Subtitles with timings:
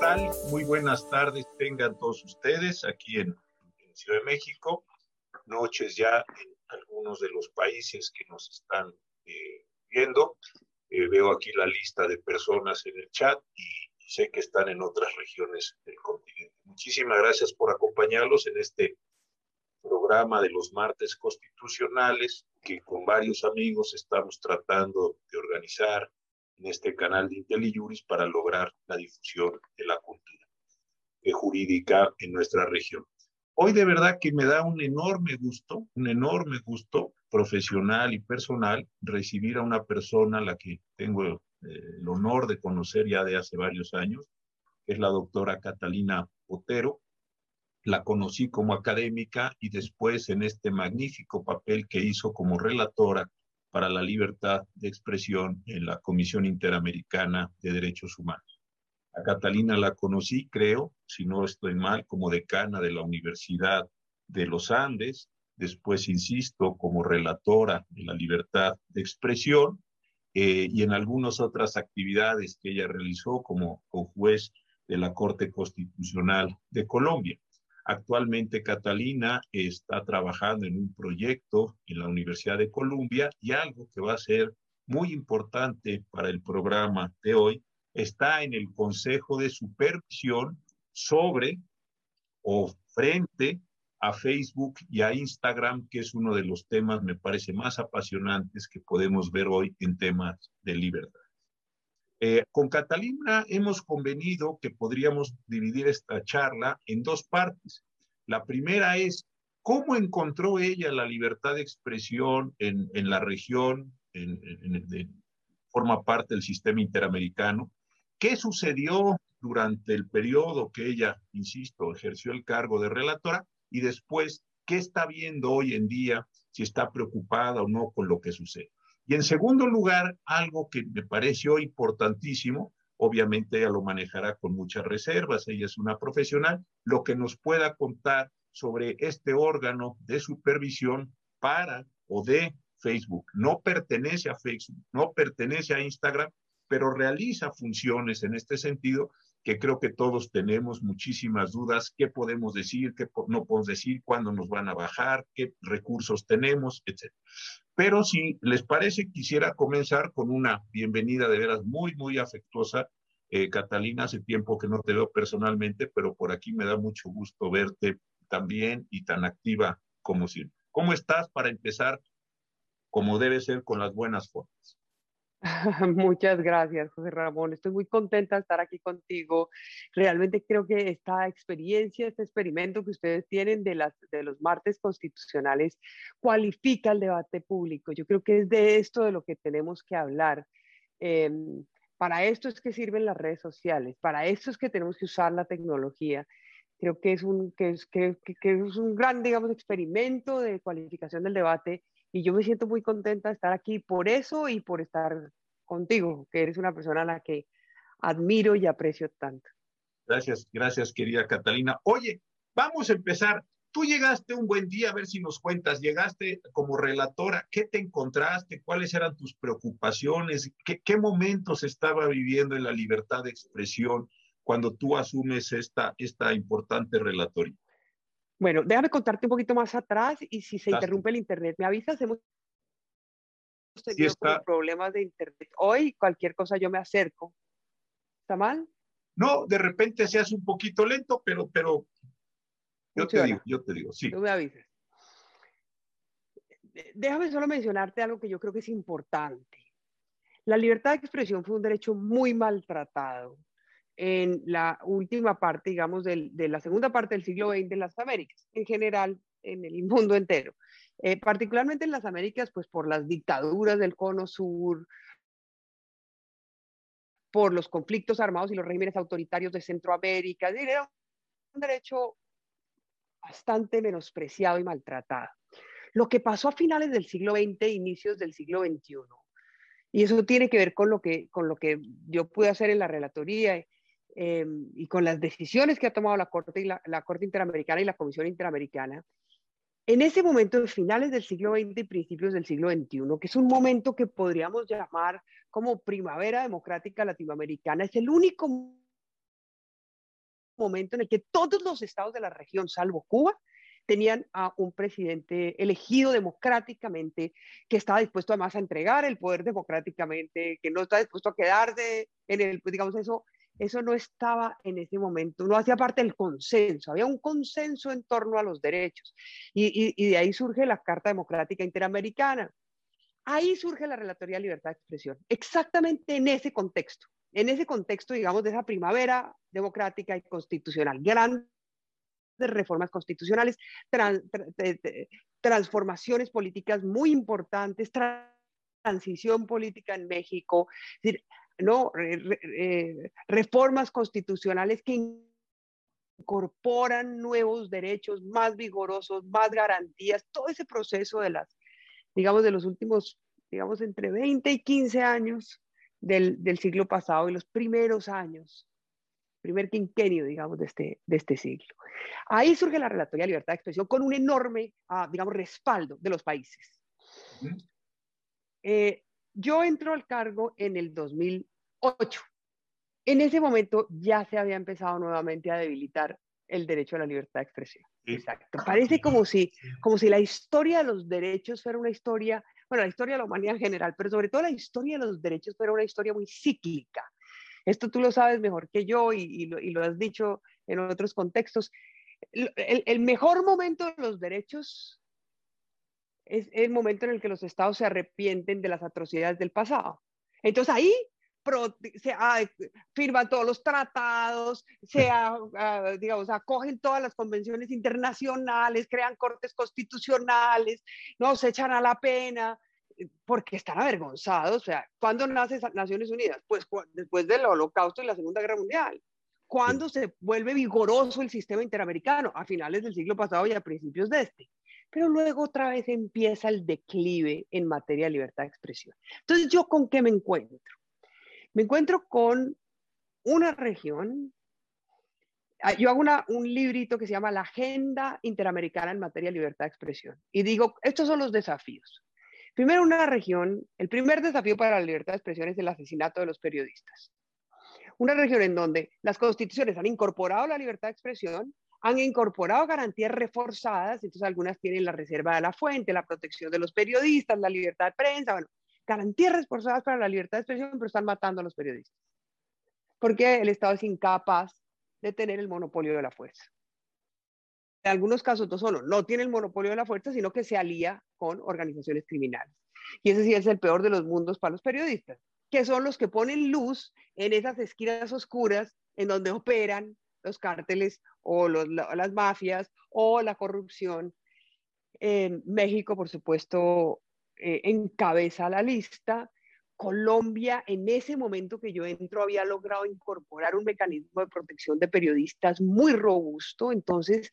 [0.00, 0.30] tal?
[0.50, 3.36] Muy buenas tardes tengan todos ustedes aquí en,
[3.92, 4.84] Ciudad de México,
[5.46, 8.92] noches ya en algunos de los países que nos están
[9.24, 10.36] eh, viendo.
[10.90, 13.64] Eh, veo aquí la lista de personas en el chat y
[13.98, 16.56] sé que están en otras regiones del continente.
[16.64, 18.98] Muchísimas gracias por acompañarlos en este
[19.80, 26.10] programa de los martes constitucionales que con varios amigos estamos tratando de organizar
[26.58, 30.44] en este canal de IntelliJuris para lograr la difusión de la cultura
[31.32, 33.04] jurídica en nuestra región.
[33.54, 38.86] Hoy de verdad que me da un enorme gusto, un enorme gusto profesional y personal
[39.00, 43.36] recibir a una persona a la que tengo eh, el honor de conocer ya de
[43.36, 44.24] hace varios años,
[44.86, 47.00] es la doctora Catalina Otero.
[47.84, 53.28] La conocí como académica y después en este magnífico papel que hizo como relatora
[53.74, 58.60] para la libertad de expresión en la Comisión Interamericana de Derechos Humanos.
[59.14, 63.90] A Catalina la conocí, creo, si no estoy mal, como decana de la Universidad
[64.28, 69.82] de los Andes, después, insisto, como relatora de la libertad de expresión
[70.34, 74.52] eh, y en algunas otras actividades que ella realizó como juez
[74.86, 77.40] de la Corte Constitucional de Colombia.
[77.84, 84.00] Actualmente Catalina está trabajando en un proyecto en la Universidad de Columbia y algo que
[84.00, 84.54] va a ser
[84.86, 90.58] muy importante para el programa de hoy está en el Consejo de Supervisión
[90.92, 91.58] sobre
[92.42, 93.60] o frente
[94.00, 98.68] a Facebook y a Instagram, que es uno de los temas, me parece, más apasionantes
[98.68, 101.23] que podemos ver hoy en temas de libertad.
[102.26, 107.84] Eh, con Catalina hemos convenido que podríamos dividir esta charla en dos partes.
[108.24, 109.26] La primera es
[109.60, 114.40] cómo encontró ella la libertad de expresión en, la región, en,
[115.68, 117.70] forma parte del sistema interamericano,
[118.18, 124.42] qué sucedió durante el periodo que ella, insisto, ejerció el cargo de relatora y después
[124.64, 128.70] qué está viendo hoy en día, si está preocupada o no con lo que sucede.
[129.06, 134.84] Y en segundo lugar, algo que me pareció importantísimo, obviamente ella lo manejará con muchas
[134.84, 141.14] reservas, ella es una profesional, lo que nos pueda contar sobre este órgano de supervisión
[141.38, 143.26] para o de Facebook.
[143.34, 146.30] No pertenece a Facebook, no pertenece a Instagram,
[146.68, 149.10] pero realiza funciones en este sentido
[149.44, 154.32] que creo que todos tenemos muchísimas dudas, qué podemos decir, qué no podemos decir, cuándo
[154.32, 157.12] nos van a bajar, qué recursos tenemos, etc.
[157.74, 162.88] Pero si les parece, quisiera comenzar con una bienvenida de veras muy, muy afectuosa.
[163.28, 167.10] Eh, Catalina, hace tiempo que no te veo personalmente, pero por aquí me da mucho
[167.10, 170.56] gusto verte también y tan activa como siempre.
[170.70, 172.00] ¿Cómo estás para empezar
[172.90, 174.78] como debe ser con las buenas formas?
[175.94, 177.52] Muchas gracias, José Ramón.
[177.52, 179.50] Estoy muy contenta de estar aquí contigo.
[179.94, 184.78] Realmente creo que esta experiencia, este experimento que ustedes tienen de, las, de los martes
[184.80, 185.78] constitucionales
[186.18, 187.92] cualifica el debate público.
[187.92, 190.46] Yo creo que es de esto de lo que tenemos que hablar.
[190.98, 191.66] Em,
[191.98, 195.32] para esto es que sirven las redes sociales, para esto es que tenemos que usar
[195.32, 196.26] la tecnología.
[196.78, 201.22] Creo que es un, que es, que, que es un gran, digamos, experimento de cualificación
[201.22, 204.80] del debate y yo me siento muy contenta de estar aquí por eso y por
[204.80, 205.32] estar
[205.64, 207.48] contigo, que eres una persona a la que
[207.98, 209.50] admiro y aprecio tanto.
[210.06, 211.80] Gracias, gracias querida Catalina.
[211.82, 212.20] Oye,
[212.54, 213.44] vamos a empezar.
[213.72, 217.78] Tú llegaste un buen día, a ver si nos cuentas, llegaste como relatora, ¿qué te
[217.78, 218.62] encontraste?
[218.62, 220.52] ¿Cuáles eran tus preocupaciones?
[220.64, 224.08] ¿Qué, qué momentos estaba viviendo en la libertad de expresión
[224.44, 227.56] cuando tú asumes esta, esta importante relatoría?
[228.44, 231.98] Bueno, déjame contarte un poquito más atrás y si se interrumpe el internet, me avisas.
[231.98, 232.18] Hemos
[233.82, 234.12] tenido
[234.44, 235.48] problemas de internet.
[235.56, 237.34] Hoy cualquier cosa yo me acerco.
[238.20, 238.68] ¿Está mal?
[239.16, 241.86] No, de repente se hace un poquito lento, pero, pero
[242.94, 244.10] yo te digo, yo te digo, sí.
[244.10, 244.66] Tú me avisas.
[246.92, 249.56] Déjame solo mencionarte algo que yo creo que es importante.
[250.44, 253.38] La libertad de expresión fue un derecho muy maltratado
[253.96, 258.48] en la última parte, digamos, de la segunda parte del siglo XX en las Américas,
[258.54, 260.54] en general en el mundo entero.
[260.98, 264.86] Eh, particularmente en las Américas, pues por las dictaduras del cono sur,
[267.30, 270.48] por los conflictos armados y los regímenes autoritarios de Centroamérica.
[270.50, 270.88] Era
[271.52, 272.16] un derecho
[273.20, 275.30] bastante menospreciado y maltratado.
[275.94, 278.96] Lo que pasó a finales del siglo XX, inicios del siglo XXI,
[279.92, 282.80] y eso tiene que ver con lo que, con lo que yo pude hacer en
[282.80, 283.64] la relatoría
[284.16, 287.84] Em, y con las decisiones que ha tomado la Corte, y la, Corte Interamericana y
[287.84, 289.02] la Comisión Interamericana,
[289.86, 293.36] en ese momento, de finales del siglo XX y principios del siglo XXI, que es
[293.36, 295.20] un momento que podríamos llamar
[295.50, 298.48] como primavera democrática latinoamericana, es el único
[300.56, 303.36] momento en el que todos los estados de la región, salvo Cuba,
[303.84, 307.34] tenían a un presidente elegido democráticamente,
[307.68, 312.08] que estaba dispuesto además a entregar el poder democráticamente, que no está dispuesto a quedarse
[312.28, 313.24] en el, pues, digamos, eso,
[313.58, 318.02] eso no estaba en ese momento, no hacía parte del consenso, había un consenso en
[318.04, 319.14] torno a los derechos.
[319.52, 322.50] Y, de ahí surge la Carta Democrática Interamericana.
[323.24, 328.14] Ahí surge la Relatoría de Libertad de Expresión, exactamente en ese contexto en ese contexto,
[328.14, 331.48] digamos, de esa primavera democrática y constitucional, grandes
[332.38, 333.58] reformas constitucionales,
[335.40, 337.90] transformaciones políticas muy importantes,
[338.82, 340.68] transición política en México,
[341.58, 341.92] ¿no?
[343.28, 345.24] reformas constitucionales que
[346.18, 351.56] incorporan nuevos derechos más vigorosos, más garantías, todo ese proceso de las,
[352.14, 353.18] digamos, de los últimos,
[353.50, 355.60] digamos, entre 20 y 15 años
[356.00, 358.66] del, siglo pasado y los primeros años,
[359.40, 361.74] primer quinquenio, digamos, de este, de este siglo.
[362.26, 366.10] Ahí surge la Relatoría de Libertad de Expresión con un enorme, ah, digamos, respaldo de
[366.10, 366.80] los países.
[368.62, 369.02] Eh,
[369.34, 372.20] yo entro al cargo en el 2008.
[373.06, 377.40] En ese momento ya se había empezado nuevamente a debilitar el derecho a la libertad
[377.40, 377.84] de expresión.
[378.06, 378.58] Exacto.
[378.64, 382.88] Parece como si, como si la historia de los derechos fuera una historia bueno, la
[382.88, 385.70] historia de la humanidad en general, pero sobre todo la historia de los derechos fue
[385.70, 387.02] una historia muy cíclica.
[387.64, 391.70] Esto tú lo sabes mejor que yo y, lo, has dicho en otros contextos.
[392.32, 395.00] El, mejor momento de los derechos
[396.26, 400.02] es el momento en el que los estados se arrepienten de las atrocidades del pasado.
[400.42, 400.94] Entonces ahí
[401.96, 402.16] se
[402.94, 405.10] firman todos los tratados, se
[405.98, 410.82] digamos, acogen todas las convenciones internacionales, crean cortes constitucionales,
[411.18, 412.58] no se echan a la pena,
[413.26, 414.56] porque están avergonzados.
[414.56, 416.42] O sea, ¿cuándo nace Naciones Unidas?
[416.46, 419.02] Pues después del Holocausto y la Segunda Guerra Mundial.
[419.46, 422.32] ¿Cuándo se vuelve vigoroso el sistema interamericano?
[422.34, 424.48] A finales del siglo pasado y a principios de este.
[424.94, 428.94] Pero luego otra vez empieza el declive en materia de libertad de expresión.
[429.22, 430.60] Entonces, ¿yo con qué me encuentro?
[431.54, 432.56] me encuentro con
[433.24, 434.32] una región.
[435.62, 439.64] Ah, yo hago un librito que se llama La Agenda Interamericana en materia de libertad
[439.64, 440.20] de expresión.
[440.30, 442.04] Y digo, estos son los desafíos.
[442.54, 446.26] Primero, una región, el primer desafío para la libertad de expresión es el asesinato de
[446.26, 447.12] los periodistas.
[447.98, 453.10] Una región en donde las constituciones han incorporado la libertad de expresión, han incorporado garantías
[453.10, 457.50] reforzadas, entonces algunas tienen la reserva de la fuente, la protección de los periodistas, la
[457.50, 458.46] libertad de prensa, bueno,
[458.86, 461.94] garantías reforzadas para la libertad de expresión, pero están matando a los periodistas.
[462.98, 464.64] Porque el Estado es incapaz
[465.02, 466.42] de tener el monopolio de la fuerza.
[467.82, 470.56] En algunos casos no solo no tiene el monopolio de la fuerza, sino que se
[470.56, 472.56] alía con organizaciones criminales.
[473.02, 475.18] Y ese sí es el peor de los mundos para los periodistas,
[475.50, 481.00] que son los que ponen luz en esas esquinas oscuras en donde operan los cárteles
[481.22, 484.14] o las mafias o la corrupción.
[484.98, 487.02] En México, por supuesto,
[487.36, 489.30] eh, encabeza la lista.
[489.76, 494.88] Colombia, en ese momento que yo entro, había logrado incorporar un mecanismo de protección de
[494.88, 496.72] periodistas muy robusto.
[496.72, 497.32] Entonces,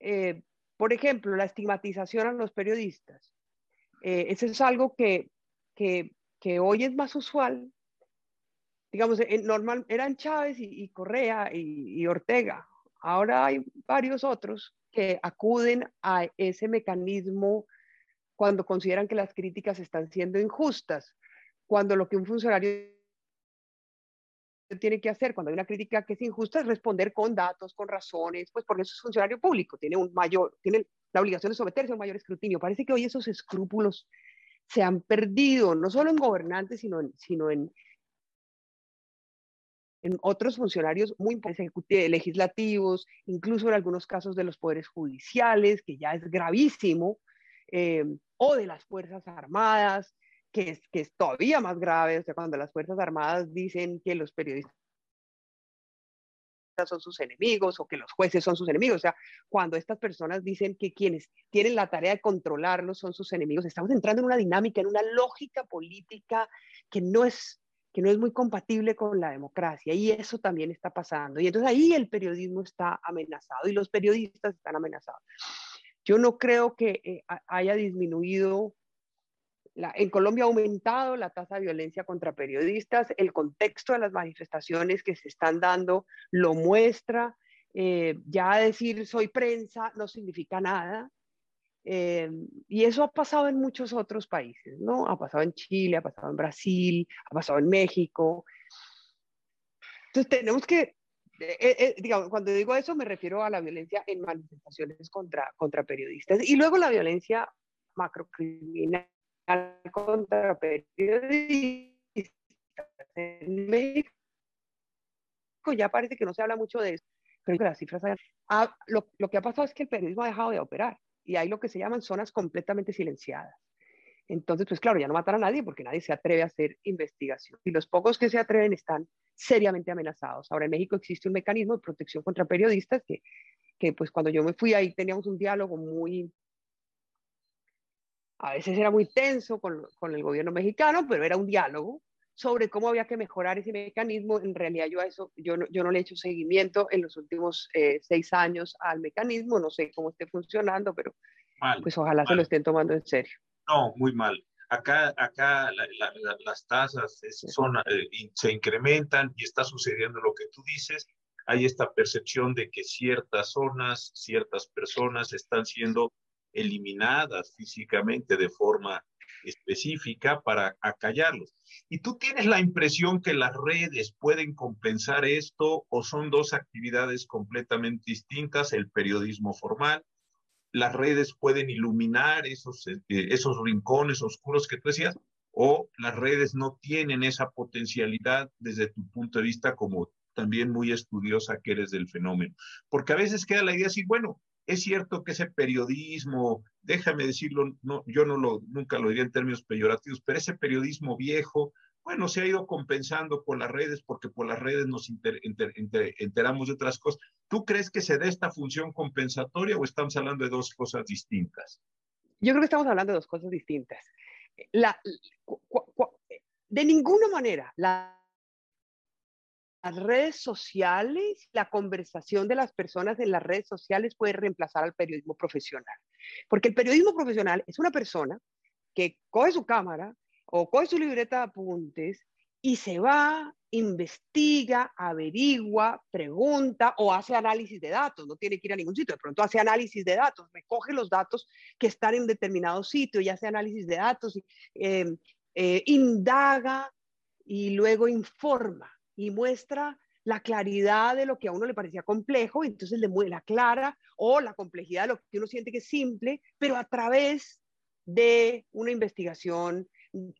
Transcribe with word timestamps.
Eh, 0.00 0.42
por 0.76 0.92
ejemplo, 0.92 1.36
la 1.36 1.44
estigmatización 1.44 2.26
a 2.26 2.32
los 2.32 2.52
periodistas. 2.52 3.32
Eh, 4.02 4.26
eso 4.28 4.46
es 4.46 4.60
algo 4.60 4.94
que 4.94 5.30
que, 5.76 6.10
hoy 6.60 6.84
es 6.84 6.94
más 6.94 7.14
usual, 7.14 7.70
digamos, 8.90 9.20
en 9.20 9.44
normal 9.44 9.84
eran 9.88 10.16
Chávez 10.16 10.56
y, 10.58 10.88
Correa 10.88 11.50
y, 11.52 12.00
y, 12.00 12.06
Ortega. 12.06 12.66
Ahora 13.00 13.46
hay 13.46 13.64
varios 13.86 14.24
otros 14.24 14.74
que 14.90 15.20
acuden 15.22 15.88
a 16.02 16.26
ese 16.36 16.66
mecanismo 16.66 17.66
cuando 18.34 18.64
consideran 18.64 19.06
que 19.06 19.14
las 19.14 19.34
críticas 19.34 19.78
están 19.78 20.10
siendo 20.10 20.38
injustas, 20.38 21.14
cuando 21.66 21.94
lo 21.94 22.08
que 22.08 22.16
un 22.16 22.26
funcionario 22.26 22.96
tiene 24.80 25.00
que 25.00 25.08
hacer 25.08 25.34
cuando 25.34 25.50
hay 25.50 25.54
una 25.54 25.64
crítica 25.64 26.02
que 26.02 26.14
es 26.14 26.22
injusta 26.22 26.60
es 26.60 26.66
responder 26.66 27.12
con 27.12 27.34
datos, 27.34 27.72
con 27.74 27.88
razones, 27.88 28.50
pues 28.50 28.64
porque 28.64 28.82
eso 28.82 28.94
es 28.94 29.00
funcionario 29.00 29.38
público, 29.38 29.78
tiene 29.78 29.96
un 29.96 30.12
mayor, 30.12 30.56
tiene 30.60 30.86
la 31.12 31.20
obligación 31.20 31.50
de 31.50 31.56
someterse 31.56 31.92
a 31.92 31.94
un 31.94 32.00
mayor 32.00 32.16
escrutinio. 32.16 32.58
Parece 32.58 32.84
que 32.84 32.92
hoy 32.92 33.04
esos 33.04 33.28
escrúpulos 33.28 34.08
se 34.68 34.82
han 34.82 35.00
perdido, 35.00 35.74
no 35.74 35.90
solo 35.90 36.10
en 36.10 36.16
gobernantes, 36.16 36.80
sino 36.80 37.00
en, 37.00 37.12
sino 37.16 37.50
en, 37.50 37.72
en 40.02 40.18
otros 40.22 40.56
funcionarios 40.56 41.14
muy 41.18 41.34
importantes, 41.34 42.10
legislativos, 42.10 43.06
incluso 43.26 43.68
en 43.68 43.74
algunos 43.74 44.06
casos 44.06 44.36
de 44.36 44.44
los 44.44 44.58
poderes 44.58 44.88
judiciales, 44.88 45.82
que 45.82 45.96
ya 45.98 46.12
es 46.12 46.30
gravísimo, 46.30 47.18
eh, 47.72 48.04
o 48.36 48.56
de 48.56 48.66
las 48.66 48.84
Fuerzas 48.84 49.26
Armadas, 49.26 50.14
que 50.52 50.70
es, 50.70 50.82
que 50.90 51.00
es 51.00 51.12
todavía 51.16 51.60
más 51.60 51.78
grave, 51.78 52.18
o 52.18 52.22
sea, 52.22 52.34
cuando 52.34 52.56
las 52.56 52.72
Fuerzas 52.72 52.98
Armadas 52.98 53.52
dicen 53.52 54.00
que 54.04 54.14
los 54.14 54.32
periodistas 54.32 54.74
son 56.84 57.00
sus 57.00 57.20
enemigos 57.20 57.80
o 57.80 57.86
que 57.86 57.96
los 57.96 58.12
jueces 58.12 58.44
son 58.44 58.56
sus 58.56 58.68
enemigos. 58.68 58.96
O 58.96 59.00
sea, 59.00 59.16
cuando 59.48 59.76
estas 59.76 59.98
personas 59.98 60.44
dicen 60.44 60.76
que 60.76 60.92
quienes 60.92 61.30
tienen 61.50 61.74
la 61.74 61.88
tarea 61.88 62.12
de 62.12 62.20
controlarlos 62.20 62.98
son 62.98 63.12
sus 63.12 63.32
enemigos, 63.32 63.64
estamos 63.64 63.90
entrando 63.90 64.20
en 64.20 64.26
una 64.26 64.36
dinámica, 64.36 64.80
en 64.80 64.88
una 64.88 65.02
lógica 65.02 65.64
política 65.64 66.48
que 66.90 67.00
no 67.00 67.24
es 67.24 67.60
que 67.92 68.02
no 68.02 68.10
es 68.10 68.18
muy 68.18 68.30
compatible 68.30 68.94
con 68.94 69.18
la 69.20 69.30
democracia 69.30 69.94
y 69.94 70.10
eso 70.10 70.36
también 70.36 70.70
está 70.70 70.90
pasando. 70.90 71.40
Y 71.40 71.46
entonces 71.46 71.70
ahí 71.70 71.94
el 71.94 72.10
periodismo 72.10 72.60
está 72.60 73.00
amenazado 73.02 73.66
y 73.70 73.72
los 73.72 73.88
periodistas 73.88 74.54
están 74.54 74.76
amenazados. 74.76 75.22
Yo 76.04 76.18
no 76.18 76.36
creo 76.36 76.76
que 76.76 77.00
eh, 77.02 77.22
haya 77.46 77.74
disminuido 77.74 78.74
en 79.76 80.10
Colombia 80.10 80.44
ha 80.44 80.46
aumentado 80.46 81.16
la 81.16 81.30
tasa 81.30 81.56
de 81.56 81.62
violencia 81.62 82.04
contra 82.04 82.34
periodistas, 82.34 83.08
el 83.16 83.32
contexto 83.32 83.92
de 83.92 83.98
las 83.98 84.12
manifestaciones 84.12 85.02
que 85.02 85.16
se 85.16 85.28
están 85.28 85.60
dando 85.60 86.06
lo 86.30 86.54
muestra. 86.54 87.36
Eh, 87.74 88.18
ya 88.26 88.56
decir 88.56 89.06
soy 89.06 89.28
prensa 89.28 89.92
no 89.96 90.08
significa 90.08 90.60
nada. 90.60 91.10
Eh, 91.84 92.30
y 92.66 92.84
eso 92.84 93.04
ha 93.04 93.12
pasado 93.12 93.48
en 93.48 93.60
muchos 93.60 93.92
otros 93.92 94.26
países, 94.26 94.80
¿no? 94.80 95.06
Ha 95.06 95.18
pasado 95.18 95.44
en 95.44 95.52
Chile, 95.52 95.98
ha 95.98 96.02
pasado 96.02 96.30
en 96.30 96.36
Brasil, 96.36 97.06
ha 97.30 97.34
pasado 97.34 97.58
en 97.58 97.68
México. 97.68 98.44
Entonces 100.06 100.28
tenemos 100.40 100.66
que, 100.66 100.96
eh, 101.38 101.94
digamos, 101.98 102.30
cuando 102.30 102.50
digo 102.50 102.74
eso 102.74 102.94
me 102.96 103.04
refiero 103.04 103.44
a 103.44 103.50
la 103.50 103.60
violencia 103.60 104.02
en 104.06 104.22
manifestaciones 104.22 105.10
contra, 105.10 105.52
contra 105.56 105.84
periodistas 105.84 106.42
y 106.48 106.56
luego 106.56 106.78
la 106.78 106.88
violencia 106.88 107.48
macrocriminal 107.94 109.06
contra 109.92 110.58
periodistas 110.58 111.96
en 113.14 113.70
México 113.70 114.10
ya 115.76 115.88
parece 115.88 116.16
que 116.16 116.24
no 116.24 116.34
se 116.34 116.42
habla 116.42 116.56
mucho 116.56 116.78
de 116.78 116.94
eso. 116.94 117.04
Creo 117.42 117.58
que 117.58 117.64
las 117.64 117.78
cifras 117.78 118.02
ah, 118.48 118.76
lo, 118.86 119.08
lo, 119.18 119.28
que 119.28 119.36
ha 119.36 119.42
pasado 119.42 119.64
es 119.64 119.74
que 119.74 119.84
el 119.84 119.88
periodismo 119.88 120.22
ha 120.22 120.28
dejado 120.28 120.50
de 120.50 120.60
operar 120.60 120.98
y 121.24 121.36
hay 121.36 121.48
lo 121.48 121.60
que 121.60 121.68
se 121.68 121.78
llaman 121.78 122.02
zonas 122.02 122.32
completamente 122.32 122.92
silenciadas. 122.92 123.54
Entonces, 124.28 124.66
pues 124.66 124.80
claro, 124.80 124.98
ya 124.98 125.06
no 125.06 125.14
matan 125.14 125.36
a 125.36 125.38
nadie 125.38 125.62
porque 125.62 125.84
nadie 125.84 126.00
se 126.00 126.12
atreve 126.12 126.42
a 126.42 126.46
hacer 126.46 126.78
investigación. 126.82 127.60
Y 127.64 127.70
los 127.70 127.86
pocos 127.86 128.18
que 128.18 128.28
se 128.28 128.38
atreven 128.38 128.72
están 128.72 129.08
seriamente 129.34 129.92
amenazados. 129.92 130.50
Ahora 130.50 130.64
en 130.64 130.72
México 130.72 130.96
existe 130.96 131.28
un 131.28 131.34
mecanismo 131.34 131.74
de 131.74 131.80
protección 131.80 132.24
contra 132.24 132.44
periodistas 132.44 133.02
que, 133.06 133.22
que 133.78 133.92
pues 133.92 134.10
cuando 134.10 134.30
yo 134.30 134.42
me 134.42 134.54
fui 134.54 134.74
ahí 134.74 134.94
teníamos 134.94 135.26
un 135.26 135.38
diálogo 135.38 135.76
muy 135.76 136.32
a 138.38 138.54
veces 138.54 138.76
era 138.78 138.90
muy 138.90 139.06
tenso 139.06 139.58
con, 139.58 139.86
con, 139.98 140.14
el 140.14 140.22
gobierno 140.22 140.52
mexicano, 140.52 141.06
pero 141.08 141.24
era 141.24 141.36
un 141.36 141.46
diálogo 141.46 142.02
sobre 142.34 142.68
cómo 142.68 142.88
había 142.88 143.06
que 143.06 143.16
mejorar 143.16 143.58
ese 143.58 143.72
mecanismo. 143.72 144.38
En 144.38 144.54
realidad 144.54 144.86
yo 144.90 145.00
a 145.00 145.06
eso, 145.06 145.32
yo 145.36 145.56
no, 145.56 145.66
yo 145.70 145.82
no 145.82 145.90
le 145.90 145.98
he 145.98 146.02
hecho 146.02 146.16
seguimiento 146.16 146.86
en 146.90 147.02
los 147.02 147.16
últimos 147.16 147.68
eh, 147.72 147.98
seis 148.02 148.32
años 148.32 148.76
al 148.80 149.00
mecanismo, 149.00 149.58
no 149.58 149.70
sé 149.70 149.90
cómo 149.94 150.10
esté 150.10 150.26
funcionando, 150.26 150.94
pero 150.94 151.14
pues 151.82 151.96
ojalá 151.96 152.26
se 152.26 152.34
lo 152.34 152.42
estén 152.42 152.62
tomando 152.62 152.92
en 152.92 153.04
serio. 153.06 153.32
No, 153.66 153.94
muy 153.96 154.12
mal. 154.12 154.38
acá, 154.68 155.14
acá 155.16 155.70
las 156.44 156.66
tasas 156.66 157.18
son, 157.30 157.76
eh, 157.78 158.30
se 158.34 158.52
incrementan 158.52 159.32
y 159.36 159.44
está 159.44 159.64
sucediendo 159.64 160.20
lo 160.20 160.34
que 160.34 160.44
tú 160.52 160.62
dices. 160.66 161.06
Hay 161.46 161.64
esta 161.64 161.94
percepción 161.94 162.54
de 162.54 162.68
que 162.70 162.84
ciertas 162.84 163.52
zonas, 163.52 164.10
ciertas 164.14 164.66
personas 164.66 165.32
están 165.32 165.64
siendo 165.64 166.12
eliminadas 166.56 167.54
físicamente 167.56 168.36
de 168.36 168.48
forma 168.48 169.04
específica 169.44 170.40
para 170.40 170.76
acallarlos. 170.80 171.54
¿Y 171.88 171.98
tú 171.98 172.16
tienes 172.16 172.46
la 172.46 172.60
impresión 172.60 173.20
que 173.20 173.34
las 173.34 173.52
redes 173.54 174.14
pueden 174.18 174.54
compensar 174.54 175.24
esto 175.24 175.86
o 175.88 176.02
son 176.02 176.30
dos 176.30 176.52
actividades 176.52 177.26
completamente 177.26 178.04
distintas, 178.06 178.72
el 178.72 178.90
periodismo 178.90 179.54
formal? 179.54 180.04
Las 180.72 180.94
redes 180.94 181.34
pueden 181.38 181.70
iluminar 181.70 182.46
esos, 182.46 182.86
eh, 182.86 183.00
esos 183.08 183.56
rincones 183.62 184.22
oscuros 184.22 184.66
que 184.66 184.78
tú 184.78 184.88
decías, 184.88 185.18
o 185.52 185.88
las 185.96 186.14
redes 186.14 186.54
no 186.54 186.78
tienen 186.82 187.22
esa 187.22 187.50
potencialidad 187.50 188.50
desde 188.58 188.88
tu 188.88 189.08
punto 189.08 189.38
de 189.38 189.44
vista 189.44 189.74
como 189.74 190.10
también 190.34 190.70
muy 190.70 190.92
estudiosa 190.92 191.58
que 191.62 191.72
eres 191.72 191.90
del 191.90 192.08
fenómeno. 192.08 192.54
Porque 192.90 193.14
a 193.14 193.16
veces 193.16 193.46
queda 193.46 193.62
la 193.62 193.74
idea 193.74 193.86
así, 193.86 194.04
bueno, 194.04 194.38
es 194.66 194.82
cierto 194.82 195.22
que 195.22 195.32
ese 195.32 195.46
periodismo, 195.46 196.64
déjame 196.82 197.26
decirlo, 197.26 197.76
yo 198.06 198.24
no 198.24 198.36
lo, 198.36 198.60
nunca 198.68 198.98
lo 198.98 199.08
diría 199.08 199.24
en 199.24 199.32
términos 199.32 199.62
peyorativos, 199.62 200.20
pero 200.24 200.38
ese 200.38 200.54
periodismo 200.54 201.16
viejo, 201.16 201.72
bueno, 202.04 202.28
se 202.28 202.40
ha 202.40 202.46
ido 202.46 202.66
compensando 202.66 203.44
por 203.44 203.58
las 203.58 203.70
redes 203.70 204.02
porque 204.02 204.28
por 204.28 204.46
las 204.46 204.60
redes 204.60 204.86
nos 204.86 205.10
enteramos 206.18 206.68
de 206.68 206.74
otras 206.74 206.98
cosas. 206.98 207.20
¿Tú 207.48 207.64
crees 207.64 207.90
que 207.90 208.00
se 208.00 208.18
dé 208.18 208.28
esta 208.28 208.50
función 208.50 208.92
compensatoria 208.92 209.76
o 209.76 209.84
estamos 209.84 210.16
hablando 210.16 210.44
de 210.44 210.50
dos 210.50 210.74
cosas 210.74 211.04
distintas? 211.04 211.80
Yo 212.40 212.52
creo 212.52 212.60
que 212.60 212.66
estamos 212.66 212.86
hablando 212.86 213.12
de 213.12 213.18
dos 213.18 213.26
cosas 213.26 213.50
distintas. 213.50 214.04
De 216.68 216.84
ninguna 216.84 217.28
manera, 217.28 217.72
la 217.76 218.16
las 219.86 220.02
redes 220.02 220.40
sociales, 220.40 221.48
la 221.52 221.70
conversación 221.70 222.48
de 222.48 222.56
las 222.56 222.72
personas 222.72 223.20
en 223.20 223.30
las 223.30 223.40
redes 223.40 223.68
sociales 223.68 224.16
puede 224.16 224.32
reemplazar 224.32 224.82
al 224.82 224.94
periodismo 224.94 225.36
profesional. 225.36 225.96
Porque 226.48 226.68
el 226.68 226.74
periodismo 226.74 227.14
profesional 227.14 227.62
es 227.68 227.78
una 227.78 227.92
persona 227.92 228.36
que 228.96 229.16
coge 229.30 229.52
su 229.52 229.64
cámara 229.64 230.12
o 230.46 230.68
coge 230.68 230.86
su 230.86 230.98
libreta 230.98 231.36
de 231.36 231.42
apuntes 231.44 232.26
y 232.60 232.74
se 232.74 232.98
va, 232.98 233.54
investiga, 233.70 234.92
averigua, 234.96 236.02
pregunta 236.10 236.96
o 236.98 237.14
hace 237.14 237.36
análisis 237.36 237.80
de 237.80 237.90
datos. 237.90 238.26
No 238.26 238.34
tiene 238.34 238.58
que 238.58 238.66
ir 238.66 238.72
a 238.72 238.76
ningún 238.76 238.96
sitio, 238.96 239.14
de 239.14 239.20
pronto 239.20 239.44
hace 239.44 239.60
análisis 239.60 240.04
de 240.04 240.16
datos, 240.16 240.48
recoge 240.52 240.92
los 240.92 241.08
datos 241.08 241.46
que 241.78 241.86
están 241.86 242.16
en 242.16 242.26
determinado 242.26 242.82
sitio 242.82 243.20
y 243.20 243.28
hace 243.28 243.46
análisis 243.46 243.86
de 243.86 243.96
datos, 243.96 244.36
eh, 244.74 245.16
eh, 245.54 245.82
indaga 245.86 246.92
y 247.44 247.70
luego 247.70 248.08
informa 248.08 248.95
y 249.16 249.30
muestra 249.30 249.98
la 250.24 250.40
claridad 250.40 251.16
de 251.16 251.24
lo 251.24 251.38
que 251.38 251.48
a 251.48 251.52
uno 251.52 251.66
le 251.66 251.74
parecía 251.74 252.02
complejo, 252.02 252.64
y 252.64 252.68
entonces 252.68 252.98
le 252.98 253.08
la 253.28 253.40
clara, 253.40 253.96
o 254.16 254.40
la 254.40 254.54
complejidad 254.54 255.02
de 255.02 255.08
lo 255.08 255.20
que 255.30 255.38
uno 255.38 255.46
siente 255.46 255.70
que 255.70 255.78
es 255.78 255.88
simple, 255.88 256.42
pero 256.58 256.76
a 256.76 256.84
través 256.84 257.60
de 258.04 258.66
una 258.72 258.90
investigación 258.90 259.88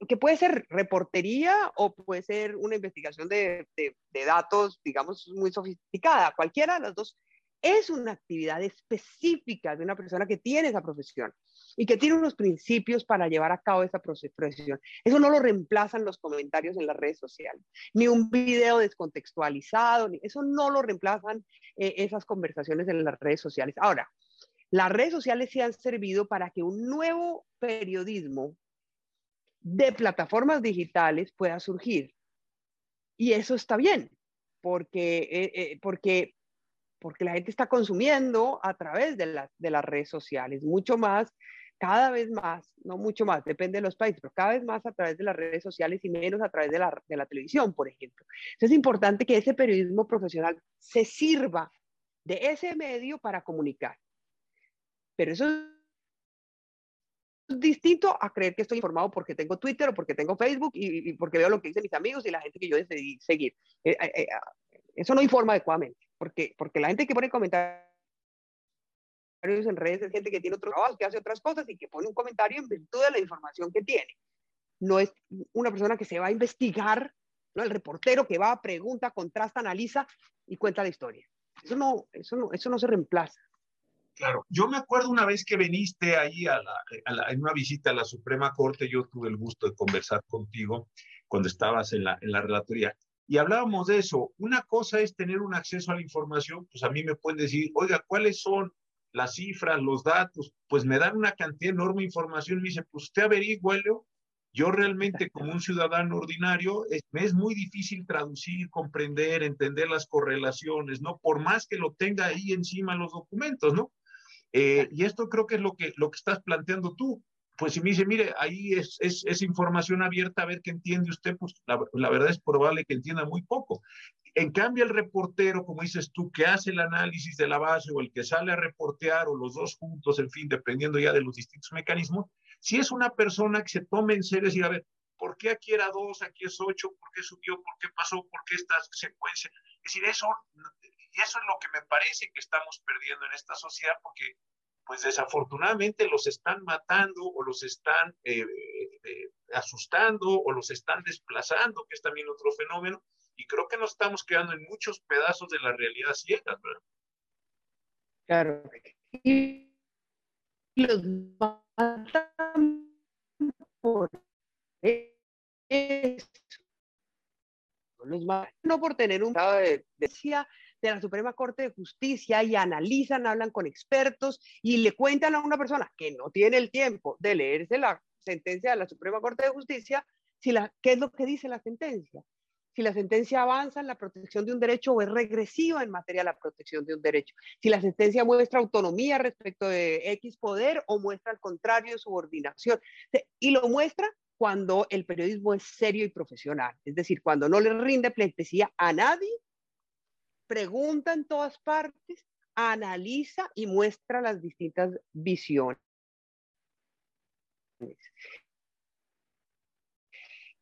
que 0.08 0.16
puede 0.16 0.36
ser 0.36 0.66
reportería 0.70 1.70
o 1.76 1.94
puede 1.94 2.22
ser 2.22 2.56
una 2.56 2.76
investigación 2.76 3.28
de, 3.28 3.68
de, 3.76 3.96
de 4.10 4.24
datos, 4.24 4.80
digamos, 4.84 5.30
muy 5.34 5.52
sofisticada. 5.52 6.32
Cualquiera 6.34 6.74
de 6.74 6.80
las 6.80 6.94
dos 6.94 7.18
es 7.60 7.90
una 7.90 8.12
actividad 8.12 8.62
específica 8.62 9.76
de 9.76 9.84
una 9.84 9.96
persona 9.96 10.26
que 10.26 10.36
tiene 10.36 10.68
esa 10.68 10.82
profesión 10.82 11.32
y 11.76 11.86
que 11.86 11.96
tiene 11.96 12.16
unos 12.16 12.34
principios 12.34 13.04
para 13.04 13.28
llevar 13.28 13.52
a 13.52 13.58
cabo 13.58 13.82
esa 13.82 13.98
profesión. 13.98 14.80
Eso 15.04 15.18
no 15.18 15.30
lo 15.30 15.40
reemplazan 15.40 16.04
los 16.04 16.18
comentarios 16.18 16.76
en 16.76 16.86
las 16.86 16.96
redes 16.96 17.18
sociales, 17.18 17.62
ni 17.94 18.08
un 18.08 18.30
video 18.30 18.78
descontextualizado, 18.78 20.08
ni, 20.08 20.20
eso 20.22 20.42
no 20.42 20.70
lo 20.70 20.82
reemplazan 20.82 21.44
eh, 21.76 21.94
esas 21.98 22.24
conversaciones 22.24 22.88
en 22.88 23.04
las 23.04 23.18
redes 23.18 23.40
sociales. 23.40 23.74
Ahora, 23.78 24.08
las 24.70 24.90
redes 24.90 25.12
sociales 25.12 25.50
se 25.50 25.62
han 25.62 25.72
servido 25.72 26.26
para 26.26 26.50
que 26.50 26.62
un 26.62 26.86
nuevo 26.86 27.46
periodismo 27.58 28.56
de 29.60 29.92
plataformas 29.92 30.62
digitales 30.62 31.32
pueda 31.32 31.58
surgir. 31.58 32.14
Y 33.16 33.32
eso 33.32 33.54
está 33.54 33.76
bien, 33.76 34.10
porque, 34.60 35.18
eh, 35.18 35.52
eh, 35.54 35.78
porque 35.80 36.35
porque 37.06 37.24
la 37.24 37.34
gente 37.34 37.52
está 37.52 37.68
consumiendo 37.68 38.58
a 38.64 38.74
través 38.74 39.16
de, 39.16 39.40
de 39.58 39.70
las 39.70 39.84
redes 39.84 40.08
sociales, 40.08 40.64
mucho 40.64 40.98
más, 40.98 41.32
cada 41.78 42.10
vez 42.10 42.28
más, 42.32 42.74
no 42.82 42.98
mucho 42.98 43.24
más, 43.24 43.44
depende 43.44 43.78
de 43.78 43.82
los 43.82 43.94
países, 43.94 44.20
pero 44.20 44.32
cada 44.34 44.54
vez 44.54 44.64
más 44.64 44.84
a 44.84 44.90
través 44.90 45.16
de 45.16 45.22
las 45.22 45.36
redes 45.36 45.62
sociales 45.62 46.04
y 46.04 46.08
menos 46.08 46.42
a 46.42 46.48
través 46.48 46.72
de 46.72 46.80
la, 46.80 47.00
de 47.06 47.16
la 47.16 47.26
televisión, 47.26 47.72
por 47.74 47.86
ejemplo. 47.86 48.26
Entonces 48.54 48.72
es 48.72 48.76
importante 48.76 49.24
que 49.24 49.36
ese 49.36 49.54
periodismo 49.54 50.08
profesional 50.08 50.60
se 50.80 51.04
sirva 51.04 51.70
de 52.24 52.40
ese 52.42 52.74
medio 52.74 53.18
para 53.18 53.42
comunicar. 53.42 53.96
Pero 55.14 55.30
eso 55.30 55.46
es 55.46 57.60
distinto 57.60 58.18
a 58.20 58.32
creer 58.32 58.56
que 58.56 58.62
estoy 58.62 58.78
informado 58.78 59.12
porque 59.12 59.36
tengo 59.36 59.60
Twitter 59.60 59.90
o 59.90 59.94
porque 59.94 60.16
tengo 60.16 60.36
Facebook 60.36 60.72
y, 60.74 61.12
porque 61.12 61.38
veo 61.38 61.50
lo 61.50 61.62
que 61.62 61.68
dicen 61.68 61.84
mis 61.84 61.94
amigos 61.94 62.26
y 62.26 62.32
la 62.32 62.40
gente 62.40 62.58
que 62.58 62.68
yo 62.68 62.76
decidí 62.76 63.16
seguir. 63.20 63.54
Eh, 63.84 63.96
eh, 64.00 64.22
eh, 64.22 64.26
eso 64.96 65.14
no 65.14 65.22
informa 65.22 65.52
adecuadamente 65.52 66.05
porque, 66.18 66.54
porque 66.56 66.80
la 66.80 66.88
gente 66.88 67.06
que 67.06 67.14
pone 67.14 67.30
comentarios 67.30 67.84
en 69.42 69.76
redes 69.76 70.02
es 70.02 70.12
gente 70.12 70.30
que 70.30 70.40
tiene 70.40 70.56
otro 70.56 70.70
trabajo, 70.70 70.96
que 70.96 71.04
hace 71.04 71.18
otras 71.18 71.40
cosas 71.40 71.68
y 71.68 71.76
que 71.76 71.88
pone 71.88 72.08
un 72.08 72.14
comentario 72.14 72.58
en 72.58 72.68
virtud 72.68 73.02
de 73.04 73.10
la 73.12 73.18
información 73.18 73.72
que 73.72 73.82
tiene. 73.82 74.18
No 74.80 74.98
es 74.98 75.12
una 75.52 75.70
persona 75.70 75.96
que 75.96 76.04
se 76.04 76.18
va 76.18 76.26
a 76.26 76.32
investigar, 76.32 77.12
¿no? 77.54 77.62
el 77.62 77.70
reportero 77.70 78.26
que 78.26 78.38
va, 78.38 78.60
pregunta, 78.60 79.10
contrasta, 79.10 79.60
analiza 79.60 80.06
y 80.46 80.56
cuenta 80.56 80.82
la 80.82 80.88
historia. 80.88 81.26
Eso 81.62 81.76
no, 81.76 82.06
eso 82.12 82.36
no, 82.36 82.52
eso 82.52 82.68
no 82.68 82.78
se 82.78 82.86
reemplaza. 82.86 83.40
Claro, 84.14 84.46
yo 84.48 84.66
me 84.66 84.78
acuerdo 84.78 85.10
una 85.10 85.26
vez 85.26 85.44
que 85.44 85.58
viniste 85.58 86.16
ahí 86.16 86.46
a 86.46 86.58
la, 86.62 87.26
en 87.28 87.42
una 87.42 87.52
visita 87.52 87.90
a 87.90 87.94
la 87.94 88.04
Suprema 88.04 88.52
Corte, 88.54 88.88
yo 88.88 89.06
tuve 89.08 89.28
el 89.28 89.36
gusto 89.36 89.68
de 89.68 89.74
conversar 89.74 90.22
contigo 90.26 90.88
cuando 91.28 91.48
estabas 91.48 91.92
en 91.92 92.04
la, 92.04 92.18
en 92.22 92.32
la 92.32 92.40
relatoría. 92.40 92.96
Y 93.28 93.38
hablábamos 93.38 93.88
de 93.88 93.98
eso. 93.98 94.32
Una 94.38 94.62
cosa 94.62 95.00
es 95.00 95.14
tener 95.14 95.40
un 95.40 95.54
acceso 95.54 95.90
a 95.90 95.96
la 95.96 96.02
información, 96.02 96.66
pues 96.66 96.84
a 96.84 96.90
mí 96.90 97.02
me 97.02 97.16
pueden 97.16 97.38
decir, 97.38 97.70
oiga, 97.74 98.04
¿cuáles 98.06 98.40
son 98.40 98.72
las 99.12 99.34
cifras, 99.34 99.80
los 99.80 100.04
datos? 100.04 100.52
Pues 100.68 100.84
me 100.84 100.98
dan 100.98 101.16
una 101.16 101.32
cantidad 101.32 101.72
enorme 101.72 102.02
de 102.02 102.06
información. 102.06 102.62
Me 102.62 102.68
dice, 102.68 102.84
pues 102.90 103.04
usted 103.04 103.22
averigüelo. 103.22 104.06
Yo 104.52 104.70
realmente 104.70 105.28
como 105.28 105.52
un 105.52 105.60
ciudadano 105.60 106.16
ordinario 106.16 106.86
es, 106.88 107.02
me 107.10 107.24
es 107.24 107.34
muy 107.34 107.54
difícil 107.54 108.06
traducir, 108.06 108.70
comprender, 108.70 109.42
entender 109.42 109.90
las 109.90 110.06
correlaciones, 110.06 111.02
¿no? 111.02 111.18
Por 111.18 111.40
más 111.40 111.66
que 111.66 111.76
lo 111.76 111.92
tenga 111.92 112.26
ahí 112.26 112.52
encima 112.52 112.94
los 112.94 113.12
documentos, 113.12 113.74
¿no? 113.74 113.92
Eh, 114.52 114.88
y 114.92 115.04
esto 115.04 115.28
creo 115.28 115.46
que 115.46 115.56
es 115.56 115.60
lo 115.60 115.74
que, 115.74 115.92
lo 115.96 116.10
que 116.10 116.16
estás 116.16 116.42
planteando 116.42 116.94
tú 116.94 117.22
pues 117.56 117.72
si 117.72 117.80
me 117.80 117.90
dice, 117.90 118.04
mire, 118.04 118.34
ahí 118.38 118.74
es, 118.74 118.98
es, 119.00 119.42
información 119.42 120.02
abierta, 120.02 120.42
a 120.42 120.46
ver 120.46 120.60
qué 120.62 120.70
entiende 120.70 121.10
usted, 121.10 121.36
pues 121.36 121.54
la, 121.66 122.10
verdad 122.10 122.30
es 122.30 122.38
probable 122.38 122.84
que 122.84 122.94
entienda 122.94 123.24
muy 123.24 123.42
poco. 123.42 123.82
En 124.34 124.52
cambio, 124.52 124.84
el 124.84 124.90
reportero, 124.90 125.64
como 125.64 125.82
dices 125.82 126.10
tú, 126.12 126.30
que 126.30 126.44
hace 126.44 126.70
el 126.70 126.80
análisis 126.80 127.36
de 127.36 127.48
la 127.48 127.58
base 127.58 127.90
o 127.94 128.00
el 128.00 128.12
que 128.12 128.24
sale 128.24 128.52
a 128.52 128.56
reportear 128.56 129.28
o 129.28 129.36
los 129.36 129.54
dos 129.54 129.76
juntos, 129.78 130.18
en 130.18 130.30
fin, 130.30 130.48
dependiendo 130.48 130.98
ya 130.98 131.12
de 131.12 131.22
los 131.22 131.36
distintos 131.36 131.72
mecanismos, 131.72 132.26
si 132.60 132.76
es 132.76 132.90
una 132.90 133.10
persona 133.10 133.62
que 133.62 133.68
se 133.68 133.86
tome 133.86 134.14
en 134.14 134.22
serio 134.22 134.50
y 134.52 134.62
a 134.62 134.68
ver, 134.68 134.86
¿por 135.16 135.36
qué 135.38 135.50
aquí 135.50 135.72
era 135.72 135.90
dos, 135.90 136.20
aquí 136.22 136.44
es 136.44 136.60
ocho, 136.60 136.90
por 137.00 137.10
qué 137.14 137.22
subió, 137.22 137.56
por 137.62 137.74
qué 137.80 137.88
pasó, 137.96 138.16
por 138.16 138.40
qué 138.44 138.56
esta 138.56 138.74
secuencia? 138.90 139.50
Es 139.82 139.94
decir, 139.94 140.04
eso, 140.04 140.28
y 141.12 141.20
eso 141.22 141.38
es 141.38 141.44
lo 141.48 141.56
que 141.58 141.68
me 141.72 141.86
parece 141.86 142.30
que 142.32 142.40
estamos 142.40 142.82
perdiendo 142.84 143.24
en 143.24 143.32
esta 143.32 143.54
sociedad, 143.54 143.94
porque 144.02 144.36
pues 144.86 145.02
desafortunadamente 145.02 146.06
los 146.06 146.28
están 146.28 146.62
matando 146.62 147.24
o 147.24 147.42
los 147.42 147.64
están 147.64 148.16
eh, 148.22 148.40
eh, 148.42 149.30
asustando 149.52 150.40
o 150.40 150.52
los 150.52 150.70
están 150.70 151.02
desplazando, 151.02 151.84
que 151.88 151.96
es 151.96 152.02
también 152.02 152.28
otro 152.28 152.52
fenómeno, 152.52 153.02
y 153.34 153.46
creo 153.46 153.66
que 153.66 153.76
nos 153.76 153.90
estamos 153.90 154.24
quedando 154.24 154.52
en 154.52 154.62
muchos 154.62 155.00
pedazos 155.00 155.48
de 155.48 155.58
la 155.58 155.76
realidad 155.76 156.14
ciega, 156.14 156.58
¿verdad? 156.62 156.82
Claro. 158.26 158.62
Y 159.24 159.72
los 160.76 161.02
matan 161.38 162.96
por 163.80 164.10
eso. 164.82 166.26
Los 168.04 168.24
matan 168.24 168.54
no 168.62 168.78
por 168.78 168.94
tener 168.94 169.24
un 169.24 169.32
de 169.32 169.84
decía 169.96 170.48
de 170.82 170.90
la 170.90 171.00
Suprema 171.00 171.32
Corte 171.32 171.62
de 171.62 171.70
Justicia 171.70 172.42
y 172.42 172.54
analizan, 172.56 173.26
hablan 173.26 173.50
con 173.50 173.66
expertos 173.66 174.40
y 174.62 174.78
le 174.78 174.92
cuentan 174.92 175.34
a 175.34 175.40
una 175.40 175.56
persona 175.56 175.90
que 175.96 176.12
no 176.12 176.30
tiene 176.30 176.58
el 176.58 176.70
tiempo 176.70 177.16
de 177.18 177.34
leerse 177.34 177.78
la 177.78 178.02
sentencia 178.24 178.70
de 178.70 178.76
la 178.76 178.88
Suprema 178.88 179.20
Corte 179.20 179.44
de 179.44 179.50
Justicia, 179.50 180.06
si 180.38 180.52
la, 180.52 180.72
qué 180.82 180.92
es 180.92 180.98
lo 180.98 181.10
que 181.10 181.26
dice 181.26 181.48
la 181.48 181.60
sentencia. 181.60 182.22
si 182.74 182.82
la 182.82 182.92
sentencia 182.92 183.40
avanza 183.40 183.80
en 183.80 183.86
la 183.86 183.94
protección 183.94 184.44
de 184.44 184.52
un 184.52 184.60
derecho 184.60 184.92
o 184.92 185.00
es 185.00 185.08
regresiva 185.08 185.82
en 185.82 185.90
materia 185.90 186.20
de 186.20 186.26
la 186.26 186.38
protección 186.38 186.84
de 186.84 186.94
un 186.94 187.00
derecho, 187.00 187.34
si 187.62 187.70
la 187.70 187.80
sentencia 187.80 188.22
muestra 188.22 188.60
autonomía 188.60 189.16
respecto 189.16 189.66
de 189.66 190.12
X 190.12 190.36
poder 190.36 190.84
o 190.86 190.98
muestra 190.98 191.32
al 191.32 191.40
contrario 191.40 191.96
subordinación. 191.96 192.78
Y 193.38 193.52
lo 193.52 193.66
muestra 193.70 194.06
cuando 194.36 194.86
el 194.90 195.06
periodismo 195.06 195.54
es 195.54 195.62
serio 195.62 196.04
y 196.04 196.10
profesional, 196.10 196.74
es 196.84 196.94
decir, 196.94 197.22
cuando 197.22 197.48
no 197.48 197.60
le 197.60 197.72
rinde 197.72 198.10
pleitesía 198.10 198.70
a 198.76 198.92
nadie, 198.92 199.30
pregunta 200.46 201.12
en 201.12 201.26
todas 201.26 201.58
partes, 201.58 202.26
analiza 202.54 203.50
y 203.54 203.66
muestra 203.66 204.20
las 204.20 204.40
distintas 204.40 204.98
visiones. 205.12 205.78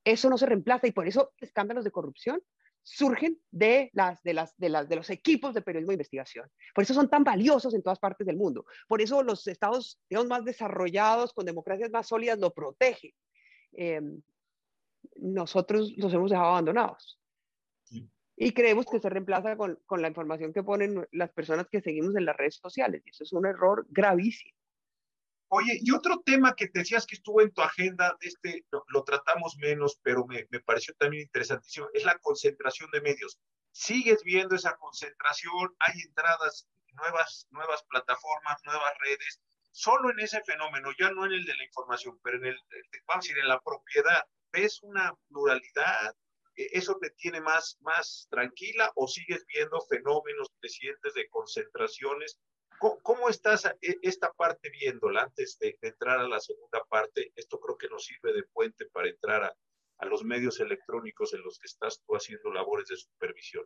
Eso 0.05 0.29
no 0.29 0.37
se 0.37 0.47
reemplaza 0.47 0.87
y 0.87 0.93
por 0.93 1.09
eso 1.09 1.33
escándalos 1.39 1.85
de 1.85 1.91
corrupción 1.91 2.43
surgen 2.85 3.41
de, 3.51 3.91
los 4.91 5.09
equipos 5.11 5.55
de 5.55 5.63
periodismo 5.63 5.91
de 5.91 5.95
investigación. 5.95 6.51
Por 6.75 6.85
eso 6.85 6.93
son 6.93 7.09
tan 7.09 7.25
valiosos 7.25 7.75
en 7.75 7.83
todas 7.83 7.99
partes 7.99 8.27
del 8.27 8.37
mundo. 8.37 8.67
Por 8.87 9.01
eso 9.01 9.23
los 9.23 9.47
estados 9.47 9.99
digamos, 10.09 10.29
más 10.29 10.45
desarrollados, 10.45 11.33
con 11.33 11.47
democracias 11.47 11.91
más 11.91 12.07
sólidas, 12.07 12.39
lo 12.39 12.53
protegen. 12.53 13.13
Em, 13.73 14.23
nosotros 15.17 15.95
los 15.97 16.13
hemos 16.13 16.31
dejado 16.31 16.51
abandonados. 16.51 17.19
Y 18.37 18.53
creemos 18.53 18.87
que 18.87 18.99
se 18.99 19.09
reemplaza 19.09 19.57
con, 19.57 19.79
con 19.87 20.03
la 20.03 20.09
información 20.09 20.53
que 20.53 20.63
ponen 20.63 21.07
las 21.13 21.31
personas 21.31 21.69
que 21.69 21.81
seguimos 21.81 22.17
en 22.17 22.25
las 22.25 22.37
redes 22.37 22.57
sociales. 22.57 23.03
Y 23.05 23.11
eso 23.11 23.25
es 23.25 23.33
un 23.33 23.47
error 23.47 23.87
gravísimo. 23.91 24.53
Oye, 25.49 25.79
y 25.81 25.93
otro 25.93 26.21
tema 26.25 26.57
que 26.57 26.67
te 26.67 26.81
decías 26.81 27.07
que 27.07 27.15
estuvo 27.15 27.41
en 27.41 27.53
tu 27.53 27.63
agenda, 27.63 28.17
este 28.21 28.67
lo, 28.89 29.05
tratamos 29.05 29.57
menos, 29.59 30.01
pero 30.03 30.27
me, 30.27 30.49
me, 30.51 30.59
pareció 30.59 30.95
también 30.95 31.23
interesantísimo, 31.23 31.87
es 31.93 32.05
la 32.05 32.19
concentración 32.19 32.91
de 32.91 33.01
medios. 33.01 33.39
¿Sigues 33.71 34.25
viendo 34.25 34.57
esa 34.57 34.77
concentración? 34.77 35.77
¿Hay 35.79 36.01
entradas, 36.01 36.67
nuevas, 36.95 37.47
nuevas 37.51 37.85
plataformas, 37.85 38.61
nuevas 38.65 38.95
redes? 38.99 39.41
Solo 39.71 40.11
en 40.11 40.21
ese 40.21 40.43
fenómeno, 40.43 40.91
ya 40.99 41.11
no 41.11 41.25
en 41.25 41.33
el 41.33 41.45
de 41.45 41.55
la 41.55 41.65
información, 41.65 42.19
pero 42.23 42.39
en 42.39 42.47
el, 42.47 42.59
vamos 43.07 43.25
a 43.25 43.29
decir, 43.29 43.39
en 43.39 43.49
la 43.49 43.61
propiedad, 43.61 44.25
¿ves 44.51 44.83
una 44.83 45.15
pluralidad? 45.29 46.17
¿E, 46.57 46.69
¿Eso 46.73 46.97
te 47.01 47.11
tiene 47.11 47.41
más, 47.41 47.79
más 47.81 48.27
tranquila 48.31 48.93
o 48.95 49.07
sigues 49.09 49.45
viendo 49.47 49.81
fenómenos 49.83 50.49
crecientes 50.61 51.15
de 51.15 51.29
concentraciones 51.29 52.39
¿Cómo, 52.79 53.29
estás 53.29 53.65
e, 53.81 53.97
esta 54.03 54.33
parte 54.33 54.71
viéndola 54.71 55.23
antes 55.23 55.59
de, 55.59 55.79
entrar 55.81 56.21
a 56.21 56.29
la 56.29 56.41
segunda 56.41 56.83
parte? 56.85 57.33
Esto 57.35 57.59
creo 57.61 57.79
que 57.79 57.89
nos 57.89 58.05
sirve 58.05 58.33
de 58.33 58.43
puente 58.45 58.87
para 58.87 59.09
entrar 59.09 59.45
a, 59.45 59.55
a 59.99 60.07
los 60.07 60.25
medios 60.25 60.61
electrónicos 60.61 61.33
en 61.35 61.43
los 61.43 61.59
que 61.59 61.67
estás 61.67 62.03
tú 62.05 62.15
haciendo 62.15 62.53
labores 62.53 62.89
de 62.89 62.97
supervisión. 62.97 63.65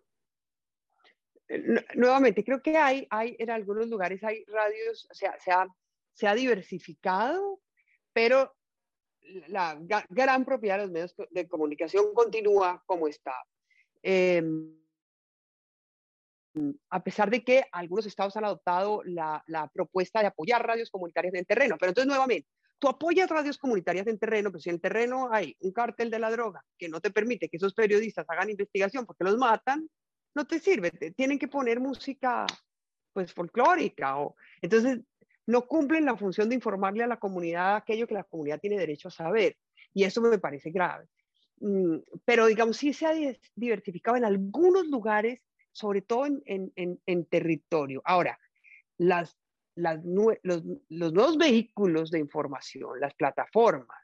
Eh, 1.49 1.85
nuevamente, 1.95 2.45
creo 2.45 2.63
que 2.63 2.77
hay, 2.77 3.07
hay 3.11 3.37
en 3.39 3.51
algunos 3.51 3.89
lugares 3.89 4.23
hay 4.23 4.45
radios, 4.47 5.09
o 5.11 5.15
sea, 5.15 5.39
se 5.41 5.51
ha, 5.51 5.67
se 6.13 6.27
ha 6.27 6.35
diversificado, 6.35 7.61
pero 8.13 8.57
la 9.49 9.79
gran 10.09 10.45
propiedad 10.45 10.77
de 10.77 10.83
los 10.85 10.91
medios 10.91 11.15
de 11.31 11.49
comunicación 11.49 12.13
continúa 12.15 12.83
como 12.87 13.09
está. 13.09 13.35
Mm, 16.59 16.71
a 16.91 17.03
pesar 17.03 17.31
de 17.31 17.45
que 17.45 17.65
algunos 17.73 18.07
estados 18.07 18.37
han 18.37 18.45
adoptado 18.45 19.03
la, 19.05 19.43
propuesta 19.73 20.21
de 20.21 20.27
apoyar 20.27 20.67
radios 20.67 20.91
comunitarias 20.91 21.35
en 21.35 21.45
terreno. 21.45 21.77
Pero 21.79 21.91
entonces, 21.91 22.09
nuevamente, 22.09 22.49
tú 22.79 22.89
apoyas 22.89 23.29
radios 23.29 23.59
comunitarias 23.59 24.07
en 24.07 24.19
terreno, 24.19 24.51
pero 24.51 24.61
si 24.61 24.71
en 24.71 24.81
terreno 24.81 25.29
hay 25.33 25.57
un 25.61 25.73
cártel 25.73 26.11
de 26.11 26.19
la 26.19 26.31
droga 26.31 26.65
que 26.79 26.89
no 26.89 27.01
te 27.01 27.11
permite 27.11 27.49
que 27.49 27.57
esos 27.57 27.75
periodistas 27.75 28.27
hagan 28.29 28.51
investigación 28.51 29.07
porque 29.07 29.25
los 29.25 29.37
matan, 29.37 29.89
no 30.35 30.47
te 30.47 30.59
sirve. 30.59 30.91
tienen 31.17 31.39
que 31.39 31.49
poner 31.49 31.81
música, 31.81 32.47
pues, 33.13 33.33
folclórica. 33.33 34.19
O, 34.19 34.37
entonces, 34.61 35.01
no 35.49 35.67
cumplen 35.67 36.05
la 36.05 36.15
función 36.15 36.51
de 36.51 36.57
informarle 36.57 37.05
a 37.05 37.07
la 37.07 37.19
comunidad 37.19 37.77
aquello 37.77 38.07
que 38.07 38.13
la 38.13 38.25
comunidad 38.25 38.61
tiene 38.61 38.77
derecho 38.79 39.09
a 39.09 39.11
saber. 39.11 39.57
Y 39.95 40.05
eso 40.05 40.21
me 40.21 40.39
parece 40.39 40.71
grave. 40.71 41.07
Mm, 41.61 41.97
pero, 42.27 42.47
digamos, 42.47 42.77
sí 42.77 42.93
se 42.93 43.07
ha 43.07 43.13
diversificado 43.55 44.19
en 44.19 44.27
algunos 44.27 44.87
lugares 44.89 45.41
sobre 45.73 46.03
todo 46.03 46.27
en, 46.27 47.27
territorio. 47.31 48.03
Ahora, 48.05 48.39
las, 48.99 49.39
los, 49.77 50.65
nuevos 50.91 51.39
vehículos 51.39 52.11
de 52.11 52.19
información, 52.19 53.01
las 53.01 53.15
plataformas, 53.15 53.99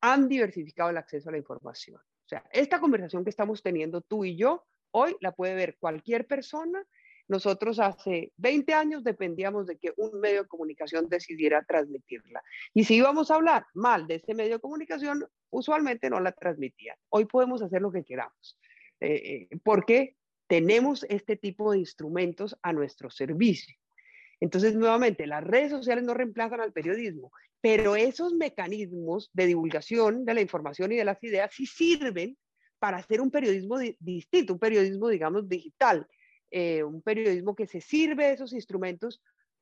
han 0.00 0.28
diversificado 0.28 0.90
el 0.90 0.98
acceso 0.98 1.28
a 1.28 1.32
la 1.32 1.38
información. 1.38 1.96
O 1.98 2.28
sea, 2.28 2.44
esta 2.52 2.78
conversación 2.78 3.24
que 3.24 3.30
estamos 3.30 3.62
teniendo 3.62 4.00
tú 4.00 4.24
y 4.24 4.36
yo, 4.36 4.64
hoy 4.92 5.16
la 5.20 5.32
puede 5.32 5.54
ver 5.54 5.76
cualquier 5.80 6.26
persona. 6.26 6.86
Nosotros 7.30 7.78
hace 7.78 8.32
20 8.36 8.74
años 8.74 9.04
dependíamos 9.04 9.66
de 9.66 9.78
que 9.78 9.92
un 9.96 10.20
medio 10.20 10.42
de 10.42 10.48
comunicación 10.48 11.08
decidiera 11.08 11.64
transmitirla. 11.64 12.42
Y 12.74 12.84
si 12.84 12.96
íbamos 12.96 13.30
a 13.30 13.36
hablar 13.36 13.66
mal 13.72 14.06
de 14.06 14.16
ese 14.16 14.34
medio 14.34 14.54
de 14.54 14.60
comunicación, 14.60 15.26
usualmente 15.48 16.10
no 16.10 16.20
la 16.20 16.32
transmitían. 16.32 16.96
Hoy 17.08 17.24
podemos 17.26 17.62
hacer 17.62 17.82
lo 17.82 17.92
que 17.92 18.04
queramos. 18.04 18.58
Eh, 19.00 19.48
eh, 19.50 19.58
¿Por 19.62 19.86
qué? 19.86 20.16
tenemos 20.50 21.06
este 21.08 21.36
tipo 21.36 21.70
de 21.70 21.78
instrumentos 21.78 22.58
a 22.60 22.72
nuestro 22.72 23.08
servicio. 23.08 23.76
Entonces, 24.40 24.74
nuevamente, 24.74 25.28
las 25.28 25.44
redes 25.44 25.70
sociales 25.70 26.02
no 26.02 26.12
reemplazan 26.12 26.60
al 26.60 26.72
periodismo, 26.72 27.30
pero 27.60 27.94
esos 27.94 28.34
mecanismos 28.34 29.30
de 29.32 29.46
divulgación 29.46 30.24
de 30.24 30.34
la 30.34 30.40
información 30.40 30.90
y 30.90 30.96
de 30.96 31.04
las 31.04 31.22
ideas 31.22 31.52
sí 31.54 31.66
sirven 31.66 32.36
para 32.80 32.96
hacer 32.96 33.20
un 33.20 33.30
periodismo 33.30 33.78
distinto, 34.00 34.54
un 34.54 34.58
periodismo, 34.58 35.06
digamos, 35.08 35.48
digital, 35.48 36.08
eh, 36.50 36.82
un 36.82 37.02
periodismo 37.02 37.54
que 37.54 37.66
se 37.66 37.80
sirve 37.80 38.26
de 38.26 38.32
esos 38.32 38.52
instrumentos 38.52 39.20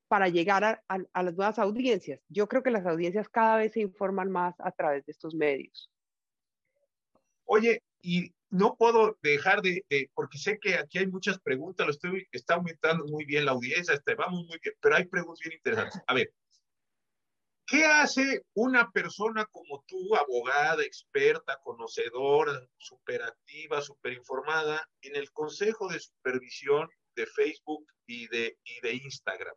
para 0.09 0.29
llegar 0.29 0.83
a, 0.88 1.22
las 1.22 1.35
nuevas 1.35 1.59
audiencias. 1.59 2.20
Yo 2.29 2.48
creo 2.48 2.62
que 2.62 2.70
las 2.70 2.87
audiencias 2.87 3.29
cada 3.29 3.57
vez 3.57 3.72
se 3.72 3.81
informan 3.81 4.31
más 4.31 4.55
a 4.59 4.72
través 4.72 5.05
de 5.05 5.12
estos 5.12 5.35
medios. 5.35 5.90
Oye, 7.44 7.83
y 8.01 8.33
no 8.51 8.77
puedo 8.77 9.18
dejar 9.22 9.61
de, 9.61 9.85
porque 10.14 10.38
sé 10.38 10.59
que 10.59 10.77
aquí 10.77 10.98
hay 10.98 11.07
muchas 11.07 11.38
preguntas, 11.38 11.87
lo 11.87 11.92
estoy, 11.92 12.27
está 12.33 12.55
aumentando 12.55 13.05
muy 13.07 13.27
bien 13.27 13.44
la 13.44 13.53
audiencia, 13.53 13.94
este, 13.94 14.14
vamos 14.14 14.46
muy 14.46 14.59
bien, 14.62 14.74
pero 14.81 14.96
hay 14.96 15.05
preguntas 15.05 15.40
bien 15.44 15.57
interesantes. 15.57 16.03
A 16.07 16.14
ver, 16.14 16.33
¿qué 17.68 17.85
hace 17.85 18.44
una 18.54 18.90
persona 18.90 19.46
como 19.46 19.85
tú, 19.87 20.16
abogada, 20.16 20.83
experta, 20.83 21.61
conocedora, 21.62 22.66
superactiva, 22.78 23.83
superinformada, 23.83 24.88
en 25.02 25.14
el 25.14 25.31
Consejo 25.33 25.88
de 25.88 26.00
Supervisión 26.00 26.88
de 27.14 27.26
Facebook 27.26 27.87
y 28.07 28.26
de, 28.28 28.59
y 28.64 28.81
de 28.81 28.94
Instagram? 28.94 29.54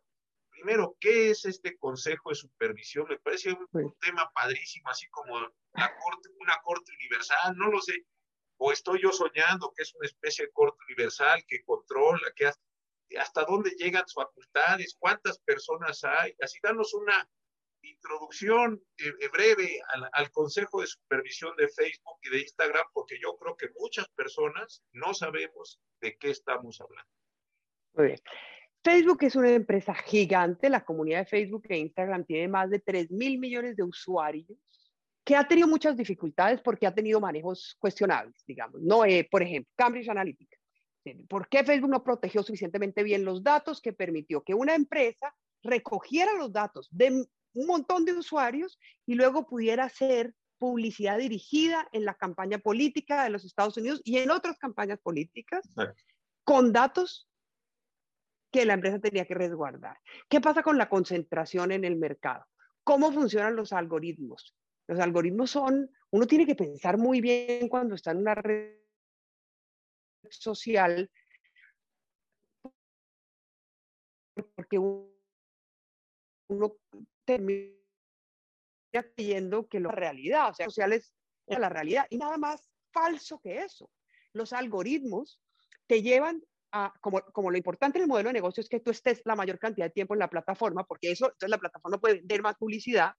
Primero, 0.50 0.96
¿qué 1.00 1.30
es 1.30 1.46
este 1.46 1.76
Consejo 1.78 2.28
de 2.28 2.36
Supervisión? 2.36 3.06
Me 3.08 3.18
parece 3.18 3.52
un, 3.52 3.66
un 3.72 3.94
tema 3.98 4.30
padrísimo, 4.32 4.90
así 4.90 5.08
como 5.08 5.40
la 5.40 5.96
corte, 5.98 6.28
una 6.38 6.56
corte 6.62 6.92
universal, 6.92 7.56
no 7.56 7.70
lo 7.70 7.80
sé 7.80 8.04
o 8.64 8.70
estoy 8.70 9.02
yo 9.02 9.10
soñando 9.10 9.72
que 9.74 9.82
es 9.82 9.92
una 9.96 10.06
especie 10.06 10.46
de 10.46 10.52
corte 10.52 10.78
universal 10.86 11.44
que 11.48 11.64
controla, 11.64 12.32
que 12.36 12.46
hasta, 13.18 13.44
dónde 13.44 13.70
llegan 13.70 14.06
sus 14.06 14.22
facultades, 14.22 14.96
cuántas 15.00 15.40
personas 15.40 16.04
hay. 16.04 16.32
Así 16.40 16.58
danos 16.62 16.94
una 16.94 17.28
introducción 17.82 18.82
eh, 18.98 19.12
eh, 19.20 19.28
breve 19.32 19.80
al, 20.12 20.30
Consejo 20.30 20.80
de 20.80 20.86
Supervisión 20.86 21.54
de 21.56 21.68
Facebook 21.68 22.18
y 22.22 22.30
de 22.30 22.40
Instagram, 22.40 22.84
porque 22.92 23.16
yo 23.22 23.36
creo 23.36 23.56
que 23.56 23.68
muchas 23.78 24.08
personas 24.10 24.82
no 24.92 25.14
sabemos 25.14 25.80
de 26.00 26.16
qué 26.16 26.30
estamos 26.30 26.80
hablando. 26.80 27.10
Muy 27.94 28.06
bien. 28.06 28.20
Facebook 28.84 29.18
es 29.22 29.36
una 29.36 29.50
empresa 29.50 29.94
gigante, 29.94 30.68
la 30.68 30.84
comunidad 30.84 31.20
de 31.20 31.26
Facebook 31.26 31.64
e 31.68 31.78
Instagram 31.78 32.24
tiene 32.24 32.48
más 32.48 32.70
de 32.70 32.80
3 32.80 33.10
mil 33.12 33.38
millones 33.38 33.76
de 33.76 33.84
usuarios 33.84 34.58
que 35.24 35.36
ha 35.36 35.46
tenido 35.46 35.68
muchas 35.68 35.96
dificultades 35.96 36.60
porque 36.60 36.86
ha 36.86 36.94
tenido 36.94 37.20
manejos 37.20 37.76
cuestionables, 37.78 38.42
digamos. 38.44 38.80
No, 38.82 39.04
eh, 39.04 39.28
por 39.30 39.42
ejemplo, 39.42 39.72
Cambridge 39.76 40.08
Analytica. 40.08 40.56
¿Por 41.28 41.48
qué 41.48 41.64
Facebook 41.64 41.90
no 41.90 42.04
protegió 42.04 42.42
suficientemente 42.42 43.02
bien 43.02 43.24
los 43.24 43.42
datos 43.42 43.80
que 43.80 43.92
permitió 43.92 44.42
que 44.42 44.54
una 44.54 44.74
empresa 44.74 45.34
recogiera 45.62 46.32
los 46.34 46.52
datos 46.52 46.88
de 46.90 47.24
un 47.54 47.66
montón 47.66 48.04
de 48.04 48.12
usuarios 48.12 48.78
y 49.06 49.14
luego 49.14 49.46
pudiera 49.46 49.84
hacer 49.84 50.34
publicidad 50.58 51.18
dirigida 51.18 51.88
en 51.92 52.04
la 52.04 52.14
campaña 52.14 52.58
política 52.58 53.24
de 53.24 53.30
los 53.30 53.44
Estados 53.44 53.76
Unidos 53.76 54.00
y 54.04 54.18
en 54.18 54.30
otras 54.30 54.58
campañas 54.58 55.00
políticas 55.00 55.68
con 56.44 56.72
datos 56.72 57.28
que 58.52 58.64
la 58.64 58.74
empresa 58.74 59.00
tenía 59.00 59.24
que 59.24 59.34
resguardar. 59.34 59.98
¿Qué 60.28 60.40
pasa 60.40 60.62
con 60.62 60.78
la 60.78 60.88
concentración 60.88 61.72
en 61.72 61.84
el 61.84 61.96
mercado? 61.96 62.46
¿Cómo 62.84 63.10
funcionan 63.10 63.56
los 63.56 63.72
algoritmos? 63.72 64.54
Los 64.86 65.00
algoritmos 65.00 65.50
son, 65.50 65.90
uno 66.10 66.26
tiene 66.26 66.46
que 66.46 66.54
pensar 66.54 66.98
muy 66.98 67.20
bien 67.20 67.68
cuando 67.68 67.94
está 67.94 68.10
en 68.10 68.18
una 68.18 68.34
red 68.34 68.76
social, 70.28 71.10
porque 74.54 74.78
uno 74.78 76.76
termina 77.24 77.72
creyendo 78.90 79.68
que 79.68 79.80
la 79.80 79.90
realidad, 79.90 80.50
o 80.50 80.54
sea, 80.54 80.66
sociales 80.66 81.14
es 81.46 81.58
la 81.58 81.68
realidad 81.68 82.06
y 82.10 82.18
nada 82.18 82.36
más 82.36 82.70
falso 82.92 83.40
que 83.40 83.58
eso. 83.58 83.90
los 84.34 84.52
algoritmos 84.52 85.40
te 85.86 86.02
llevan 86.02 86.42
a, 86.72 86.92
como, 87.00 87.20
como 87.32 87.50
lo 87.50 87.56
importante 87.58 87.98
en 87.98 88.04
el 88.04 88.08
modelo 88.08 88.30
de 88.30 88.34
negocio 88.34 88.62
es 88.62 88.68
que 88.68 88.80
tú 88.80 88.90
estés 88.90 89.20
la 89.24 89.36
mayor 89.36 89.58
cantidad 89.58 89.86
de 89.86 89.92
tiempo 89.92 90.14
en 90.14 90.20
la 90.20 90.30
plataforma, 90.30 90.84
porque 90.84 91.10
eso, 91.10 91.26
entonces 91.26 91.50
la 91.50 91.58
plataforma 91.58 91.98
puede 91.98 92.16
vender 92.16 92.42
más 92.42 92.56
publicidad, 92.56 93.12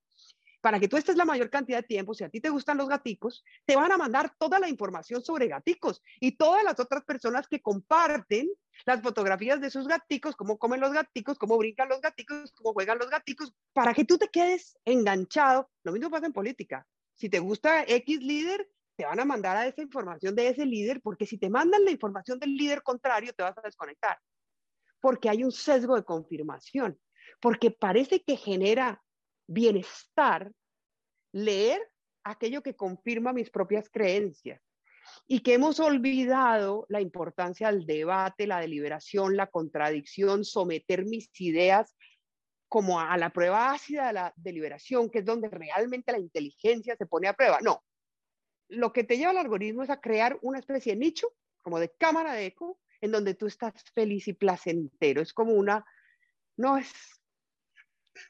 para 0.63 0.79
que 0.79 0.87
tú 0.87 0.95
estés 0.95 1.17
la 1.17 1.25
mayor 1.25 1.49
cantidad 1.49 1.79
de 1.79 1.87
tiempo, 1.87 2.13
si 2.13 2.23
a 2.23 2.29
ti 2.29 2.39
te 2.39 2.49
gustan 2.49 2.77
los 2.77 2.87
gaticos, 2.87 3.43
te 3.65 3.75
van 3.75 3.91
a 3.91 3.97
mandar 3.97 4.33
toda 4.39 4.59
la 4.59 4.69
información 4.69 5.21
sobre 5.21 5.49
gaticos 5.49 6.01
y 6.21 6.37
todas 6.37 6.63
las 6.63 6.79
otras 6.79 7.03
personas 7.03 7.49
que 7.49 7.61
comparten 7.61 8.49
las 8.85 9.01
fotografías 9.01 9.59
de 9.59 9.69
sus 9.69 9.89
gaticos, 9.89 10.37
cómo 10.37 10.57
comen 10.57 10.79
los 10.79 10.93
gaticos, 10.93 11.37
cómo 11.37 11.57
brincan 11.57 11.89
los 11.89 11.99
gaticos, 11.99 12.53
cómo 12.53 12.71
juegan 12.71 12.97
los 12.97 13.09
gaticos, 13.09 13.53
para 13.73 13.93
que 13.93 14.05
tú 14.05 14.17
te 14.17 14.29
quedes 14.29 14.77
enganchado. 14.85 15.69
Lo 15.83 15.91
mismo 15.91 16.09
pasa 16.09 16.27
en 16.27 16.33
política. 16.33 16.87
Si 17.13 17.27
te 17.27 17.39
gusta 17.39 17.83
X 17.83 18.23
líder, 18.23 18.65
te 18.95 19.03
van 19.03 19.19
a 19.19 19.25
mandar 19.25 19.57
a 19.57 19.67
esa 19.67 19.81
información 19.81 20.33
de 20.33 20.47
ese 20.47 20.65
líder, 20.65 21.01
porque 21.01 21.25
si 21.25 21.37
te 21.37 21.49
mandan 21.49 21.83
la 21.83 21.91
información 21.91 22.39
del 22.39 22.55
líder 22.55 22.83
contrario, 22.83 23.33
te 23.33 23.43
vas 23.43 23.57
a 23.57 23.61
desconectar. 23.61 24.17
Porque 25.01 25.27
hay 25.27 25.43
un 25.43 25.51
sesgo 25.51 25.97
de 25.97 26.05
confirmación, 26.05 26.97
porque 27.41 27.69
parece 27.69 28.23
que 28.23 28.37
genera 28.37 29.03
bienestar 29.47 30.51
leer 31.31 31.81
aquello 32.23 32.61
que 32.61 32.75
confirma 32.75 33.33
mis 33.33 33.49
propias 33.49 33.89
creencias 33.89 34.61
y 35.27 35.41
que 35.41 35.55
hemos 35.55 35.79
olvidado 35.79 36.85
la 36.89 37.01
importancia 37.01 37.71
del 37.71 37.85
debate, 37.85 38.47
la 38.47 38.59
deliberación, 38.59 39.35
la 39.35 39.47
contradicción, 39.47 40.45
someter 40.45 41.05
mis 41.05 41.29
ideas 41.41 41.95
como 42.69 42.99
a 42.99 43.15
la 43.17 43.29
prueba 43.29 43.71
ácida 43.71 44.07
de 44.07 44.13
la 44.13 44.33
deliberación, 44.35 45.09
que 45.09 45.19
es 45.19 45.25
donde 45.25 45.49
realmente 45.49 46.11
la 46.11 46.19
inteligencia 46.19 46.95
se 46.95 47.05
pone 47.05 47.27
a 47.27 47.33
prueba. 47.33 47.59
No, 47.61 47.83
lo 48.69 48.91
que 48.91 49.03
te 49.03 49.17
lleva 49.17 49.31
al 49.31 49.37
algoritmo 49.37 49.83
es 49.83 49.89
a 49.89 50.01
crear 50.01 50.39
una 50.41 50.59
especie 50.59 50.93
de 50.93 50.99
nicho, 50.99 51.27
como 51.61 51.79
de 51.79 51.91
cámara 51.91 52.33
de 52.33 52.47
eco, 52.47 52.79
en 53.01 53.11
donde 53.11 53.35
tú 53.35 53.47
estás 53.47 53.73
feliz 53.93 54.27
y 54.27 54.33
placentero. 54.33 55.21
Es 55.21 55.33
como 55.33 55.53
una, 55.53 55.85
no 56.57 56.77
es, 56.77 56.91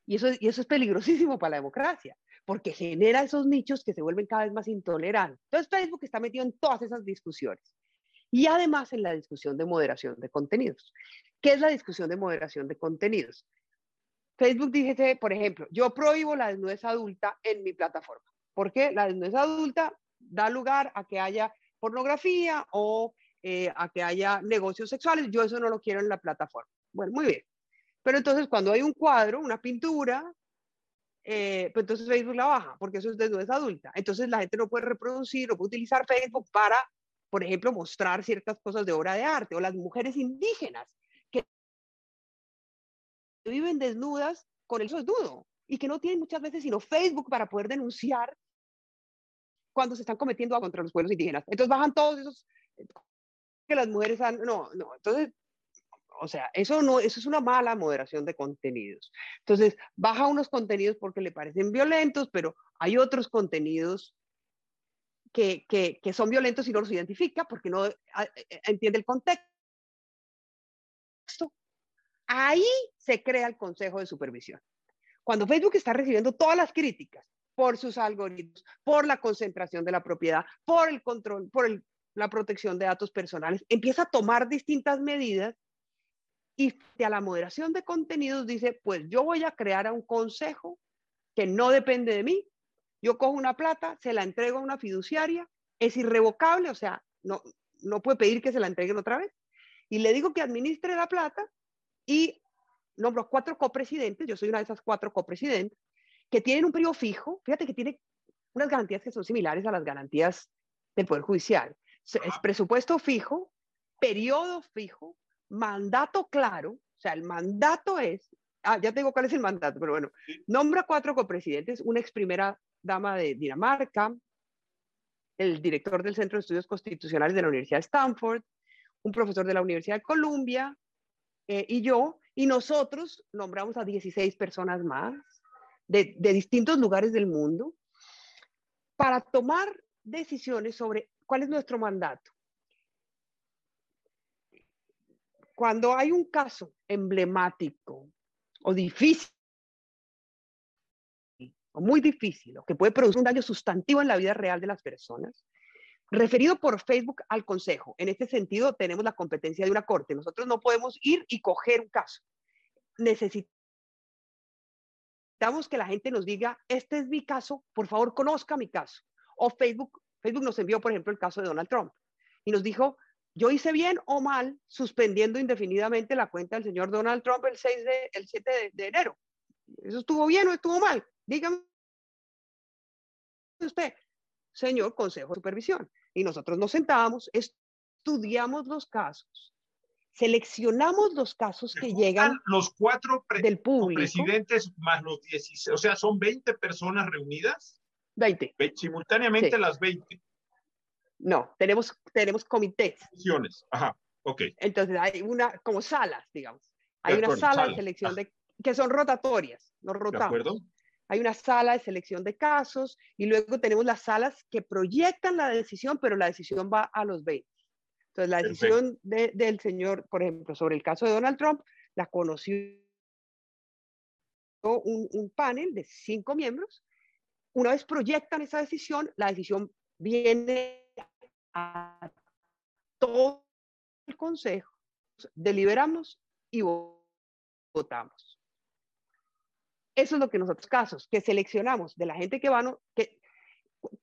y 0.06 0.16
eso, 0.16 0.28
y 0.40 0.48
eso 0.48 0.62
es 0.62 0.68
peligrosísimo 0.68 1.38
para 1.40 1.52
la 1.52 1.58
democracia, 1.58 2.18
porque 2.46 2.72
genera 2.72 3.24
esos 3.24 3.46
nichos 3.46 3.84
que 3.84 3.94
se 3.94 4.02
vuelven 4.02 4.26
cada 4.26 4.44
vez 4.44 4.54
más 4.54 4.68
intolerantes. 4.68 5.40
Entonces 5.52 5.70
Facebook 5.70 6.00
está 6.04 6.20
metido 6.20 6.44
en 6.44 6.54
todas 6.54 6.82
esas 6.82 7.04
discusiones. 7.06 7.76
Y 8.32 8.48
además 8.48 8.92
en 8.94 9.04
la 9.04 9.14
discusión 9.14 9.58
de 9.58 9.66
moderación 9.66 10.20
de 10.20 10.30
contenidos. 10.30 10.92
¿Qué 11.40 11.54
es 11.54 11.60
la 11.60 11.70
discusión 11.70 12.10
de 12.10 12.16
moderación 12.16 12.68
de 12.68 12.78
contenidos? 12.78 13.46
Facebook 14.38 14.72
dice, 14.72 15.18
por 15.20 15.34
ejemplo, 15.34 15.68
yo 15.72 15.94
prohíbo 15.94 16.36
la 16.36 16.48
desnudez 16.48 16.84
adulta 16.84 17.38
en 17.44 17.64
mi 17.64 17.74
plataforma. 17.74 18.26
porque 18.54 18.92
La 18.92 19.06
desnudez 19.06 19.36
adulta 19.36 19.94
da 20.20 20.50
lugar 20.50 20.92
a 20.96 21.06
que 21.06 21.20
haya 21.20 21.54
pornografía 21.80 22.66
o 22.72 23.14
eh, 23.42 23.72
a 23.76 23.90
que 23.90 24.02
haya 24.02 24.42
negocios 24.42 24.90
sexuales. 24.90 25.28
Yo 25.30 25.44
eso 25.44 25.60
no 25.60 25.70
lo 25.70 25.82
quiero 25.82 26.00
en 26.00 26.10
la 26.10 26.18
plataforma. 26.18 26.72
Bueno, 26.94 27.12
muy 27.12 27.26
bien. 27.26 27.42
Pero 28.04 28.18
entonces 28.18 28.48
cuando 28.48 28.72
hay 28.72 28.82
un 28.82 28.94
cuadro, 28.94 29.40
una 29.40 29.62
pintura, 29.62 30.32
eh, 31.24 31.72
pues 31.74 31.84
entonces 31.84 32.08
Facebook 32.08 32.36
la 32.36 32.46
baja, 32.46 32.76
porque 32.78 32.98
eso 32.98 33.10
es 33.10 33.18
desnudez 33.18 33.50
adulta. 33.50 33.92
Entonces 33.96 34.28
la 34.30 34.40
gente 34.40 34.58
no 34.58 34.68
puede 34.68 34.86
reproducir 34.86 35.52
o 35.52 35.58
puede 35.58 35.68
utilizar 35.68 36.06
Facebook 36.06 36.48
para, 36.52 36.78
por 37.30 37.44
ejemplo, 37.44 37.72
mostrar 37.72 38.24
ciertas 38.24 38.60
cosas 38.62 38.86
de 38.86 38.92
obra 38.92 39.14
de 39.14 39.24
arte 39.24 39.56
o 39.56 39.62
las 39.62 39.74
mujeres 39.74 40.18
indígenas 40.18 40.86
que 41.32 41.46
viven 43.46 43.80
desnudas 43.80 44.46
con 44.68 44.82
el 44.82 44.90
desnudo 44.90 45.48
y 45.68 45.78
que 45.78 45.88
no 45.88 46.00
tienen 46.00 46.20
muchas 46.20 46.42
veces 46.42 46.64
sino 46.64 46.80
Facebook 46.80 47.30
para 47.30 47.48
poder 47.48 47.70
denunciar 47.70 48.36
cuando 49.74 49.96
se 49.96 50.04
están 50.04 50.18
cometiendo 50.18 50.60
contra 50.60 50.84
los 50.84 50.92
pueblos 50.92 51.12
indígenas. 51.12 51.44
Entonces 51.48 51.70
bajan 51.70 51.94
todos 51.94 52.20
esos 52.20 52.46
que 53.68 53.76
las 53.76 53.88
mujeres 53.88 54.22
han, 54.22 54.40
no, 54.40 54.70
no, 54.76 54.94
entonces, 54.96 55.34
o 56.22 56.28
sea, 56.28 56.50
eso 56.54 56.82
no, 56.82 57.00
eso 57.00 57.20
es 57.20 57.26
una 57.26 57.40
mala 57.40 57.76
moderación 57.76 58.26
de 58.26 58.36
contenidos. 58.36 59.12
Entonces, 59.40 59.78
baja 59.96 60.28
unos 60.28 60.50
contenidos 60.50 60.98
porque 60.98 61.22
le 61.22 61.32
parecen 61.32 61.72
violentos, 61.72 62.30
pero 62.32 62.56
hay 62.80 62.98
otros 62.98 63.28
contenidos 63.28 64.16
que, 65.32 65.66
que, 65.68 66.00
que 66.02 66.14
son 66.14 66.30
violentos 66.30 66.68
y 66.68 66.72
no 66.72 66.80
los 66.80 66.92
identifica 66.92 67.46
porque 67.46 67.70
no 67.70 67.84
ah, 67.84 68.24
eh, 68.24 68.46
eh, 68.50 68.62
entiende 68.66 69.00
el 69.00 69.06
contexto. 69.06 69.44
Ahí 72.28 72.66
se 72.98 73.22
crea 73.22 73.48
el 73.48 73.58
Consejo 73.58 74.00
de 74.00 74.06
Supervisión. 74.06 74.62
Cuando 75.24 75.48
Facebook 75.48 75.76
está 75.76 75.94
recibiendo 75.94 76.34
todas 76.34 76.58
las 76.58 76.72
críticas 76.72 77.26
por 77.56 77.78
sus 77.78 77.98
algoritmos, 77.98 78.64
por 78.84 79.06
la 79.06 79.20
concentración 79.20 79.86
de 79.86 79.92
la 79.92 80.04
propiedad, 80.04 80.46
por 80.66 80.90
el 80.90 81.02
control, 81.02 81.50
por 81.50 81.84
la 82.16 82.30
protección 82.30 82.78
de 82.78 82.86
datos 82.86 83.12
personales, 83.12 83.66
empieza 83.70 84.04
a 84.04 84.10
tomar 84.10 84.48
distintas 84.48 85.00
medidas 85.00 85.56
y 86.56 86.74
a 87.04 87.10
la 87.10 87.22
moderación 87.22 87.74
de 87.74 87.84
contenidos 87.84 88.46
dice, 88.46 88.80
pues 88.84 89.04
yo 89.08 89.24
voy 89.24 89.44
a 89.44 89.52
crear 89.52 89.88
a 89.88 89.94
un 89.94 90.02
consejo 90.02 90.80
que 91.36 91.48
no 91.48 91.70
depende 91.70 92.16
de 92.16 92.24
mí, 92.24 92.48
yo 93.02 93.18
cojo 93.18 93.32
una 93.32 93.56
plata, 93.56 93.98
se 94.02 94.14
la 94.14 94.24
entrego 94.24 94.60
a 94.60 94.62
una 94.62 94.78
fiduciaria, 94.78 95.50
es 95.80 95.98
irrevocable, 95.98 96.70
o 96.70 96.76
sea, 96.76 97.04
no, 97.24 97.42
no 97.82 98.02
puede 98.02 98.18
pedir 98.18 98.42
que 98.42 98.52
se 98.52 98.60
la 98.60 98.68
entreguen 98.68 98.98
otra 98.98 99.18
vez, 99.18 99.34
y 99.90 100.00
le 100.00 100.14
digo 100.14 100.34
que 100.34 100.42
administre 100.42 100.96
la 100.96 101.08
plata 101.08 101.46
y 102.06 102.42
nombro 102.98 103.30
cuatro 103.30 103.58
copresidentes, 103.58 104.28
yo 104.28 104.38
soy 104.38 104.50
una 104.50 104.60
de 104.60 104.66
esas 104.66 104.82
cuatro 104.82 105.12
copresidentes, 105.12 105.78
que 106.30 106.42
tienen 106.42 106.66
un 106.66 106.72
periodo 106.72 106.94
fijo, 106.94 107.42
fíjate 107.44 107.66
que 107.66 107.74
tiene 107.74 108.00
unas 108.54 108.70
garantías 108.70 109.02
que 109.02 109.12
son 109.12 109.24
similares 109.24 109.66
a 109.66 109.72
las 109.72 109.84
garantías 109.84 110.50
del 110.96 111.08
Poder 111.08 111.24
Judicial. 111.24 111.76
Es 112.04 112.38
presupuesto 112.42 113.00
fijo, 113.00 113.52
periodo 114.00 114.62
fijo, 114.74 115.18
mandato 115.54 116.28
claro, 116.28 116.72
o 116.72 117.00
sea, 117.00 117.14
el 117.14 117.24
mandato 117.24 118.00
es, 118.00 118.36
ah, 118.64 118.80
ya 118.82 118.92
tengo 118.92 119.12
cuál 119.12 119.26
es 119.26 119.34
el 119.34 119.40
mandato, 119.40 119.80
pero 119.80 119.94
bueno, 119.94 120.12
nombra 120.48 120.84
cuatro 120.84 121.16
copresidentes, 121.16 121.82
una 121.82 122.00
ex 122.00 122.12
primera 122.12 122.60
dama 122.82 123.16
de 123.16 123.36
Dinamarca, 123.36 124.14
el 125.38 125.62
director 125.62 126.04
del 126.04 126.16
Centro 126.16 126.38
de 126.38 126.42
Estudios 126.42 126.68
Constitucionales 126.68 127.36
de 127.36 127.42
la 127.42 127.48
Universidad 127.48 127.78
de 127.78 127.86
Stanford, 127.86 128.42
un 129.04 129.12
profesor 129.12 129.46
de 129.46 129.54
la 129.54 129.62
Universidad 129.62 129.98
de 129.98 130.04
Columbia 130.04 130.76
eh, 131.48 131.66
y 131.68 131.82
yo, 131.82 132.20
y 132.36 132.46
nosotros 132.46 133.24
nombramos 133.32 133.78
a 133.78 133.84
16 133.84 134.36
personas 134.36 134.84
más 134.84 135.14
de, 135.88 136.16
distintos 136.20 136.78
lugares 136.78 137.12
del 137.14 137.28
mundo 137.28 137.74
para 138.96 139.22
tomar 139.22 139.68
decisiones 140.04 140.76
sobre 140.76 141.10
cuál 141.26 141.44
es 141.44 141.50
nuestro 141.50 141.78
mandato. 141.78 142.32
Cuando 145.56 145.96
hay 145.96 146.12
un 146.12 146.26
caso 146.26 146.74
emblemático 146.88 148.10
o 148.64 148.74
difícil, 148.74 149.30
o 151.74 151.82
muy 151.82 152.02
difícil, 152.02 152.58
o 152.58 152.66
que 152.66 152.76
puede 152.76 152.92
producir 152.92 153.18
un 153.20 153.26
daño 153.26 153.42
sustantivo 153.42 154.02
en 154.02 154.08
la 154.08 154.18
vida 154.18 154.34
real 154.34 154.62
de 154.62 154.68
las 154.68 154.82
personas, 154.82 155.46
referido 156.10 156.58
por 156.58 156.80
Facebook 156.80 157.24
al 157.30 157.46
Consejo. 157.46 157.96
En 157.98 158.10
este 158.10 158.28
sentido, 158.28 158.74
tenemos 158.74 159.04
la 159.04 159.14
competencia 159.14 159.66
de 159.66 159.72
una 159.72 159.86
corte. 159.86 160.16
Nosotros 160.16 160.48
no 160.48 160.60
podemos 160.60 160.98
ir 161.02 161.26
y 161.28 161.42
coger 161.42 161.82
un 161.82 161.90
caso. 161.90 162.22
Necesitamos 162.98 163.50
que 165.70 165.78
la 165.78 165.88
gente 165.88 166.12
nos 166.12 166.26
diga, 166.26 166.60
este 166.68 167.00
es 167.00 167.08
mi 167.08 167.26
caso, 167.26 167.64
por 167.74 167.88
favor 167.88 168.14
conozca 168.14 168.56
mi 168.56 168.70
caso. 168.70 169.02
O 169.36 169.50
Facebook, 169.50 170.02
Facebook 170.22 170.44
nos 170.44 170.60
envió, 170.60 170.80
por 170.80 170.92
ejemplo, 170.92 171.12
el 171.12 171.20
caso 171.20 171.42
de 171.42 171.48
Donald 171.48 171.68
Trump 171.68 171.92
y 172.46 172.52
nos 172.52 172.64
dijo, 172.64 172.98
yo 173.36 173.52
hice 173.52 173.72
bien 173.72 174.00
o 174.06 174.22
mal 174.22 174.60
suspendiendo 174.68 175.40
indefinidamente 175.40 176.16
la 176.16 176.30
cuenta 176.30 176.56
del 176.56 176.64
señor 176.64 176.92
Donald 176.92 177.24
Trump 177.24 177.46
el, 177.46 177.58
6 177.58 177.86
de, 177.86 178.10
el 178.14 178.28
7 178.28 178.52
de, 178.52 178.72
de 178.74 178.88
enero. 178.88 179.18
¿Eso 179.78 180.00
estuvo 180.00 180.26
bien 180.26 180.48
o 180.48 180.54
estuvo 180.54 180.80
mal? 180.80 181.06
Dígame 181.26 181.62
usted, 183.60 183.94
señor 184.52 184.94
Consejo 184.94 185.30
de 185.30 185.36
Supervisión. 185.36 185.90
Y 186.14 186.24
nosotros 186.24 186.58
nos 186.58 186.72
sentamos, 186.72 187.30
estudiamos 187.34 188.68
los 188.68 188.86
casos 188.86 189.54
seleccionamos 190.14 191.14
los 191.14 191.34
casos 191.34 191.74
que 191.74 191.94
llegan 191.94 192.40
los 192.46 192.70
cuatro 192.70 193.26
del 193.42 193.60
público. 193.60 194.00
presidentes 194.00 194.72
más 194.78 195.02
los 195.04 195.22
16, 195.22 195.74
o 195.74 195.78
sea, 195.78 195.96
son 195.96 196.20
20 196.20 196.54
personas 196.56 197.10
reunidas. 197.10 197.82
20. 198.16 198.56
Simultáneamente 198.76 199.58
las 199.58 199.80
20. 199.80 200.22
No, 201.24 201.56
tenemos, 201.58 201.98
tenemos 202.12 202.44
comités. 202.44 203.00
Ajá, 203.72 203.98
ok. 204.24 204.42
Entonces 204.58 204.98
hay 205.00 205.22
una, 205.22 205.58
como 205.60 205.82
salas, 205.82 206.26
digamos. 206.34 206.70
Hay 207.02 207.16
una 207.16 207.36
sala 207.36 207.68
de 207.68 207.76
selección 207.76 208.16
de, 208.16 208.34
que 208.62 208.76
son 208.76 208.90
rotatorias, 208.90 209.74
nos 209.82 209.96
rotamos. 209.96 210.32
¿De 210.32 210.42
acuerdo? 210.42 210.60
Hay 211.08 211.20
una 211.20 211.34
sala 211.34 211.74
de 211.74 211.80
selección 211.80 212.24
de 212.24 212.38
casos 212.38 212.98
y 213.18 213.26
luego 213.26 213.60
tenemos 213.60 213.86
las 213.86 214.02
salas 214.02 214.46
que 214.50 214.62
proyectan 214.62 215.38
la 215.38 215.50
decisión, 215.50 215.98
pero 216.02 216.16
la 216.16 216.28
decisión 216.28 216.70
va 216.74 216.84
a 216.84 217.06
los 217.06 217.24
20. 217.24 217.48
Entonces, 218.10 218.30
la 218.30 218.42
decisión 218.42 219.00
del 219.02 219.60
señor, 219.60 220.08
por 220.08 220.22
ejemplo, 220.24 220.56
sobre 220.56 220.76
el 220.76 220.84
caso 220.84 221.06
de 221.06 221.14
Donald 221.14 221.38
Trump, 221.38 221.62
la 221.96 222.06
conoció 222.06 222.56
un, 224.62 225.10
un 225.12 225.30
panel 225.32 225.74
de 225.74 225.84
cinco 225.84 226.36
miembros. 226.36 226.86
Una 227.54 227.72
vez 227.72 227.84
proyectan 227.84 228.42
esa 228.42 228.60
decisión, 228.60 229.12
la 229.18 229.28
decisión 229.28 229.72
viene 229.98 230.83
a 231.54 232.12
todo 233.00 233.46
el 234.08 234.18
consejo 234.18 234.74
deliberamos 235.36 236.20
y 236.52 236.62
votamos. 237.74 238.40
Eso 239.96 240.16
es 240.16 240.20
lo 240.20 240.30
que 240.30 240.40
nosotros 240.40 240.68
casos, 240.68 241.08
que 241.08 241.22
seleccionamos 241.22 241.96
de 241.96 242.06
la 242.08 242.16
gente 242.16 242.40
que 242.40 242.50
van, 242.50 242.76
que, 242.96 243.20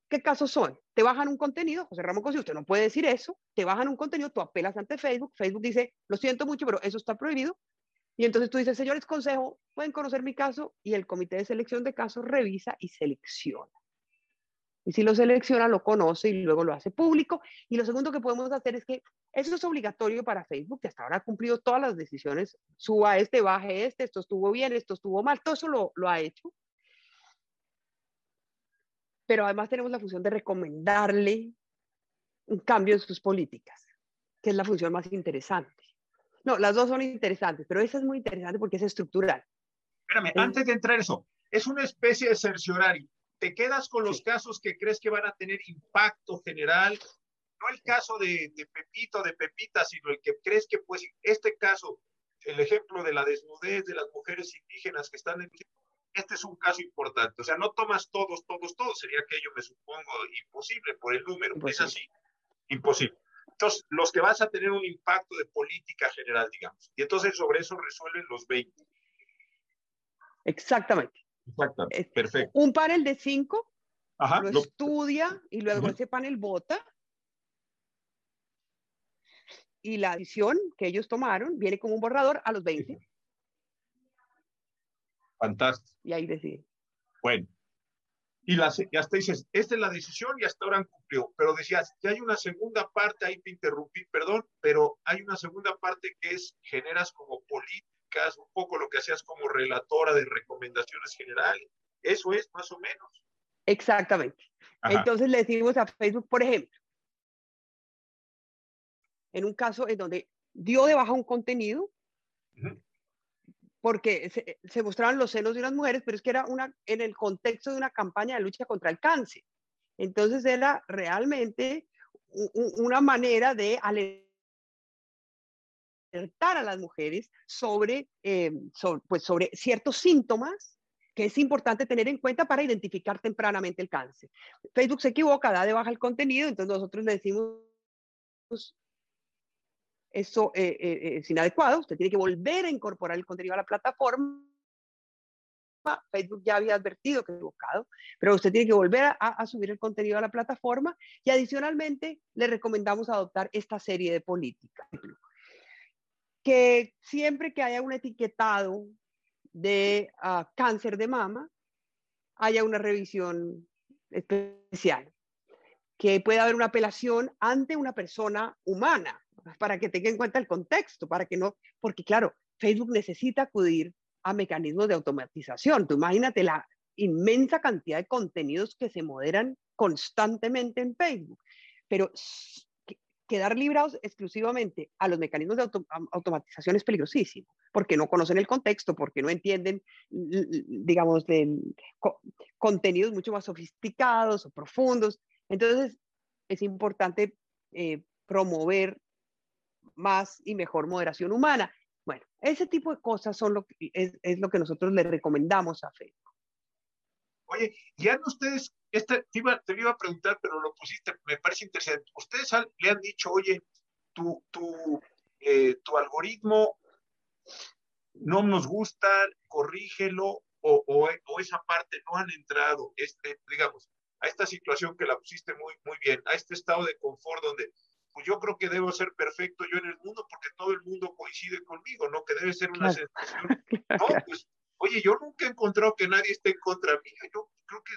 ¿qué 0.09 0.23
casos 0.23 0.51
son? 0.53 0.79
Te 0.95 1.03
bajan 1.03 1.29
un 1.29 1.37
contenido, 1.37 1.87
José 1.87 2.03
Ramón 2.03 2.23
Cosí, 2.23 2.39
usted 2.39 2.55
no 2.55 2.65
puede 2.65 2.85
decir 2.85 3.05
eso, 3.07 3.39
te 3.55 3.65
bajan 3.65 3.89
un 3.89 3.97
contenido, 3.97 4.31
tú 4.31 4.41
apelas 4.41 4.77
ante 4.77 4.99
Facebook, 4.99 5.33
Facebook 5.35 5.63
dice, 5.63 5.95
lo 6.07 6.17
siento 6.17 6.47
mucho, 6.47 6.65
pero 6.65 6.81
eso 6.83 6.97
está 6.97 7.17
prohibido, 7.17 7.59
y 8.17 8.25
entonces 8.25 8.51
tú 8.51 8.59
dices, 8.59 8.77
señores 8.77 9.05
consejo, 9.05 9.59
pueden 9.75 9.91
conocer 9.91 10.23
mi 10.23 10.35
caso, 10.35 10.75
y 10.83 10.95
el 10.95 11.07
comité 11.07 11.37
de 11.37 11.45
selección 11.45 11.83
de 11.83 11.95
casos 11.95 12.25
revisa 12.25 12.77
y 12.79 12.89
selecciona. 12.89 13.73
Y 14.91 14.93
si 14.93 15.05
lo 15.05 15.15
selecciona, 15.15 15.69
lo 15.69 15.85
conoce 15.85 16.31
y 16.31 16.43
luego 16.43 16.65
lo 16.65 16.73
hace 16.73 16.91
público. 16.91 17.41
Y 17.69 17.77
lo 17.77 17.85
segundo 17.85 18.11
que 18.11 18.19
podemos 18.19 18.51
hacer 18.51 18.75
es 18.75 18.85
que 18.85 19.05
eso 19.33 19.55
es 19.55 19.63
obligatorio 19.63 20.25
para 20.25 20.45
Facebook, 20.45 20.81
que 20.81 20.89
hasta 20.89 21.05
ahora 21.05 21.19
ha 21.19 21.21
cumplido 21.23 21.61
todas 21.61 21.81
las 21.81 21.97
decisiones, 21.97 22.59
suba 22.77 23.17
este, 23.17 23.41
baje 23.41 23.85
este, 23.87 24.03
esto 24.03 24.19
estuvo 24.19 24.51
bien, 24.51 24.73
esto 24.73 24.95
estuvo 24.95 25.23
mal, 25.23 25.41
todo 25.43 25.55
eso 25.55 25.69
lo, 25.69 25.93
lo 25.95 26.09
ha 26.09 26.19
hecho. 26.19 26.53
Pero 29.27 29.45
además 29.45 29.71
tenemos 29.71 29.93
la 29.93 30.01
función 30.01 30.25
de 30.25 30.31
recomendarle 30.31 31.53
un 32.47 32.59
cambio 32.59 32.95
en 32.95 33.01
sus 33.01 33.21
políticas, 33.21 33.87
que 34.43 34.51
es 34.51 34.57
la 34.57 34.65
función 34.65 34.93
más 34.93 35.07
interesante. 35.13 35.85
No, 36.43 36.59
las 36.59 36.75
dos 36.75 36.89
son 36.89 37.01
interesantes, 37.01 37.65
pero 37.69 37.81
esa 37.81 37.99
es 37.99 38.05
muy 38.05 38.17
interesante 38.17 38.59
porque 38.59 38.75
es 38.75 38.83
estructural. 38.83 39.45
Espérame, 40.09 40.33
antes 40.35 40.67
de 40.67 40.73
entrar 40.73 40.99
eso, 40.99 41.29
es 41.49 41.69
una 41.69 41.85
especie 41.85 42.31
de 42.31 42.35
cerciorario 42.35 43.09
te 43.41 43.55
quedas 43.55 43.89
con 43.89 44.05
los 44.05 44.21
casos 44.21 44.61
que 44.61 44.77
crees 44.77 45.01
que 45.01 45.11
van 45.11 45.27
a 45.27 45.35
tener 45.35 45.59
impacto 45.67 46.41
general, 46.45 46.99
no 47.61 47.69
el 47.71 47.83
caso 47.83 48.19
de, 48.19 48.53
de, 48.55 48.67
Pepito, 48.67 49.23
de 49.23 49.33
Pepita, 49.33 49.85
sino 49.85 50.11
el 50.11 50.21
que 50.23 50.37
crees 50.45 50.67
que 50.69 50.79
pues 50.79 51.03
este 51.23 51.57
caso, 51.57 52.01
el 52.43 52.61
ejemplo 52.61 53.03
de 53.03 53.15
la 53.15 53.25
desnudez 53.25 53.85
de 53.87 53.95
las 53.95 54.07
mujeres 54.15 54.55
indígenas 54.55 55.11
que 55.11 55.17
están 55.17 55.41
en... 55.41 55.51
Este 56.13 56.35
es 56.35 56.45
un 56.45 56.57
caso 56.57 56.83
importante, 56.83 57.41
o 57.41 57.45
sea, 57.45 57.57
no 57.57 57.71
tomas 57.71 58.11
todos, 58.11 58.45
todos, 58.45 58.75
todos, 58.77 58.99
sería 58.99 59.21
aquello, 59.21 59.51
me 59.55 59.63
supongo, 59.63 60.11
imposible 60.45 60.95
por 60.95 61.15
el 61.15 61.23
número, 61.23 61.55
es 61.67 61.81
así, 61.81 62.01
imposible. 62.69 63.17
Entonces, 63.47 63.87
los 63.91 64.11
que 64.11 64.21
vas 64.21 64.41
a 64.41 64.51
tener 64.51 64.73
un 64.73 64.85
impacto 64.85 65.37
de 65.37 65.45
política 65.47 66.11
general, 66.11 66.51
digamos, 66.51 66.91
y 66.97 67.03
entonces 67.03 67.37
sobre 67.37 67.61
eso 67.61 67.77
resuelven 67.77 68.25
los 68.29 68.45
20. 68.49 68.85
Exactamente. 70.47 71.30
Exactamente, 71.51 72.11
perfecto. 72.13 72.51
Un 72.55 72.73
panel 72.73 73.05
de 73.05 73.15
cinco 73.17 73.71
lo, 74.43 74.61
estudia 74.61 75.43
y 75.51 75.63
luego 75.63 75.89
ese 75.89 76.07
panel 76.07 76.37
vota. 76.37 76.85
Y 79.83 79.97
la 79.97 80.17
decisión 80.17 80.59
que 80.77 80.87
ellos 80.87 81.09
tomaron 81.09 81.59
viene 81.59 81.79
como 81.79 81.95
un 81.95 82.01
borrador 82.01 82.43
a 82.45 82.53
los 82.53 82.63
20. 82.63 83.09
Fantástico. 85.39 85.99
Y 86.03 86.13
ahí 86.13 86.27
deciden. 86.27 86.67
Bueno. 87.23 87.47
Y, 88.43 88.57
la, 88.57 88.67
hasta 88.67 89.17
dices, 89.17 89.47
esta 89.53 89.75
es 89.75 89.81
la 89.81 89.91
decisión 89.91 90.35
y 90.39 90.45
hasta 90.45 90.65
ahora 90.65 90.79
han 90.79 90.85
cumplido. 90.85 91.33
Pero 91.37 91.55
decías, 91.55 91.95
que 92.01 92.09
hay 92.09 92.21
una 92.21 92.37
segunda 92.37 92.91
parte, 92.91 93.25
ahí 93.25 93.41
te 93.41 93.51
interrumpí, 93.51 94.05
perdón, 94.07 94.45
pero 94.61 94.99
hay 95.05 95.23
una 95.23 95.37
segunda 95.37 95.77
parte 95.79 96.17
que 96.21 96.35
es, 96.35 96.57
generas 96.63 97.13
como 97.13 97.43
política 97.47 98.00
un 98.39 98.49
poco 98.53 98.79
lo 98.79 98.89
que 98.89 98.99
hacías 98.99 99.23
como 99.23 99.49
relatora 99.49 100.13
de 100.15 100.25
recomendaciones 100.25 101.15
generales. 101.17 101.69
Eso 102.03 102.33
es 102.33 102.51
más 102.55 102.71
o 102.73 102.79
menos. 102.79 103.25
Exactamente. 103.67 104.45
Entonces 104.83 105.29
le 105.29 105.39
decimos 105.39 105.77
a 105.77 105.87
Facebook, 105.87 106.29
por 106.29 106.43
ejemplo, 106.43 106.77
en 109.33 109.45
un 109.45 109.55
caso 109.55 109.87
en 109.89 109.99
donde 109.99 110.29
dio 110.53 110.87
de 110.87 110.95
baja 110.95 111.13
un 111.13 111.25
contenido, 111.25 111.91
porque 113.81 114.29
se, 114.31 114.59
se, 114.65 114.83
mostraban 114.83 115.19
los 115.19 115.31
celos 115.31 115.55
de 115.55 115.61
unas 115.61 115.73
mujeres, 115.73 116.03
pero 116.05 116.15
es 116.15 116.23
que 116.23 116.31
era 116.31 116.45
una, 116.47 116.75
en 116.87 117.01
el 117.01 117.17
contexto 117.17 117.71
de 117.71 117.77
una 117.77 117.91
campaña 117.91 118.37
de 118.37 118.43
lucha 118.43 118.65
contra 118.65 118.91
el 118.91 118.99
cáncer. 118.99 119.43
Entonces 119.97 120.45
era 120.45 120.83
realmente 120.89 121.87
una 122.33 123.01
manera 123.01 123.55
de 123.55 123.79
alertar 126.13 126.57
a 126.57 126.63
las 126.63 126.79
mujeres 126.79 127.31
sobre, 127.47 128.09
eh, 128.23 128.53
pues 129.09 129.23
sobre 129.23 129.51
ciertos 129.53 129.97
síntomas 129.97 130.79
que 131.15 131.25
es 131.25 131.39
importante 131.39 131.87
tener 131.87 132.09
en 132.09 132.19
cuenta 132.19 132.45
para 132.45 132.63
identificar 132.63 133.19
tempranamente 133.19 133.83
el 133.83 133.89
cáncer. 133.89 134.31
Facebook 134.75 135.01
se 135.01 135.09
equivoca, 135.09 135.53
da 135.53 135.67
de 135.67 135.73
baja 135.73 135.91
el 135.91 135.99
contenido, 135.99 136.49
entonces 136.49 136.73
nosotros 136.73 137.05
le 137.05 137.13
decimos, 137.13 137.59
eso 140.13 140.53
eh, 140.55 140.77
eh, 140.81 141.19
es 141.19 141.31
inadecuado, 141.31 141.81
usted 141.81 141.97
tiene 141.97 142.11
que 142.11 142.17
volver 142.17 142.65
a 142.65 142.71
incorporar 142.71 143.17
el 143.17 143.27
contenido 143.27 143.55
a 143.55 143.59
la 143.59 143.65
plataforma. 143.65 144.47
Facebook 146.13 146.43
ya 146.45 146.57
había 146.57 146.75
advertido 146.75 147.25
que 147.25 147.33
equivocado, 147.33 147.89
pero 148.19 148.35
usted 148.35 148.53
tiene 148.53 148.67
que 148.67 148.75
volver 148.75 149.05
a, 149.05 149.13
a, 149.13 149.47
subir 149.47 149.71
el 149.71 149.79
contenido 149.79 150.19
a 150.19 150.21
la 150.21 150.31
plataforma 150.31 150.95
y 151.25 151.31
adicionalmente 151.31 152.21
le 152.35 152.47
recomendamos 152.49 153.09
adoptar 153.09 153.49
esta 153.55 153.79
serie 153.79 154.13
de 154.13 154.21
políticas 154.21 154.87
que 156.43 156.95
siempre 157.01 157.53
que 157.53 157.63
haya 157.63 157.83
un 157.83 157.93
etiquetado 157.93 158.87
de 159.53 160.11
ah, 160.23 160.51
cáncer 160.57 160.97
de 160.97 161.09
mama, 161.09 161.51
haya 162.37 162.65
una 162.65 162.79
revisión 162.79 163.69
especial, 164.11 165.13
que 165.99 166.21
pueda 166.21 166.45
haber 166.45 166.55
una 166.55 166.67
apelación 166.67 167.31
ante 167.39 167.77
una 167.77 167.93
persona 167.93 168.57
humana, 168.65 169.21
para 169.59 169.79
que 169.79 169.89
tenga 169.89 170.11
en 170.11 170.17
cuenta 170.17 170.39
el 170.39 170.47
contexto, 170.47 171.07
para 171.07 171.27
que 171.27 171.37
no, 171.37 171.57
porque 171.81 172.05
claro, 172.05 172.35
Facebook 172.59 172.91
necesita 172.91 173.43
acudir 173.43 173.93
a 174.23 174.33
mecanismos 174.33 174.89
de 174.89 174.95
automatización. 174.95 175.87
Tú 175.87 175.95
imagínate 175.95 176.43
la 176.43 176.67
inmensa 176.97 177.61
cantidad 177.61 177.99
de 177.99 178.07
contenidos 178.07 178.77
que 178.77 178.91
se 178.91 179.03
moderan 179.03 179.57
constantemente 179.77 180.83
en 180.83 180.95
Facebook, 180.95 181.39
pero 181.89 182.11
quedar 183.31 183.57
librados 183.57 183.97
exclusivamente 184.03 184.91
a 184.99 185.07
los 185.07 185.21
mecanismos 185.21 185.57
de 185.57 185.71
automatización 186.11 186.75
es 186.75 186.83
peligrosísimo, 186.83 187.47
porque 187.71 187.97
no 187.97 188.09
conocen 188.09 188.39
el 188.39 188.49
contexto, 188.49 188.97
porque 188.97 189.23
no 189.23 189.31
entienden, 189.31 189.85
digamos, 190.11 191.25
de, 191.27 191.57
contenidos 192.59 193.13
mucho 193.13 193.31
más 193.31 193.45
sofisticados 193.45 194.47
o 194.47 194.51
profundos. 194.51 195.21
Entonces, 195.49 195.97
es 196.49 196.61
importante 196.61 197.37
eh, 197.71 198.03
promover 198.27 199.01
más 199.95 200.43
y 200.45 200.57
mejor 200.57 200.89
moderación 200.89 201.31
humana. 201.31 201.73
Bueno, 202.05 202.23
ese 202.41 202.67
tipo 202.67 202.93
de 202.93 203.01
cosas 203.01 203.37
son 203.37 203.55
lo 203.55 203.65
es 203.79 204.39
lo 204.41 204.51
que 204.51 204.59
nosotros 204.59 204.91
le 204.93 205.05
recomendamos 205.05 205.85
a 205.85 205.93
Facebook. 205.93 206.35
Oye, 207.51 207.75
ya 207.97 208.17
no 208.17 208.23
ustedes, 208.27 208.73
esta, 208.93 209.23
te, 209.23 209.39
iba, 209.39 209.61
te 209.61 209.73
iba 209.73 209.91
a 209.91 209.97
preguntar, 209.97 210.39
pero 210.41 210.61
lo 210.61 210.75
pusiste, 210.75 211.13
me 211.25 211.37
parece 211.39 211.65
interesante. 211.65 212.11
Ustedes 212.17 212.51
le 212.79 212.91
han 212.91 213.01
dicho, 213.01 213.31
oye, 213.31 213.63
tu, 214.13 214.45
tu, 214.51 215.01
eh, 215.41 215.77
tu 215.83 215.97
algoritmo 215.97 216.79
no 218.15 218.43
nos 218.43 218.67
gusta, 218.67 219.09
corrígelo, 219.49 220.43
o, 220.63 220.85
o, 220.87 221.41
esa 221.41 221.63
parte 221.67 222.03
no 222.07 222.19
han 222.19 222.31
entrado, 222.31 222.93
este, 222.97 223.41
digamos, 223.49 223.89
a 224.21 224.29
esta 224.29 224.47
situación 224.47 224.97
que 224.97 225.07
la 225.07 225.17
pusiste 225.17 225.55
muy, 225.55 225.75
muy 225.85 225.97
bien, 226.05 226.23
a 226.27 226.35
este 226.35 226.55
estado 226.55 226.85
de 226.85 226.99
confort 226.99 227.43
donde 227.43 227.73
pues 228.13 228.27
yo 228.27 228.39
creo 228.41 228.57
que 228.59 228.69
debo 228.69 228.91
ser 228.93 229.13
perfecto 229.15 229.65
yo 229.73 229.79
en 229.79 229.87
el 229.87 229.97
mundo 229.99 230.27
porque 230.29 230.49
todo 230.57 230.73
el 230.73 230.83
mundo 230.83 231.15
coincide 231.17 231.63
conmigo, 231.65 232.09
¿no? 232.09 232.25
Que 232.25 232.35
debe 232.35 232.53
ser 232.53 232.71
una 232.71 232.93
sensación. 232.93 233.65
No, 234.01 234.07
pues 234.27 234.47
Oye, 234.83 235.03
yo 235.03 235.17
nunca 235.21 235.45
he 235.45 235.49
encontrado 235.49 235.95
que 235.95 236.09
nadie 236.09 236.33
esté 236.33 236.51
en 236.51 236.61
contra 236.61 236.95
mí. 236.95 237.11
Yo 237.35 237.51
creo 237.67 237.83
que 237.85 237.93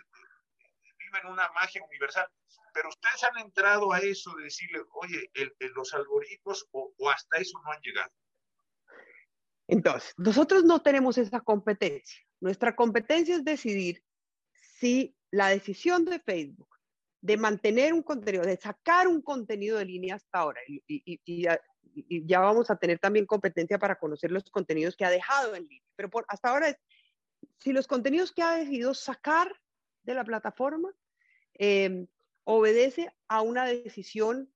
vive 1.00 1.20
en 1.24 1.28
una 1.32 1.50
magia 1.54 1.82
universal. 1.84 2.28
Pero 2.74 2.90
ustedes 2.90 3.24
han 3.24 3.38
entrado 3.38 3.94
a 3.94 4.00
eso 4.00 4.36
de 4.36 4.46
decirle, 4.46 4.82
oye, 4.94 5.32
los 5.76 5.94
algoritmos 5.94 6.68
o, 6.72 6.94
hasta 7.10 7.38
eso 7.38 7.62
no 7.64 7.72
han 7.72 7.80
llegado. 7.82 8.12
Entonces, 9.68 10.14
nosotros 10.18 10.66
no 10.66 10.82
tenemos 10.82 11.18
esa 11.18 11.40
competencia. 11.40 12.22
Nuestra 12.42 12.76
competencia 12.76 13.36
es 13.36 13.46
decidir 13.46 14.04
si 14.80 15.16
la 15.32 15.50
decisión 15.50 16.04
de 16.04 16.20
Facebook 16.20 16.70
de 17.22 17.38
mantener 17.38 17.94
un 17.94 18.04
contenido, 18.04 18.44
de 18.44 18.58
sacar 18.58 19.08
un 19.08 19.22
contenido 19.22 19.78
de 19.78 19.86
línea 19.86 20.16
hasta 20.16 20.40
ahora, 20.40 20.60
y, 20.68 21.46
y, 21.96 22.26
ya 22.26 22.40
vamos 22.40 22.70
a 22.70 22.76
tener 22.76 23.00
también 23.00 23.26
competencia 23.26 23.78
para 23.80 23.96
conocer 23.96 24.32
los 24.32 24.44
contenidos 24.50 24.96
que 24.96 25.06
ha 25.06 25.10
dejado 25.10 25.56
en 25.56 25.64
línea. 25.64 25.84
Pero 25.96 26.10
hasta 26.28 26.50
ahora 26.50 26.70
es, 26.70 26.78
si 27.60 27.72
los 27.72 27.88
contenidos 27.88 28.32
que 28.32 28.42
ha 28.42 28.56
decidido 28.56 28.94
sacar 28.94 29.54
de 30.04 30.14
la 30.14 30.24
plataforma 30.24 30.92
eh, 31.58 32.06
obedece 32.44 33.12
a 33.28 33.42
una 33.42 33.66
decisión 33.66 34.50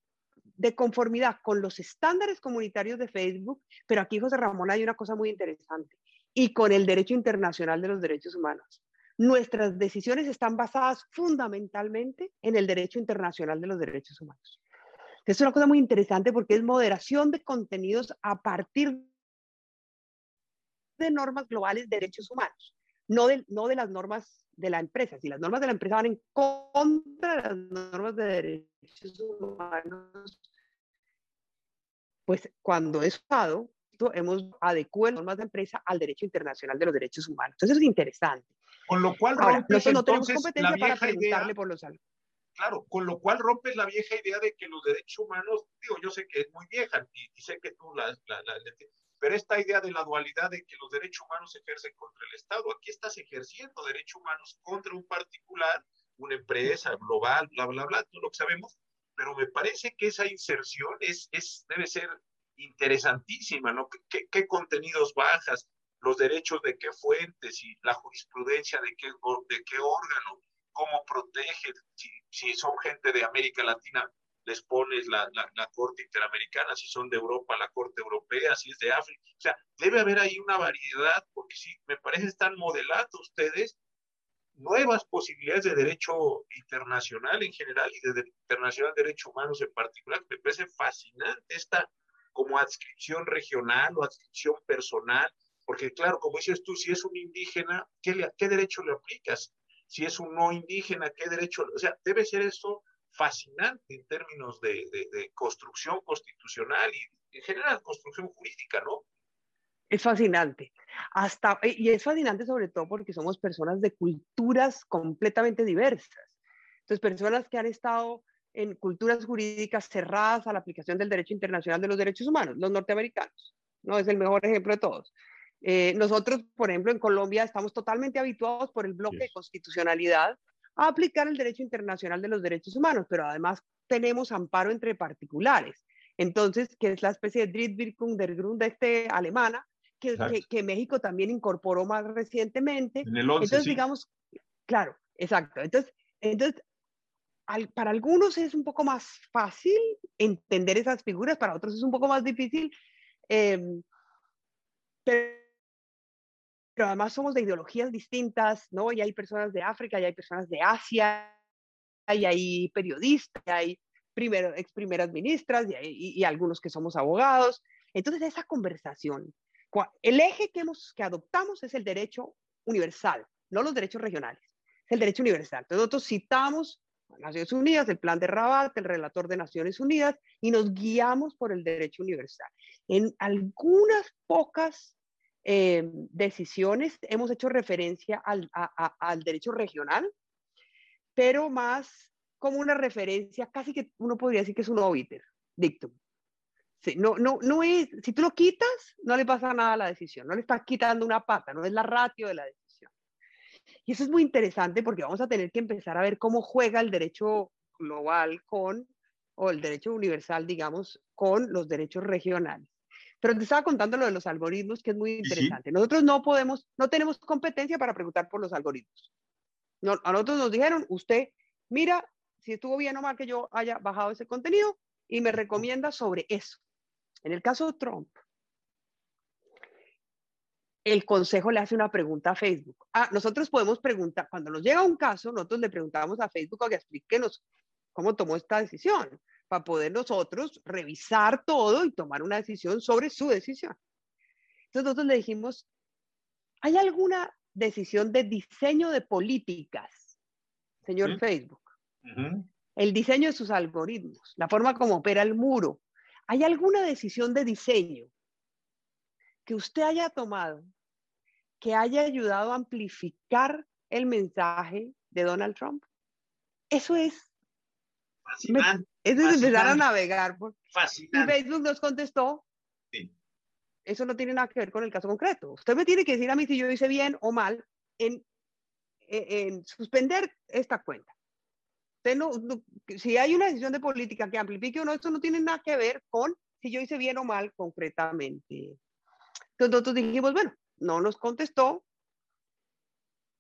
de 0.58 0.76
conformidad 0.76 1.38
con 1.44 1.62
los 1.62 1.80
estándares 1.80 2.42
comunitarios 2.42 2.98
de 2.98 3.08
Facebook, 3.08 3.62
pero 3.86 4.02
aquí, 4.02 4.20
José 4.20 4.38
Ramón, 4.38 4.72
hay 4.72 4.84
una 4.84 4.96
cosa 4.96 5.16
muy 5.16 5.30
interesante, 5.30 5.98
y 6.34 6.52
con 6.54 6.72
el 6.72 6.86
derecho 6.86 7.14
internacional 7.14 7.82
de 7.82 7.88
los 7.88 8.02
derechos 8.02 8.36
humanos. 8.36 8.84
Nuestras 9.20 9.78
decisiones 9.78 10.28
están 10.28 10.58
basadas 10.58 11.06
fundamentalmente 11.12 12.32
en 12.42 12.56
el 12.56 12.68
derecho 12.68 13.00
internacional 13.00 13.60
de 13.62 13.68
los 13.68 13.80
derechos 13.80 14.20
humanos. 14.22 14.62
Es 15.28 15.42
una 15.42 15.52
cosa 15.52 15.68
muy 15.68 15.78
interesante 15.78 16.32
porque 16.32 16.56
es 16.56 16.64
moderación 16.64 17.32
de 17.32 17.44
contenidos 17.44 18.14
a 18.22 18.42
partir 18.42 18.98
de 20.98 21.12
normas 21.12 21.50
globales 21.50 21.90
de 21.90 21.98
derechos 21.98 22.32
humanos, 22.32 22.74
no 23.10 23.28
de, 23.28 23.44
no 23.50 23.68
de 23.68 23.76
las 23.76 23.90
normas 23.90 24.48
de 24.54 24.70
la 24.70 24.80
empresa. 24.80 25.20
Si 25.20 25.28
las 25.28 25.42
normas 25.42 25.60
de 25.60 25.68
la 25.68 25.74
empresa 25.74 25.96
van 25.96 26.06
en 26.06 26.22
contra 26.32 27.36
de 27.36 27.42
las 27.42 27.58
normas 27.58 28.16
de 28.16 28.24
derechos 28.24 29.20
humanos, 29.20 30.42
pues 32.24 32.50
cuando 32.62 33.04
es 33.04 33.22
usado, 33.22 33.70
hemos 34.14 34.50
adecuado 34.62 35.12
las 35.12 35.16
normas 35.16 35.38
de 35.38 35.44
empresa 35.44 35.84
al 35.86 36.00
derecho 36.00 36.24
internacional 36.24 36.80
de 36.80 36.86
los 36.86 36.94
derechos 36.94 37.28
humanos. 37.28 37.56
Entonces 37.56 37.78
es 37.78 37.84
interesante. 37.84 38.48
Con 38.88 39.02
lo 39.02 39.14
cual 39.18 39.38
rompes 39.38 39.92
no 39.92 40.06
tenemos 40.06 40.30
competencia 40.30 40.76
para 40.80 40.96
preguntarle 40.96 41.54
por 41.54 41.68
los 41.68 41.84
Claro, 42.58 42.88
con 42.90 43.06
lo 43.06 43.20
cual 43.20 43.38
rompes 43.38 43.76
la 43.76 43.86
vieja 43.86 44.16
idea 44.16 44.40
de 44.40 44.56
que 44.56 44.68
los 44.68 44.82
derechos 44.84 45.20
humanos, 45.20 45.66
digo, 45.80 45.98
yo 46.02 46.10
sé 46.10 46.28
que 46.28 46.42
es 46.42 46.52
muy 46.52 46.66
vieja 46.72 47.08
y, 47.14 47.40
sé 47.40 47.60
que 47.62 47.72
tú 47.74 47.94
la, 47.96 48.08
la, 48.26 48.42
la, 48.42 48.56
pero 49.20 49.36
esta 49.36 49.60
idea 49.60 49.80
de 49.80 49.92
la 49.92 50.04
dualidad 50.04 50.50
de 50.50 50.66
que 50.66 50.76
los 50.82 50.90
derechos 50.90 51.24
humanos 51.28 51.52
se 51.52 51.60
ejercen 51.60 51.94
contra 51.96 52.28
el 52.28 52.34
Estado, 52.34 52.64
aquí 52.72 52.90
estás 52.90 53.16
ejerciendo 53.20 53.86
derechos 53.86 54.20
humanos 54.22 54.60
contra 54.64 54.96
un 54.96 55.06
particular, 55.06 55.86
una 56.18 56.34
empresa 56.34 56.96
global, 57.00 57.48
bla, 57.52 57.68
bla, 57.68 57.86
bla, 57.86 58.04
todo 58.04 58.22
lo 58.22 58.32
que 58.32 58.38
sabemos, 58.38 58.80
pero 59.16 59.36
me 59.36 59.46
parece 59.46 59.94
que 59.96 60.08
esa 60.08 60.26
inserción 60.26 60.96
es, 61.00 61.30
es, 61.32 61.64
debe 61.70 61.86
ser 61.86 62.10
interesantísima, 62.56 63.72
¿no? 63.72 63.88
¿Qué, 64.10 64.28
¿Qué, 64.32 64.48
contenidos 64.48 65.14
bajas? 65.14 65.68
los 66.02 66.18
derechos 66.18 66.62
de 66.64 66.78
qué 66.78 66.92
fuentes 66.92 67.64
y 67.64 67.76
la 67.82 67.94
jurisprudencia 67.94 68.80
de 68.82 68.96
qué, 68.96 69.08
de 69.08 69.64
qué 69.64 69.78
órgano, 69.80 70.44
cómo 70.78 71.04
protege, 71.06 71.74
si, 72.30 72.54
son 72.54 72.78
gente 72.84 73.12
de 73.12 73.24
América 73.24 73.64
Latina, 73.64 74.08
les 74.46 74.62
pones 74.62 75.08
la, 75.08 75.28
la, 75.34 75.68
Corte 75.74 76.04
Interamericana, 76.04 76.76
si 76.76 76.88
son 76.88 77.10
de 77.10 77.18
Europa, 77.18 77.58
la 77.58 77.68
Corte 77.70 78.02
Europea, 78.02 78.56
si 78.56 78.70
es 78.70 78.78
de 78.78 78.92
África. 78.92 79.22
O 79.26 79.42
sea, 79.42 79.58
debe 79.80 80.00
haber 80.00 80.20
ahí 80.20 80.38
una 80.40 80.58
variedad, 80.58 81.26
porque 81.34 81.56
sí, 81.56 81.76
me 81.88 81.98
parece 81.98 82.28
están 82.28 82.56
modelando 82.56 83.20
ustedes 83.20 83.76
nuevas 84.54 85.04
posibilidades 85.06 85.66
de 85.66 85.76
derecho 85.76 86.46
internacional 86.56 87.42
en 87.44 87.52
general 87.52 87.92
y 87.92 88.14
de, 88.14 88.24
internacional 88.44 88.94
de 88.96 89.04
derechos 89.04 89.32
humanos 89.34 89.62
en 89.62 89.74
particular. 89.74 90.24
Me 90.30 90.38
parece 90.38 90.68
fascinante 90.68 91.44
esta 91.50 91.90
como 92.34 92.58
adscripción 92.58 93.26
regional 93.26 93.94
o 93.98 94.04
adscripción 94.04 94.56
personal, 94.68 95.28
porque 95.66 95.92
claro, 95.92 96.20
como 96.20 96.38
dices 96.38 96.64
tú, 96.64 96.76
si 96.76 96.92
es 96.92 97.04
un 97.04 97.18
indígena, 97.18 97.88
¿qué, 98.02 98.14
le, 98.14 98.32
qué 98.38 98.48
derecho 98.48 98.84
le 98.84 98.94
aplicas? 98.94 99.52
Si 99.88 100.06
es 100.06 100.20
un 100.20 100.36
no 100.36 100.52
indígena, 100.52 101.10
¿qué 101.16 101.30
derecho? 101.30 101.66
O 101.74 101.80
sea, 101.80 101.98
debe 102.04 102.26
ser 102.26 102.42
esto 102.42 102.84
fascinante 103.12 103.96
en 103.96 104.06
términos 104.06 104.60
de, 104.62 104.86
de, 104.92 105.32
construcción 105.34 106.02
constitucional 106.06 106.92
y 106.94 107.38
en 107.38 107.44
general 107.44 107.82
construcción 107.82 108.28
jurídica, 108.28 108.82
¿no? 108.86 109.04
Es 109.90 110.04
fascinante. 110.04 110.74
Hasta, 111.14 111.60
eh, 111.62 111.76
y 111.78 111.90
es 111.90 112.04
fascinante 112.04 112.46
sobre 112.46 112.68
todo 112.68 112.88
porque 112.88 113.14
somos 113.14 113.38
personas 113.38 113.80
de 113.82 113.96
culturas 113.96 114.84
completamente 114.86 115.64
diversas. 115.64 116.30
Entonces, 116.82 117.00
personas 117.00 117.48
que 117.48 117.58
han 117.58 117.66
estado 117.66 118.24
en 118.54 118.76
culturas 118.76 119.26
jurídicas 119.26 119.88
cerradas 119.88 120.48
a 120.48 120.54
la 120.54 120.60
aplicación 120.60 120.98
del 120.98 121.10
derecho 121.10 121.34
internacional 121.34 121.80
de 121.80 121.88
los 121.88 121.98
derechos 121.98 122.28
humanos, 122.28 122.56
los 122.58 122.72
norteamericanos, 122.72 123.56
¿no? 123.84 123.98
Es 123.98 124.08
el 124.08 124.18
mejor 124.18 124.46
ejemplo 124.46 124.74
de 124.74 124.80
todos. 124.80 125.14
Eh, 125.62 125.94
nosotros, 125.96 126.42
por 126.56 126.70
ejemplo, 126.70 126.92
en 126.92 127.00
Colombia 127.00 127.44
estamos 127.44 127.74
totalmente 127.74 128.20
habituados 128.20 128.72
por 128.72 128.86
el 128.86 128.94
bloque 128.94 129.18
de 129.18 129.32
constitucionalidad 129.34 130.38
a 130.76 130.88
aplicar 130.88 131.28
el 131.28 131.38
derecho 131.38 131.64
internacional 131.64 132.22
de 132.22 132.28
los 132.28 132.42
derechos 132.42 132.76
humanos, 132.76 133.08
pero 133.10 133.26
además 133.26 133.62
tenemos 133.88 134.32
amparo 134.32 134.70
entre 134.72 134.96
particulares. 134.96 135.84
Entonces, 136.18 136.76
que 136.80 136.92
es 136.92 137.02
la 137.02 137.10
especie 137.10 137.46
de 137.46 137.52
Drittwirkung 137.52 138.18
der 138.18 138.36
este 138.62 139.08
alemana, 139.08 139.68
que, 140.00 140.16
que, 140.48 140.62
México 140.62 141.00
también 141.00 141.32
incorporó 141.32 141.86
más 141.86 142.04
recientemente. 142.06 143.02
En 143.02 143.18
el 143.18 143.30
11, 143.30 143.46
entonces, 143.46 143.66
digamos, 143.66 144.12
claro, 144.68 144.96
exacto. 145.16 145.62
Entonces, 145.62 145.92
entonces 146.22 146.64
para 147.74 147.92
algunos 147.92 148.38
es 148.38 148.54
un 148.54 148.64
poco 148.64 148.84
más 148.84 149.08
fácil 149.32 149.80
entender 150.18 150.78
esas 150.78 151.02
figuras, 151.02 151.38
para 151.38 151.56
otros 151.56 151.76
es 151.76 151.84
un 151.84 151.92
poco 151.92 152.08
más 152.08 152.24
difícil. 152.24 152.72
Eh, 153.30 153.60
pero 155.04 155.37
pero 156.78 156.90
además 156.90 157.12
somos 157.12 157.34
de 157.34 157.42
ideologías 157.42 157.92
distintas, 157.92 158.68
¿no? 158.70 158.92
Y 158.92 159.02
hay 159.02 159.12
personas 159.12 159.52
de 159.52 159.64
África, 159.64 160.00
y 160.00 160.06
hay 160.06 160.14
personas 160.14 160.48
de 160.48 160.62
Asia, 160.62 161.28
y 162.08 162.24
hay 162.24 162.70
periodistas, 162.70 163.42
y 163.48 163.50
hay 163.50 163.80
primero, 164.14 164.54
ex 164.56 164.72
primeras 164.74 165.12
ministras, 165.12 165.66
y, 165.68 166.20
y, 166.20 166.24
algunos 166.24 166.62
que 166.62 166.70
somos 166.70 166.96
abogados. 166.96 167.64
Entonces, 167.96 168.22
esa 168.22 168.44
conversación, 168.44 169.34
el 170.04 170.20
eje 170.20 170.52
que, 170.52 170.60
hemos, 170.60 170.94
que 170.96 171.02
adoptamos 171.02 171.64
es 171.64 171.74
el 171.74 171.84
derecho 171.84 172.36
universal, 172.66 173.26
no 173.50 173.64
los 173.64 173.74
derechos 173.74 174.00
regionales, 174.00 174.44
es 174.86 174.92
el 174.92 175.00
derecho 175.00 175.24
universal. 175.24 175.62
Entonces, 175.64 175.80
nosotros 175.80 176.06
citamos 176.06 176.80
a 177.10 177.18
Naciones 177.18 177.54
Unidas, 177.54 177.90
el 177.90 177.98
plan 177.98 178.20
de 178.20 178.28
Rabat, 178.28 178.78
el 178.78 178.84
relator 178.84 179.28
de 179.28 179.38
Naciones 179.38 179.80
Unidas, 179.80 180.16
y 180.42 180.52
nos 180.52 180.76
guiamos 180.76 181.34
por 181.34 181.52
el 181.52 181.64
derecho 181.64 182.04
universal. 182.04 182.52
En 182.88 183.16
algunas 183.18 184.14
pocas 184.28 184.97
eh, 185.50 185.90
decisiones 186.12 187.00
hemos 187.04 187.32
hecho 187.32 187.48
referencia 187.48 188.18
al, 188.18 188.52
al, 189.00 189.24
derecho 189.24 189.54
regional, 189.54 190.06
pero 191.14 191.50
más 191.50 192.12
como 192.38 192.58
una 192.58 192.74
referencia, 192.74 193.50
casi 193.50 193.74
que 193.74 193.92
uno 193.98 194.18
podría 194.18 194.42
decir 194.42 194.54
que 194.54 194.64
es 194.64 194.68
un 194.68 194.80
obiter, 194.80 195.24
dictum. 195.56 195.98
no, 196.98 197.18
no, 197.18 197.40
no 197.42 197.64
es, 197.64 197.88
si 198.04 198.12
tú 198.12 198.24
lo 198.24 198.32
quitas, 198.32 198.68
no 199.04 199.16
le 199.16 199.26
pasa 199.26 199.54
nada 199.54 199.72
a 199.72 199.78
la 199.78 199.88
decisión, 199.88 200.28
no 200.28 200.36
le 200.36 200.42
estás 200.42 200.64
quitando 200.66 201.06
una 201.06 201.26
pata, 201.26 201.54
no 201.54 201.64
es 201.64 201.72
la 201.72 201.84
ratio 201.84 202.28
de 202.28 202.34
la 202.34 202.44
decisión. 202.44 202.92
Y 203.86 203.94
eso 203.94 204.04
es 204.04 204.10
muy 204.10 204.24
interesante 204.24 204.84
porque 204.84 205.04
vamos 205.04 205.22
a 205.22 205.30
tener 205.30 205.50
que 205.54 205.60
empezar 205.60 205.98
a 205.98 206.02
ver 206.02 206.18
cómo 206.18 206.42
juega 206.42 206.82
el 206.82 206.92
derecho 206.92 207.54
global 207.80 208.44
con, 208.44 208.86
o 209.36 209.50
el 209.50 209.62
derecho 209.62 209.94
universal, 209.94 210.46
digamos, 210.46 211.02
con 211.16 211.54
los 211.54 211.70
derechos 211.70 212.04
regionales. 212.04 212.68
Pero 213.20 213.36
te 213.36 213.44
estaba 213.44 213.64
contando 213.64 213.98
lo 213.98 214.06
de 214.06 214.12
los 214.12 214.28
algoritmos, 214.28 214.84
que 214.84 214.92
es 214.92 214.98
muy 214.98 215.14
interesante. 215.14 215.72
Nosotros 215.72 216.04
no 216.04 216.22
podemos, 216.22 216.68
no 216.78 216.90
tenemos 216.90 217.18
competencia 217.18 217.78
para 217.78 217.94
preguntar 217.94 218.30
por 218.30 218.42
los 218.42 218.54
algoritmos. 218.54 219.12
No, 219.82 220.00
a 220.04 220.12
nosotros 220.12 220.38
nos 220.38 220.52
dijeron, 220.52 220.86
usted 220.90 221.30
mira 221.70 222.06
si 222.40 222.54
estuvo 222.54 222.78
bien 222.78 222.98
o 222.98 223.02
mal 223.02 223.18
que 223.18 223.26
yo 223.26 223.50
haya 223.52 223.80
bajado 223.80 224.12
ese 224.12 224.28
contenido 224.28 224.78
y 225.08 225.22
me 225.22 225.32
recomienda 225.32 225.92
sobre 225.92 226.26
eso. 226.30 226.58
En 227.24 227.32
el 227.32 227.42
caso 227.42 227.72
de 227.72 227.78
Trump, 227.78 228.10
el 230.84 231.04
consejo 231.04 231.52
le 231.52 231.60
hace 231.60 231.76
una 231.76 231.92
pregunta 231.92 232.32
a 232.32 232.36
Facebook. 232.36 232.88
Ah, 232.94 233.10
nosotros 233.12 233.50
podemos 233.50 233.80
preguntar, 233.80 234.28
cuando 234.30 234.52
nos 234.52 234.62
llega 234.62 234.82
un 234.84 234.96
caso, 234.96 235.32
nosotros 235.32 235.60
le 235.60 235.70
preguntamos 235.70 236.20
a 236.20 236.30
Facebook 236.30 236.64
a 236.64 236.70
que 236.70 236.76
explíquenos 236.76 237.44
cómo 237.92 238.16
tomó 238.16 238.36
esta 238.36 238.62
decisión 238.62 239.20
para 239.48 239.64
poder 239.64 239.92
nosotros 239.92 240.62
revisar 240.66 241.44
todo 241.46 241.86
y 241.86 241.92
tomar 241.92 242.22
una 242.22 242.38
decisión 242.38 242.82
sobre 242.82 243.10
su 243.10 243.28
decisión. 243.28 243.76
Entonces 244.66 244.84
nosotros 244.84 245.06
le 245.06 245.16
dijimos, 245.16 245.68
¿hay 246.62 246.78
alguna 246.78 247.34
decisión 247.54 248.12
de 248.12 248.24
diseño 248.24 248.90
de 248.90 249.02
políticas, 249.02 250.20
señor 250.86 251.18
Facebook? 251.20 251.62
El 252.76 252.94
diseño 252.94 253.30
de 253.30 253.34
sus 253.34 253.52
algoritmos, 253.52 254.34
la 254.36 254.48
forma 254.48 254.74
como 254.74 254.98
opera 254.98 255.22
el 255.22 255.36
muro. 255.36 255.82
¿Hay 256.28 256.44
alguna 256.44 256.82
decisión 256.82 257.34
de 257.34 257.46
diseño 257.46 258.06
que 259.46 259.56
usted 259.56 259.82
haya 259.82 260.10
tomado 260.10 260.64
que 261.60 261.74
haya 261.74 262.02
ayudado 262.02 262.52
a 262.52 262.56
amplificar 262.56 263.66
el 263.90 264.06
mensaje 264.06 264.94
de 265.10 265.24
Donald 265.24 265.56
Trump? 265.56 265.84
Eso 266.70 266.96
es 266.96 267.27
eso 269.04 269.30
es 269.30 269.36
empezar 269.36 269.68
a 269.68 269.76
navegar. 269.76 270.38
Por... 270.38 270.54
Y 270.98 271.08
Facebook 271.08 271.62
nos 271.62 271.80
contestó. 271.80 272.44
Eso 273.84 274.06
no 274.06 274.18
tiene 274.18 274.34
nada 274.34 274.50
que 274.50 274.60
ver 274.60 274.72
con 274.72 274.84
el 274.84 274.92
caso 274.92 275.08
concreto. 275.08 275.54
Usted 275.54 275.76
me 275.76 275.86
tiene 275.86 276.04
que 276.04 276.14
decir 276.14 276.30
a 276.30 276.36
mí 276.36 276.46
si 276.46 276.58
yo 276.58 276.70
hice 276.70 276.90
bien 276.90 277.18
o 277.22 277.32
mal 277.32 277.64
en, 277.98 278.22
en, 279.08 279.66
suspender 279.66 280.30
esta 280.50 280.84
cuenta. 280.84 281.14
no, 282.18 282.32
si 282.98 283.16
hay 283.16 283.34
una 283.34 283.46
decisión 283.46 283.72
de 283.72 283.80
política 283.80 284.30
que 284.30 284.38
amplifique 284.38 284.82
o 284.82 284.86
no, 284.86 284.94
eso 284.94 285.10
no 285.10 285.22
tiene 285.22 285.40
nada 285.40 285.62
que 285.64 285.78
ver 285.78 286.04
con 286.10 286.36
si 286.62 286.70
yo 286.70 286.82
hice 286.82 286.98
bien 286.98 287.18
o 287.18 287.24
mal 287.24 287.54
concretamente. 287.54 288.78
Entonces 289.52 289.72
nosotros 289.72 289.96
dijimos, 289.96 290.34
bueno, 290.34 290.54
no 290.80 291.00
nos 291.00 291.16
contestó. 291.16 291.86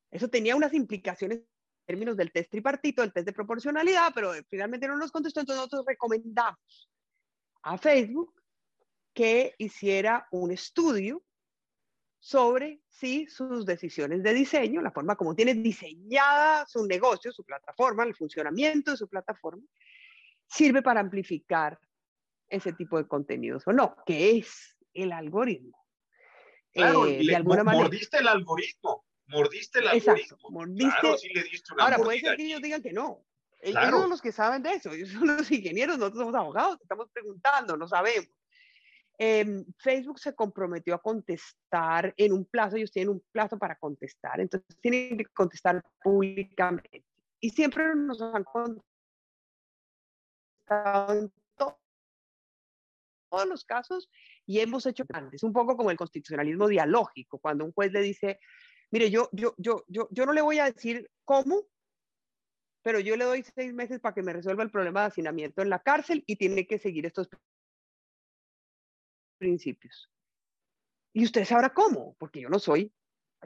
Eso 0.10 0.30
tenía 0.30 0.56
unas 0.56 0.74
implicaciones 0.74 1.42
términos 1.88 2.16
del 2.18 2.32
test 2.32 2.52
tripartito, 2.52 3.02
el 3.02 3.14
test 3.14 3.26
de 3.26 3.34
proporcionalidad, 3.34 4.12
pero 4.14 4.34
finalmente 4.50 4.88
no 4.88 4.98
nos 4.98 5.12
contestó, 5.12 5.40
entonces 5.40 5.58
nosotros 5.58 5.86
recomendamos 5.88 6.92
a 7.64 7.78
Facebook 7.78 8.34
que 9.14 9.56
hiciera 9.58 10.28
un 10.32 10.52
estudio 10.52 11.24
sobre 12.20 12.82
si 12.90 13.28
sus 13.28 13.66
decisiones 13.66 14.22
de 14.22 14.34
diseño, 14.34 14.82
la 14.82 14.92
forma 14.92 15.16
como 15.16 15.36
tiene 15.36 15.56
diseñada 15.56 16.66
su 16.68 16.86
negocio, 16.86 17.32
su 17.32 17.44
plataforma, 17.44 18.04
el 18.04 18.16
funcionamiento 18.16 18.92
de 18.92 18.98
su 18.98 19.08
plataforma, 19.08 19.64
sirve 20.46 20.82
para 20.82 21.00
amplificar 21.00 21.80
ese 22.50 22.74
tipo 22.74 22.98
de 22.98 23.08
contenidos 23.08 23.68
o 23.68 23.74
no, 23.74 23.96
que 24.06 24.38
es 24.38 24.76
el 24.94 25.12
algoritmo. 25.12 25.78
Claro, 26.72 27.08
eh, 27.08 27.26
de 27.26 27.36
alguna 27.36 27.64
manera. 27.64 27.86
mordiste 27.86 28.18
el 28.18 28.28
algoritmo, 28.28 29.06
mordiste 29.28 29.80
el 29.80 29.88
algoritmo. 29.88 30.38
Mordiste. 30.50 31.18
sí 31.18 31.30
le 31.34 31.44
diste 31.44 31.74
una 31.74 31.84
Ahora, 31.84 31.98
puede 31.98 32.20
ser 32.20 32.36
que 32.36 32.46
ellos 32.46 32.62
digan 32.62 32.82
que 32.82 32.94
no. 32.94 33.24
Ellos 33.60 33.90
son 33.90 34.10
los 34.10 34.22
que 34.22 34.32
saben 34.32 34.62
de 34.64 34.74
eso, 34.74 34.92
ellos 34.94 35.10
son 35.10 35.28
los 35.28 35.52
ingenieros, 35.52 35.98
nosotros 35.98 36.22
somos 36.22 36.36
abogados, 36.36 36.78
estamos 36.82 37.10
preguntando, 37.12 37.76
no 37.78 37.88
sabemos. 37.88 38.30
Em, 39.20 39.66
Facebook 39.80 40.20
se 40.20 40.36
comprometió 40.36 40.94
a 40.94 41.02
contestar 41.02 42.14
en 42.18 42.34
un 42.34 42.46
plazo, 42.46 42.76
ellos 42.76 42.92
tienen 42.92 43.10
un 43.10 43.24
plazo 43.32 43.58
para 43.58 43.76
contestar, 43.76 44.40
entonces 44.40 44.78
tienen 44.80 45.18
que 45.18 45.26
contestar 45.26 45.84
públicamente. 46.04 47.04
Y 47.40 47.50
siempre 47.50 47.96
nos 47.96 48.22
han 48.22 48.44
contestado 48.44 48.84
en 51.14 51.32
todos 51.56 53.48
los 53.48 53.66
casos 53.66 54.08
y 54.46 54.60
hemos 54.60 54.86
hecho 54.86 55.04
antes, 55.12 55.42
un 55.44 55.52
poco 55.52 55.76
como 55.76 55.90
el 55.90 55.98
constitucionalismo 55.98 56.68
dialógico, 56.68 57.40
cuando 57.40 57.66
un 57.66 57.72
juez 57.72 57.92
le 57.92 58.02
dice, 58.02 58.40
mire, 58.92 59.10
yo, 59.10 59.30
yo, 59.32 59.54
yo, 59.58 59.84
yo, 59.88 60.08
yo 60.12 60.26
no 60.26 60.34
le 60.34 60.42
voy 60.42 60.60
a 60.60 60.66
decir 60.66 61.10
cómo, 61.26 61.66
pero 62.84 63.00
yo 63.00 63.18
le 63.18 63.26
doy 63.26 63.44
seis 63.44 63.74
meses 63.74 64.00
para 64.00 64.16
que 64.16 64.24
me 64.24 64.34
resuelva 64.34 64.64
el 64.64 64.72
problema 64.72 65.02
de 65.02 65.08
hacinamiento 65.08 65.62
en 65.62 65.70
la 65.70 65.80
cárcel 65.80 66.24
y 66.26 66.38
tiene 66.38 66.66
que 66.66 66.80
seguir 66.80 67.06
estos 67.06 67.30
principios. 69.38 70.10
Y 71.14 71.26
usted 71.26 71.46
sabrá 71.46 71.74
cómo, 71.74 72.16
porque 72.18 72.42
yo 72.42 72.50
no 72.50 72.60
soy, 72.60 72.94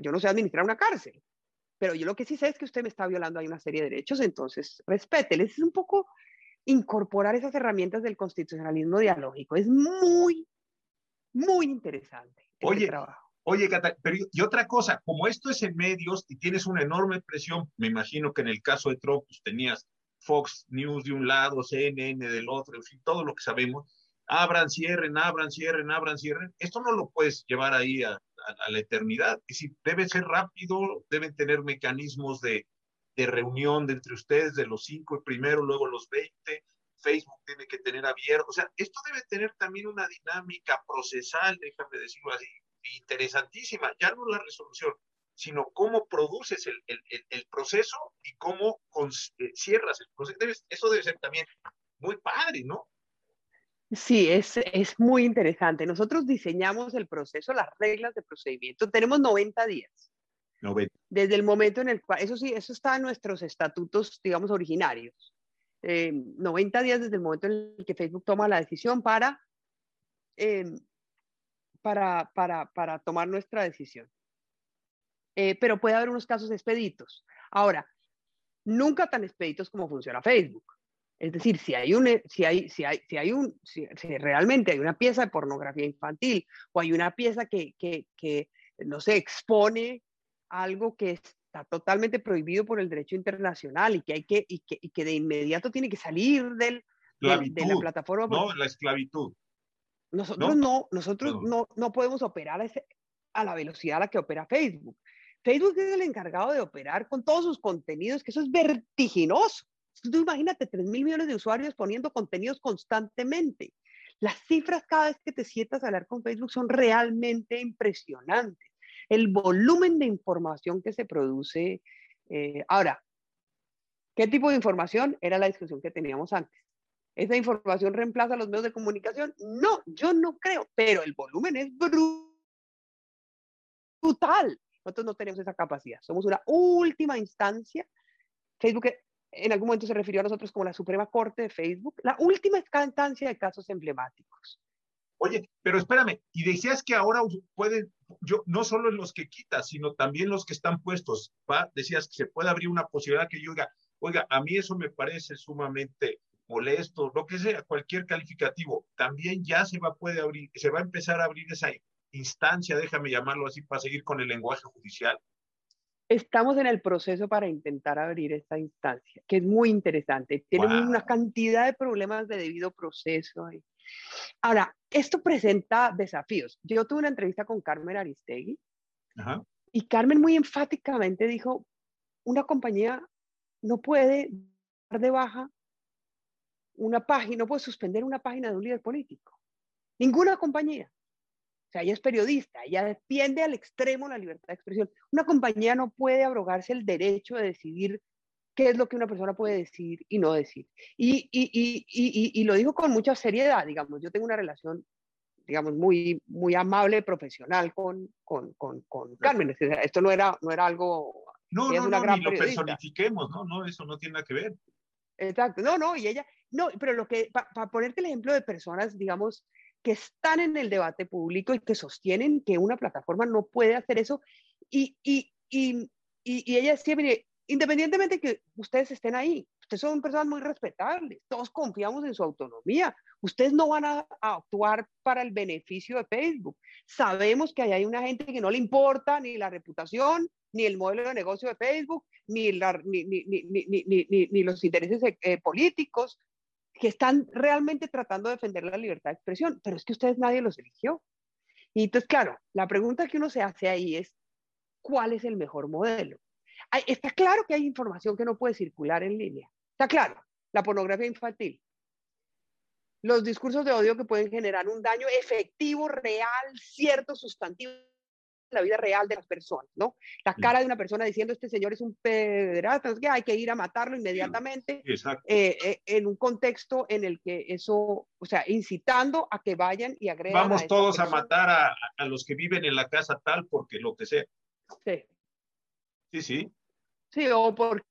yo 0.02 0.12
no 0.12 0.20
sé 0.20 0.28
administrar 0.28 0.64
una 0.64 0.78
cárcel. 0.78 1.24
Pero 1.78 1.96
yo 1.96 2.06
lo 2.06 2.16
que 2.16 2.26
sí 2.26 2.38
sé 2.38 2.50
es 2.50 2.58
que 2.58 2.66
usted 2.66 2.84
me 2.84 2.90
está 2.90 3.08
violando 3.08 3.40
ahí 3.40 3.48
una 3.48 3.60
serie 3.60 3.82
de 3.82 3.90
derechos, 3.90 4.20
entonces 4.20 4.84
respétele. 4.86 5.46
Es 5.46 5.58
un 5.58 5.72
poco 5.72 6.08
incorporar 6.66 7.36
esas 7.36 7.56
herramientas 7.56 8.04
del 8.04 8.16
constitucionalismo 8.16 9.00
dialógico. 9.00 9.56
Es 9.56 9.68
muy, 9.68 10.48
muy 11.34 11.66
interesante. 11.66 12.50
Oye, 12.62 12.86
trabajo. 12.86 13.21
Oye, 13.44 13.70
y 14.32 14.42
otra 14.42 14.68
cosa, 14.68 15.02
como 15.06 15.28
esto 15.28 15.50
es 15.50 15.64
en 15.64 15.76
medios 15.76 16.26
y 16.28 16.38
tienes 16.38 16.66
una 16.66 16.82
enorme 16.82 17.22
presión, 17.22 17.72
me 17.78 17.88
imagino 17.88 18.34
que 18.34 18.42
en 18.42 18.50
el 18.50 18.62
caso 18.62 18.90
de 18.90 18.98
Trump 18.98 19.24
pues, 19.28 19.42
tenías 19.44 19.88
Fox 20.20 20.66
News 20.70 21.04
de 21.04 21.14
un 21.14 21.28
lado, 21.28 21.64
CNN 21.64 22.28
del 22.28 22.50
otro, 22.50 22.76
en 22.76 22.84
fin, 22.84 23.02
todo 23.04 23.24
lo 23.24 23.34
que 23.34 23.44
sabemos 23.44 23.86
abran, 24.32 24.70
cierren, 24.70 25.18
abran, 25.18 25.52
cierren, 25.52 25.92
abran, 25.92 26.18
cierren. 26.18 26.56
Esto 26.58 26.80
no 26.82 26.94
lo 26.94 27.10
puedes 27.10 27.44
llevar 27.48 27.74
ahí 27.74 28.04
a, 28.04 28.18
la 28.70 28.80
eternidad. 28.80 29.40
Y 29.46 29.54
si 29.54 29.76
debe 29.84 30.08
ser 30.08 30.24
rápido, 30.24 31.06
deben 31.10 31.36
tener 31.36 31.62
mecanismos 31.64 32.42
de, 32.42 32.66
de 33.16 33.26
reunión 33.28 33.86
de 33.86 33.94
entre 33.94 34.14
ustedes, 34.14 34.56
de 34.56 34.66
los 34.66 34.86
cinco 34.86 35.22
primero, 35.24 35.64
luego 35.64 35.86
los 35.88 36.08
veinte. 36.10 36.64
Facebook 37.04 37.42
tiene 37.46 37.68
que 37.68 37.80
tener 37.80 38.06
abierto. 38.06 38.46
O 38.50 38.54
sea, 38.54 38.72
esto 38.78 39.00
debe 39.08 39.22
tener 39.28 39.54
también 39.58 39.88
una 39.88 40.08
dinámica 40.08 40.82
procesal, 40.88 41.58
déjame 41.60 42.00
decirlo 42.00 42.34
así, 42.34 42.48
interesantísima. 42.96 43.92
Ya 44.00 44.12
no 44.12 44.26
la 44.26 44.40
resolución, 44.40 44.94
sino 45.34 45.66
cómo 45.74 46.06
produces 46.08 46.68
el, 46.68 46.82
el, 46.88 47.00
el, 47.30 47.46
proceso 47.52 47.98
y 48.24 48.34
cómo 48.36 48.82
eh, 49.38 49.52
cierras 49.56 50.00
el 50.02 50.08
proceso. 50.16 50.38
eso 50.70 50.90
debe 50.90 51.04
ser 51.04 51.18
también 51.20 51.46
muy 52.00 52.18
padre, 52.18 52.64
¿no? 52.64 52.88
Sí, 53.92 54.30
es, 54.30 54.58
es 54.58 55.00
muy 55.00 55.26
interesante. 55.26 55.86
Nosotros 55.86 56.26
diseñamos 56.26 56.94
el 56.94 57.08
proceso, 57.08 57.54
las 57.54 57.68
reglas 57.78 58.14
de 58.14 58.22
procedimiento. 58.22 58.90
Tenemos 58.90 59.20
90 59.20 59.66
días. 59.66 60.12
90. 60.62 60.94
Desde 61.10 61.36
el 61.36 61.44
momento 61.44 61.82
en 61.82 61.90
el 61.90 62.02
cual, 62.02 62.22
eso 62.22 62.38
sí, 62.38 62.54
eso 62.56 62.72
está 62.72 62.96
en 62.96 63.02
nuestros 63.02 63.42
estatutos, 63.42 64.22
digamos, 64.24 64.52
originarios. 64.52 65.34
90 65.84 66.80
eh, 66.80 66.84
días 66.84 67.02
desde 67.02 67.16
el 67.16 67.22
momento 67.22 67.48
en 67.48 67.74
el 67.78 67.86
que 67.86 67.96
Facebook 67.96 68.24
toma 68.24 68.48
la 68.48 68.60
decisión 68.60 69.02
para, 69.02 69.42
em, 70.38 70.78
para, 71.82 72.32
para, 72.34 72.72
para, 72.74 73.00
tomar 73.00 73.28
nuestra 73.28 73.64
decisión. 73.64 74.10
Eh, 75.36 75.58
pero 75.60 75.80
puede 75.80 75.96
haber 75.96 76.10
unos 76.10 76.26
casos 76.26 76.52
expeditos. 76.52 77.26
Ahora, 77.52 77.88
nunca 78.66 79.08
tan 79.08 79.24
expeditos 79.24 79.70
como 79.70 79.88
funciona 79.88 80.22
Facebook. 80.22 80.66
Es 81.20 81.32
decir, 81.32 81.60
si 81.60 81.76
hay 81.76 81.94
un, 81.94 82.08
si 82.26 82.46
hay, 82.46 82.68
si 82.68 82.84
hay, 82.84 83.04
si 83.08 83.16
hay 83.16 83.32
un, 83.32 83.60
si, 83.64 83.86
realmente 84.18 84.72
hay 84.72 84.80
una 84.80 84.98
pieza 84.98 85.22
de 85.22 85.32
pornografía 85.32 85.86
infantil 85.86 86.48
o 86.72 86.80
hay 86.80 86.94
una 86.94 87.12
pieza 87.12 87.46
que, 87.46 87.76
que, 87.78 88.08
que, 88.18 88.50
no 88.80 89.00
sé, 89.00 89.18
expone 89.18 90.02
algo 90.50 90.96
que 90.96 91.12
está 91.12 91.64
totalmente 91.66 92.18
prohibido 92.18 92.66
por 92.66 92.80
el 92.80 92.90
derecho 92.90 93.16
internacional 93.16 93.96
y 93.96 94.02
que 94.02 94.14
hay 94.14 94.24
que, 94.24 94.46
y 94.48 94.60
que, 94.60 94.80
y 94.82 94.90
que 94.90 95.06
de 95.06 95.14
inmediato 95.14 95.70
tiene 95.70 95.90
que 95.90 95.98
salir 95.98 96.54
del, 96.56 96.84
de 97.20 97.66
la 97.68 97.76
plataforma. 97.80 98.26
No, 98.28 98.56
la 98.56 98.66
esclavitud. 98.66 99.34
Nosotros 100.12 100.56
no, 100.56 100.88
nosotros 100.92 101.42
no, 101.42 101.68
no 101.76 101.92
podemos 101.92 102.22
operar 102.22 102.62
a, 102.62 102.66
ese, 102.66 102.86
a 103.34 103.44
la 103.44 103.54
velocidad 103.54 103.98
a 103.98 104.02
la 104.02 104.08
que 104.08 104.18
opera 104.18 104.46
Facebook. 104.46 104.98
Facebook 105.44 105.74
es 105.78 105.94
el 105.94 106.02
encargado 106.02 106.52
de 106.52 106.62
operar 106.62 107.08
con 107.08 107.24
todos 107.24 107.46
sus 107.46 107.60
contenidos, 107.60 108.24
que 108.24 108.32
eso 108.32 108.42
es 108.42 108.52
vertiginoso. 108.52 109.66
Tú 110.04 110.22
imagínate 110.22 110.68
3 110.68 110.86
mil 110.86 111.04
millones 111.04 111.28
de 111.28 111.36
usuarios 111.36 111.74
poniendo 111.76 112.12
contenidos 112.12 112.60
constantemente. 112.60 113.74
Las 114.20 114.38
cifras 114.48 114.84
cada 114.88 115.08
vez 115.08 115.18
que 115.26 115.32
te 115.32 115.44
sientas 115.44 115.84
a 115.84 115.88
hablar 115.88 116.06
con 116.08 116.22
Facebook 116.22 116.52
son 116.52 116.70
realmente 116.70 117.60
impresionantes. 117.60 118.70
El 119.10 119.30
volumen 119.30 120.00
de 120.00 120.06
información 120.06 120.82
que 120.82 120.94
se 120.94 121.06
produce. 121.06 121.82
Eh, 122.30 122.64
ahora, 122.68 123.04
¿qué 124.16 124.28
tipo 124.28 124.50
de 124.50 124.56
información? 124.56 125.18
Era 125.22 125.38
la 125.38 125.48
discusión 125.48 125.82
que 125.82 125.92
teníamos 125.92 126.34
antes. 126.34 126.62
¿Esa 127.16 127.36
información 127.36 127.94
reemplaza 127.94 128.36
a 128.36 128.38
los 128.38 128.48
medios 128.48 128.64
de 128.64 128.72
comunicación? 128.72 129.34
No, 129.40 129.82
yo 129.86 130.14
no 130.14 130.38
creo, 130.38 130.70
pero 130.76 131.04
el 131.04 131.14
volumen 131.14 131.58
es 131.58 131.70
brutal. 134.02 134.60
Nosotros 134.84 135.06
no 135.06 135.14
tenemos 135.14 135.40
esa 135.40 135.54
capacidad. 135.54 136.00
Somos 136.02 136.26
una 136.26 136.42
última 136.46 137.18
instancia. 137.18 137.88
Facebook 138.60 138.88
en 139.32 139.52
algún 139.52 139.68
momento 139.68 139.88
se 139.88 139.94
refirió 139.94 140.22
a 140.22 140.24
nosotros 140.24 140.52
como 140.52 140.66
la 140.66 140.74
Suprema 140.74 141.06
Corte 141.06 141.44
de 141.44 141.50
Facebook, 141.50 141.96
la 142.04 142.16
última 142.20 142.58
instancia 142.60 143.28
de 143.28 143.38
casos 143.38 143.70
emblemáticos. 143.70 144.60
Oye, 145.18 145.50
pero 145.62 145.78
espérame, 145.78 146.20
y 146.34 146.44
decías 146.44 146.82
que 146.82 146.96
ahora 146.96 147.22
pueden, 147.54 147.94
yo, 148.22 148.42
no 148.48 148.64
solo 148.64 148.90
los 148.90 149.14
que 149.14 149.30
quitas, 149.30 149.68
sino 149.68 149.94
también 149.94 150.30
los 150.30 150.46
que 150.46 150.54
están 150.54 150.82
puestos, 150.82 151.32
decías 151.76 152.08
que 152.08 152.16
se 152.16 152.26
puede 152.26 152.50
abrir 152.50 152.70
una 152.70 152.88
posibilidad 152.88 153.30
que 153.30 153.40
yo 153.42 153.52
diga, 153.52 153.70
oiga, 154.00 154.26
a 154.30 154.42
mí 154.42 154.58
eso 154.58 154.76
me 154.76 154.90
parece 154.90 155.36
sumamente 155.36 156.20
molesto, 156.52 157.12
lo 157.16 157.26
que 157.26 157.40
sea, 157.40 157.64
cualquier 157.64 158.06
calificativo, 158.06 158.86
también 158.96 159.44
ya 159.44 159.66
se 159.66 159.80
va, 159.80 159.96
puede 159.96 160.22
abrir, 160.22 160.52
se 160.54 160.70
va 160.70 160.80
a 160.80 160.84
empezar 160.84 161.22
a 161.22 161.26
abrir 161.26 161.46
esa 161.50 161.70
instancia, 162.12 162.76
déjame 162.76 163.10
llamarlo 163.10 163.48
así, 163.48 163.62
para 163.62 163.80
seguir 163.80 164.04
con 164.04 164.20
el 164.20 164.28
lenguaje 164.28 164.64
judicial. 164.64 165.18
Estamos 166.10 166.58
en 166.58 166.68
el 166.68 166.82
proceso 166.82 167.30
para 167.30 167.48
intentar 167.48 167.98
abrir 167.98 168.34
esta 168.34 168.60
instancia, 168.60 169.24
que 169.26 169.38
es 169.38 169.44
muy 169.44 169.70
interesante. 169.70 170.46
Tenemos 170.50 170.82
una 170.82 171.06
cantidad 171.06 171.66
de 171.66 171.74
problemas 171.74 172.28
de 172.28 172.36
debido 172.36 172.72
proceso. 172.72 173.48
Ahora, 174.42 174.76
esto 174.90 175.24
presenta 175.24 175.94
desafíos. 175.98 176.60
Yo 176.64 176.86
tuve 176.86 177.00
una 177.00 177.08
entrevista 177.08 177.46
con 177.46 177.62
Carmen 177.62 177.96
Aristegui 177.96 178.60
y 179.72 179.88
Carmen 179.88 180.20
muy 180.20 180.36
enfáticamente 180.36 181.28
dijo, 181.28 181.66
una 182.26 182.44
compañía 182.44 183.02
no 183.62 183.80
puede 183.80 184.32
dar 184.90 185.00
de 185.00 185.12
baja 185.12 185.50
una 186.82 187.06
página, 187.06 187.38
no 187.38 187.48
puede 187.48 187.60
suspender 187.60 188.04
una 188.04 188.20
página 188.20 188.50
de 188.50 188.56
un 188.56 188.64
líder 188.64 188.82
político. 188.82 189.40
Ninguna 190.00 190.38
compañía. 190.38 190.92
O 191.68 191.72
sea, 191.72 191.84
ella 191.84 191.94
es 191.94 192.00
periodista, 192.00 192.64
ella 192.66 192.84
defiende 192.84 193.44
al 193.44 193.54
extremo 193.54 194.10
la 194.10 194.18
libertad 194.18 194.48
de 194.48 194.56
expresión. 194.56 194.90
Una 195.12 195.24
compañía 195.24 195.76
no 195.76 195.92
puede 195.92 196.24
abrogarse 196.24 196.74
el 196.74 196.86
derecho 196.86 197.36
de 197.36 197.44
decidir 197.44 198.02
qué 198.56 198.70
es 198.70 198.78
lo 198.78 198.90
que 198.90 198.96
una 198.96 199.08
persona 199.08 199.34
puede 199.34 199.58
decir 199.58 200.06
y 200.10 200.20
no 200.20 200.34
decir. 200.34 200.68
Y, 200.98 201.30
y, 201.32 201.86
y, 201.88 202.42
y, 202.42 202.44
lo 202.44 202.56
digo 202.56 202.74
con 202.74 202.92
mucha 202.92 203.16
seriedad, 203.16 203.66
digamos, 203.66 204.02
yo 204.02 204.12
tengo 204.12 204.26
una 204.26 204.36
relación, 204.36 204.84
digamos, 205.48 205.74
muy, 205.76 206.22
muy 206.26 206.56
amable, 206.56 207.04
profesional 207.04 207.74
con, 207.74 208.14
con, 208.24 208.54
con, 208.54 208.82
con 208.90 209.16
Carmen. 209.18 209.56
Esto 209.58 210.02
no 210.02 210.12
era, 210.12 210.38
no 210.42 210.52
era 210.52 210.66
algo... 210.66 211.26
No, 211.52 211.72
no, 211.72 211.88
no, 211.88 212.18
ni 212.18 212.22
lo 212.22 212.32
personifiquemos, 212.32 213.30
no, 213.30 213.46
no, 213.46 213.66
eso 213.66 213.86
no 213.86 213.98
tiene 213.98 214.14
nada 214.14 214.26
que 214.26 214.34
ver. 214.34 214.56
Exacto, 215.22 215.62
no, 215.62 215.78
no, 215.78 215.96
y 215.96 216.08
ella, 216.08 216.26
no, 216.50 216.70
pero 216.80 216.94
lo 216.94 217.08
que, 217.08 217.30
para 217.32 217.68
ponerte 217.68 218.02
el 218.02 218.08
ejemplo 218.08 218.34
de 218.34 218.42
personas, 218.42 218.98
digamos, 218.98 219.46
que 219.84 219.92
están 219.92 220.40
en 220.40 220.58
el 220.58 220.68
debate 220.68 221.06
público 221.06 221.54
y 221.54 221.60
que 221.60 221.76
sostienen 221.76 222.42
que 222.44 222.58
una 222.58 222.76
plataforma 222.76 223.28
no 223.28 223.46
puede 223.46 223.76
hacer 223.76 224.00
eso. 224.00 224.20
Y, 224.72 224.98
y, 225.04 225.32
y, 225.48 225.92
y, 226.24 226.58
ella 226.58 226.72
decía, 226.72 226.96
mire, 226.96 227.28
independientemente 227.46 228.16
de 228.16 228.20
que 228.20 228.42
ustedes 228.56 228.90
estén 228.90 229.14
ahí, 229.14 229.48
ustedes 229.62 229.82
son 229.82 230.02
personas 230.02 230.26
muy 230.26 230.42
respetables, 230.42 231.22
todos 231.28 231.52
confiamos 231.52 232.04
en 232.04 232.16
su 232.16 232.24
autonomía, 232.24 232.96
ustedes 233.22 233.54
no 233.54 233.68
van 233.68 233.86
a, 233.86 234.08
actuar 234.22 234.88
para 235.04 235.22
el 235.22 235.30
beneficio 235.30 235.98
de 235.98 236.06
Facebook. 236.06 236.58
Sabemos 236.88 237.54
que 237.54 237.62
hay 237.62 237.86
una 237.86 238.02
gente 238.02 238.26
que 238.26 238.42
no 238.42 238.50
le 238.50 238.58
importa 238.58 239.20
ni 239.20 239.38
la 239.38 239.52
reputación, 239.52 240.28
ni 240.54 240.66
el 240.66 240.78
modelo 240.78 241.08
de 241.08 241.14
negocio 241.14 241.50
de 241.50 241.56
Facebook, 241.56 242.06
ni, 242.28 242.52
ni, 242.52 243.04
ni, 243.04 244.28
ni, 244.32 244.44
los 244.44 244.64
intereses 244.64 245.02
eh, 245.22 245.42
políticos 245.42 246.20
que 246.74 246.88
están 246.88 247.28
realmente 247.32 247.88
tratando 247.88 248.30
de 248.30 248.36
defender 248.36 248.64
la 248.64 248.78
libertad 248.78 249.12
de 249.12 249.16
expresión, 249.16 249.60
pero 249.64 249.78
es 249.78 249.86
que 249.86 249.94
ustedes 249.94 250.18
nadie 250.18 250.42
los 250.42 250.58
eligió. 250.58 251.02
Y 251.74 251.84
entonces, 251.84 252.08
claro, 252.08 252.38
la 252.54 252.68
pregunta 252.68 253.08
que 253.08 253.18
uno 253.18 253.30
se 253.30 253.42
hace 253.42 253.70
ahí 253.70 253.96
es, 253.96 254.16
¿cuál 254.82 255.14
es 255.14 255.24
el 255.24 255.38
mejor 255.38 255.68
modelo? 255.68 256.18
está 256.88 257.10
claro 257.10 257.44
que 257.46 257.54
hay 257.54 257.66
información 257.66 258.16
que 258.16 258.24
no 258.24 258.38
puede 258.38 258.54
circular 258.54 259.04
en 259.04 259.18
línea. 259.18 259.50
Está 259.74 259.88
claro, 259.88 260.24
la 260.54 260.64
pornografía 260.64 261.08
infantil, 261.08 261.62
los 263.04 263.24
discursos 263.24 263.66
de 263.66 263.72
odio 263.72 263.98
que 263.98 264.06
pueden 264.06 264.30
generar 264.30 264.68
un 264.68 264.82
daño 264.82 265.08
efectivo, 265.20 265.88
real, 265.88 266.28
cierto, 266.56 267.16
sustantivo 267.16 267.72
la 268.52 268.62
vida 268.62 268.78
real 268.78 269.08
de 269.08 269.16
las 269.16 269.26
personas, 269.26 269.72
¿no? 269.76 269.96
La 270.26 270.34
cara 270.34 270.60
de 270.60 270.66
una 270.66 270.78
persona 270.78 271.06
diciendo 271.06 271.34
este 271.34 271.50
señor 271.50 271.74
es 271.74 271.82
un 271.82 271.96
pederasta, 271.96 272.94
que 273.00 273.08
hay 273.08 273.24
que 273.24 273.36
ir 273.36 273.50
a 273.52 273.56
matarlo 273.56 273.96
inmediatamente, 273.96 274.84
eh, 274.86 275.58
eh, 275.64 275.82
en 275.86 276.08
un 276.08 276.16
contexto 276.16 276.86
en 276.90 277.04
el 277.04 277.20
que 277.22 277.46
eso, 277.50 278.08
o 278.18 278.26
sea, 278.26 278.44
incitando 278.48 279.28
a 279.32 279.42
que 279.42 279.56
vayan 279.56 279.96
y 280.00 280.10
agregan. 280.10 280.50
Vamos 280.50 280.68
todos 280.68 281.00
a 281.00 281.08
matar 281.08 281.50
a, 281.50 281.76
a, 281.98 282.06
los 282.06 282.26
que 282.26 282.36
viven 282.36 282.66
en 282.66 282.76
la 282.76 282.88
casa 282.90 283.20
tal 283.24 283.48
porque 283.48 283.80
lo 283.80 283.96
que 283.96 284.06
sea. 284.06 284.26
Sí. 284.86 285.04
Sí, 286.12 286.22
sí. 286.22 286.52
Sí, 287.12 287.28
o 287.28 287.54
porque 287.56 287.86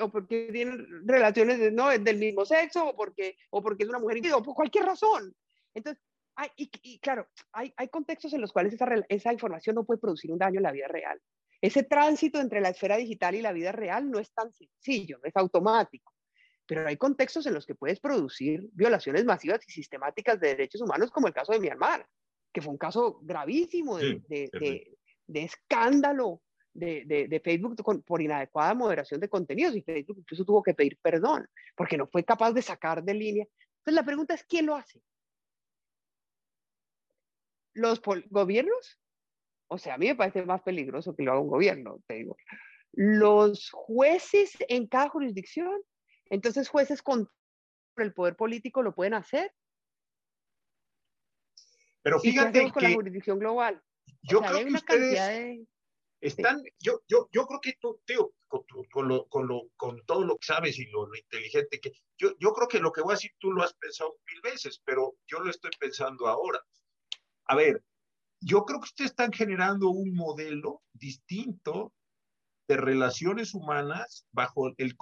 o 0.00 0.10
porque 0.10 0.48
tienen 0.50 1.06
relaciones 1.06 1.72
¿no? 1.72 1.88
del 1.90 2.16
mismo 2.16 2.44
sexo, 2.44 2.88
o 2.88 2.96
porque, 2.96 3.36
o 3.50 3.62
porque 3.62 3.84
es 3.84 3.88
una 3.88 3.98
mujer, 3.98 4.20
o 4.32 4.42
por 4.42 4.54
cualquier 4.54 4.84
razón. 4.84 5.34
Entonces, 5.74 6.02
hay, 6.36 6.48
y, 6.56 6.98
claro, 6.98 7.28
hay, 7.52 7.72
hay, 7.76 7.88
contextos 7.88 8.32
en 8.32 8.40
los 8.40 8.52
cuales 8.52 8.72
esa, 8.72 8.86
esa 9.08 9.32
información 9.32 9.76
no 9.76 9.84
puede 9.84 10.00
producir 10.00 10.32
un 10.32 10.38
daño 10.38 10.58
en 10.58 10.64
la 10.64 10.72
vida 10.72 10.88
real. 10.88 11.20
Ese 11.60 11.84
tránsito 11.84 12.40
entre 12.40 12.60
la 12.60 12.70
esfera 12.70 12.96
digital 12.96 13.34
y 13.34 13.42
la 13.42 13.52
vida 13.52 13.70
real 13.70 14.10
no 14.10 14.18
es 14.18 14.32
tan 14.32 14.52
sencillo, 14.52 15.18
no 15.18 15.28
es 15.28 15.36
automático. 15.36 16.12
Pero 16.66 16.86
hay 16.86 16.96
contextos 16.96 17.46
en 17.46 17.54
los 17.54 17.66
que 17.66 17.74
puedes 17.74 18.00
producir 18.00 18.68
violaciones 18.72 19.24
masivas 19.24 19.60
y 19.68 19.72
sistemáticas 19.72 20.40
de 20.40 20.48
derechos 20.48 20.80
humanos, 20.80 21.10
como 21.10 21.28
el 21.28 21.34
caso 21.34 21.52
de 21.52 21.60
Myanmar, 21.60 22.06
que 22.52 22.62
fue 22.62 22.72
un 22.72 22.78
caso 22.78 23.20
gravísimo 23.22 23.98
de, 23.98 24.22
de, 24.28 24.96
de 25.26 25.42
escándalo 25.42 26.42
de, 26.74 27.26
de, 27.28 27.40
Facebook 27.40 28.04
por 28.04 28.22
inadecuada 28.22 28.74
moderación 28.74 29.20
de 29.20 29.28
contenidos 29.28 29.76
y 29.76 29.82
Facebook 29.82 30.18
incluso 30.20 30.44
tuvo 30.44 30.62
que 30.62 30.74
pedir 30.74 30.98
perdón 31.02 31.46
porque 31.76 31.98
no 31.98 32.06
fue 32.06 32.24
capaz 32.24 32.52
de 32.52 32.62
sacar 32.62 33.02
de 33.02 33.14
línea. 33.14 33.46
Entonces 33.78 33.94
la 33.94 34.04
pregunta 34.04 34.34
es, 34.34 34.44
¿quién 34.44 34.66
lo 34.66 34.74
hace? 34.74 35.02
¿Los 37.74 38.00
gobiernos? 38.30 39.00
O 39.68 39.78
sea, 39.78 39.94
a 39.94 39.98
mí 39.98 40.06
me 40.06 40.14
parece 40.14 40.44
más 40.44 40.62
peligroso 40.62 41.14
que 41.14 41.22
lo 41.22 41.32
haga 41.32 41.40
un 41.40 41.48
gobierno, 41.48 42.02
te 42.06 42.14
digo. 42.14 42.36
Los 42.92 43.70
jueces 43.70 44.56
en 44.68 44.86
cada 44.86 45.08
jurisdicción, 45.08 45.80
entonces 46.26 46.68
jueces 46.68 47.02
con 47.02 47.28
el 47.96 48.12
poder 48.12 48.36
político 48.36 48.82
lo 48.82 48.94
pueden 48.94 49.14
hacer. 49.14 49.52
Pero 52.02 52.20
fíjate 52.20 52.70
con 52.70 52.82
la 52.82 52.92
jurisdicción 52.92 53.38
global. 53.38 53.82
Yo 54.22 54.40
creo 54.40 54.56
hay 54.56 54.64
una 54.64 54.80
que 54.80 54.98
de 54.98 55.66
están, 56.22 56.62
yo, 56.78 57.02
yo, 57.08 57.28
yo 57.32 57.46
creo 57.46 57.60
que 57.60 57.74
tú, 57.80 58.00
tío, 58.06 58.32
con, 58.46 58.62
con, 58.92 59.08
lo, 59.08 59.26
con, 59.26 59.48
lo, 59.48 59.70
con 59.76 60.04
todo 60.06 60.24
lo 60.24 60.38
que 60.38 60.46
sabes 60.46 60.78
y 60.78 60.86
lo, 60.86 61.12
inteligente 61.14 61.80
que, 61.80 61.92
yo, 62.16 62.30
yo 62.38 62.52
creo 62.52 62.68
que 62.68 62.78
lo 62.78 62.92
que 62.92 63.02
voy 63.02 63.12
a 63.12 63.16
decir 63.16 63.32
tú 63.40 63.50
lo 63.50 63.64
has 63.64 63.74
pensado 63.74 64.16
mil 64.30 64.40
veces, 64.40 64.80
pero 64.84 65.16
yo 65.26 65.40
lo 65.40 65.50
estoy 65.50 65.72
pensando 65.80 66.28
ahora. 66.28 66.60
A 67.46 67.56
ver, 67.56 67.82
yo 68.40 68.64
creo 68.64 68.80
que 68.80 68.86
ustedes 68.86 69.10
están 69.10 69.32
generando 69.32 69.90
un 69.90 70.14
modelo 70.14 70.82
distinto 70.92 71.92
de 72.68 72.76
relaciones 72.76 73.54
humanas 73.54 74.26
bajo 74.32 74.72
el, 74.76 74.96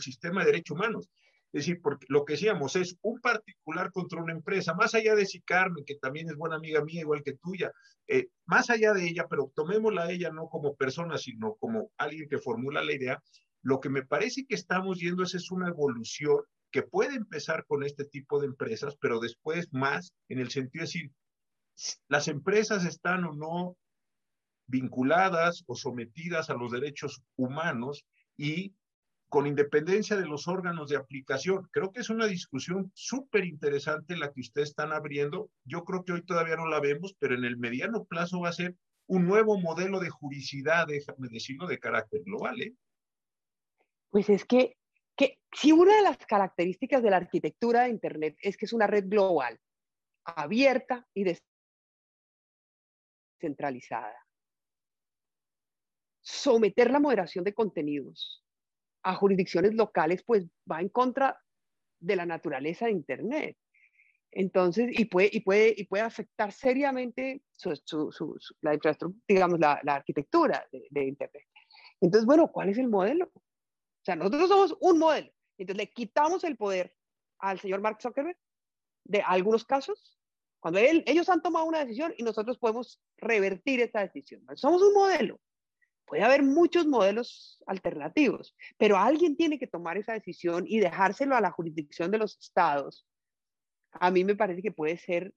sistema 0.00 0.40
de 0.40 0.46
derechos 0.46 0.76
humanos. 0.76 1.10
Es 1.52 1.62
decir, 1.64 1.80
porque 1.80 2.06
lo 2.08 2.24
que 2.24 2.34
decíamos 2.34 2.76
es 2.76 2.96
un 3.02 3.20
particular 3.20 3.90
contra 3.90 4.22
una 4.22 4.32
empresa, 4.32 4.74
más 4.74 4.94
allá 4.94 5.14
de 5.14 5.26
si 5.26 5.40
Carmen, 5.40 5.84
que 5.84 5.94
también 5.94 6.28
es 6.28 6.36
buena 6.36 6.56
amiga 6.56 6.84
mía, 6.84 7.00
igual 7.00 7.22
que 7.22 7.34
tuya, 7.34 7.72
eh, 8.08 8.28
más 8.44 8.68
allá 8.68 8.92
de 8.92 9.06
ella, 9.06 9.26
pero 9.28 9.52
tomémosla 9.54 10.04
a 10.04 10.10
ella 10.10 10.30
no 10.30 10.48
como 10.48 10.74
persona, 10.74 11.18
sino 11.18 11.54
como 11.54 11.90
alguien 11.96 12.28
que 12.28 12.38
formula 12.38 12.84
la 12.84 12.92
idea, 12.92 13.22
lo 13.62 13.80
que 13.80 13.88
me 13.88 14.04
parece 14.04 14.44
que 14.46 14.54
estamos 14.54 14.98
yendo 14.98 15.22
es, 15.22 15.34
es 15.34 15.50
una 15.50 15.68
evolución 15.68 16.42
que 16.76 16.82
puede 16.82 17.14
empezar 17.14 17.64
con 17.64 17.84
este 17.84 18.04
tipo 18.04 18.38
de 18.38 18.48
empresas, 18.48 18.98
pero 19.00 19.18
después 19.18 19.72
más 19.72 20.12
en 20.28 20.40
el 20.40 20.50
sentido 20.50 20.82
de 20.82 20.86
decir, 20.86 21.10
las 22.06 22.28
empresas 22.28 22.84
están 22.84 23.24
o 23.24 23.32
no 23.32 23.78
vinculadas 24.66 25.64
o 25.68 25.74
sometidas 25.74 26.50
a 26.50 26.54
los 26.54 26.70
derechos 26.70 27.22
humanos 27.34 28.04
y 28.36 28.74
con 29.30 29.46
independencia 29.46 30.18
de 30.18 30.26
los 30.26 30.48
órganos 30.48 30.90
de 30.90 30.96
aplicación. 30.96 31.66
Creo 31.72 31.92
que 31.92 32.00
es 32.00 32.10
una 32.10 32.26
discusión 32.26 32.92
súper 32.94 33.46
interesante 33.46 34.14
la 34.14 34.30
que 34.30 34.42
ustedes 34.42 34.68
están 34.68 34.92
abriendo. 34.92 35.48
Yo 35.64 35.82
creo 35.84 36.04
que 36.04 36.12
hoy 36.12 36.26
todavía 36.26 36.56
no 36.56 36.66
la 36.66 36.80
vemos, 36.80 37.14
pero 37.18 37.34
en 37.34 37.44
el 37.46 37.56
mediano 37.56 38.04
plazo 38.04 38.40
va 38.40 38.50
a 38.50 38.52
ser 38.52 38.76
un 39.06 39.26
nuevo 39.26 39.58
modelo 39.58 39.98
de 39.98 40.10
juridicidad, 40.10 40.88
déjame 40.88 41.28
decirlo, 41.30 41.66
de 41.68 41.78
carácter 41.78 42.20
global. 42.22 42.60
¿eh? 42.60 42.74
Pues 44.10 44.28
es 44.28 44.44
que, 44.44 44.76
que 45.16 45.40
si 45.52 45.72
una 45.72 45.96
de 45.96 46.02
las 46.02 46.18
características 46.18 47.02
de 47.02 47.10
la 47.10 47.16
arquitectura 47.16 47.82
de 47.82 47.90
Internet 47.90 48.36
es 48.40 48.56
que 48.56 48.66
es 48.66 48.72
una 48.72 48.86
red 48.86 49.08
global, 49.08 49.58
abierta 50.24 51.06
y 51.14 51.24
descentralizada, 53.40 54.26
someter 56.20 56.90
la 56.90 57.00
moderación 57.00 57.44
de 57.44 57.54
contenidos 57.54 58.44
a 59.04 59.14
jurisdicciones 59.14 59.74
locales, 59.74 60.22
pues 60.24 60.46
va 60.70 60.80
en 60.80 60.88
contra 60.88 61.40
de 62.00 62.16
la 62.16 62.26
naturaleza 62.26 62.86
de 62.86 62.92
Internet. 62.92 63.56
Entonces, 64.32 64.88
y 64.90 65.06
puede, 65.06 65.30
y 65.32 65.40
puede, 65.40 65.72
y 65.76 65.84
puede 65.84 66.02
afectar 66.02 66.52
seriamente 66.52 67.42
la 68.60 68.74
infraestructura, 68.74 69.22
digamos, 69.26 69.60
la, 69.60 69.80
arquitectura 69.86 70.66
de, 70.72 71.04
Internet. 71.06 71.44
Entonces, 72.00 72.26
bueno, 72.26 72.50
¿cuál 72.52 72.68
es 72.68 72.78
el 72.78 72.88
modelo? 72.88 73.30
O 74.06 74.08
sea, 74.08 74.14
nosotros 74.14 74.48
somos 74.48 74.76
un 74.80 75.00
modelo. 75.00 75.32
Entonces, 75.58 75.84
le 75.84 75.92
quitamos 75.92 76.44
el 76.44 76.56
poder 76.56 76.94
al 77.40 77.58
señor 77.58 77.80
Mark 77.80 77.98
Zuckerberg 78.00 78.38
de 79.02 79.20
algunos 79.20 79.64
casos, 79.64 80.16
cuando 80.60 80.78
él, 80.78 81.02
ellos 81.08 81.28
han 81.28 81.42
tomado 81.42 81.64
una 81.64 81.80
decisión 81.80 82.14
y 82.16 82.22
nosotros 82.22 82.56
podemos 82.56 83.00
revertir 83.16 83.80
esa 83.80 84.00
decisión. 84.00 84.44
Somos 84.54 84.80
un 84.82 84.94
modelo. 84.94 85.40
Puede 86.04 86.22
haber 86.22 86.44
muchos 86.44 86.86
modelos 86.86 87.60
alternativos, 87.66 88.54
pero 88.78 88.96
alguien 88.96 89.36
tiene 89.36 89.58
que 89.58 89.66
tomar 89.66 89.98
esa 89.98 90.12
decisión 90.12 90.66
y 90.68 90.78
dejárselo 90.78 91.34
a 91.34 91.40
la 91.40 91.50
jurisdicción 91.50 92.12
de 92.12 92.18
los 92.18 92.38
estados. 92.38 93.08
A 93.90 94.12
mí 94.12 94.22
me 94.22 94.36
parece 94.36 94.62
que 94.62 94.70
puede 94.70 94.98
ser 94.98 95.34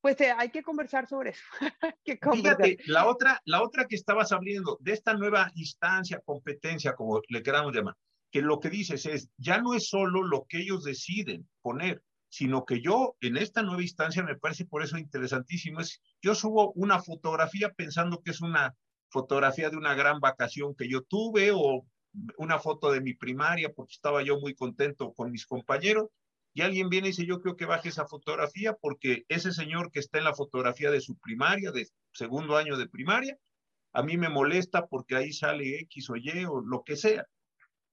pues 0.00 0.20
eh, 0.20 0.32
hay 0.36 0.50
que 0.50 0.62
conversar 0.62 1.06
sobre 1.06 1.30
eso. 1.30 1.44
Fíjate, 2.32 2.78
la 2.86 3.06
otra, 3.06 3.40
la 3.44 3.62
otra 3.62 3.86
que 3.86 3.96
estabas 3.96 4.32
abriendo, 4.32 4.78
de 4.80 4.92
esta 4.92 5.14
nueva 5.14 5.50
instancia, 5.54 6.20
competencia, 6.24 6.94
como 6.94 7.20
le 7.28 7.42
queramos 7.42 7.74
llamar, 7.74 7.96
que 8.30 8.42
lo 8.42 8.60
que 8.60 8.70
dices 8.70 9.06
es, 9.06 9.28
ya 9.36 9.60
no 9.60 9.74
es 9.74 9.88
solo 9.88 10.22
lo 10.22 10.46
que 10.48 10.58
ellos 10.58 10.84
deciden 10.84 11.48
poner, 11.62 12.02
sino 12.28 12.64
que 12.64 12.80
yo 12.80 13.16
en 13.20 13.36
esta 13.36 13.62
nueva 13.62 13.82
instancia 13.82 14.22
me 14.22 14.36
parece 14.36 14.64
por 14.64 14.82
eso 14.82 14.96
interesantísimo, 14.96 15.80
es 15.80 16.00
yo 16.22 16.34
subo 16.34 16.72
una 16.72 17.02
fotografía 17.02 17.70
pensando 17.70 18.22
que 18.22 18.30
es 18.30 18.40
una 18.40 18.74
fotografía 19.10 19.68
de 19.68 19.76
una 19.76 19.94
gran 19.94 20.20
vacación 20.20 20.74
que 20.76 20.88
yo 20.88 21.02
tuve 21.02 21.50
o 21.52 21.84
una 22.38 22.58
foto 22.58 22.92
de 22.92 23.00
mi 23.00 23.14
primaria 23.14 23.72
porque 23.72 23.94
estaba 23.94 24.22
yo 24.22 24.38
muy 24.38 24.54
contento 24.54 25.12
con 25.12 25.30
mis 25.30 25.46
compañeros 25.46 26.08
y 26.52 26.62
alguien 26.62 26.88
viene 26.88 27.08
y 27.08 27.10
dice 27.10 27.26
yo 27.26 27.40
creo 27.40 27.56
que 27.56 27.66
baje 27.66 27.90
esa 27.90 28.06
fotografía 28.06 28.74
porque 28.74 29.24
ese 29.28 29.52
señor 29.52 29.90
que 29.90 30.00
está 30.00 30.18
en 30.18 30.24
la 30.24 30.34
fotografía 30.34 30.90
de 30.90 31.00
su 31.00 31.16
primaria, 31.18 31.70
de 31.70 31.88
segundo 32.12 32.56
año 32.56 32.76
de 32.76 32.88
primaria, 32.88 33.38
a 33.92 34.02
mí 34.02 34.16
me 34.16 34.28
molesta 34.28 34.86
porque 34.86 35.16
ahí 35.16 35.32
sale 35.32 35.80
X 35.80 36.10
o 36.10 36.16
Y 36.16 36.44
o 36.44 36.60
lo 36.60 36.82
que 36.84 36.96
sea. 36.96 37.26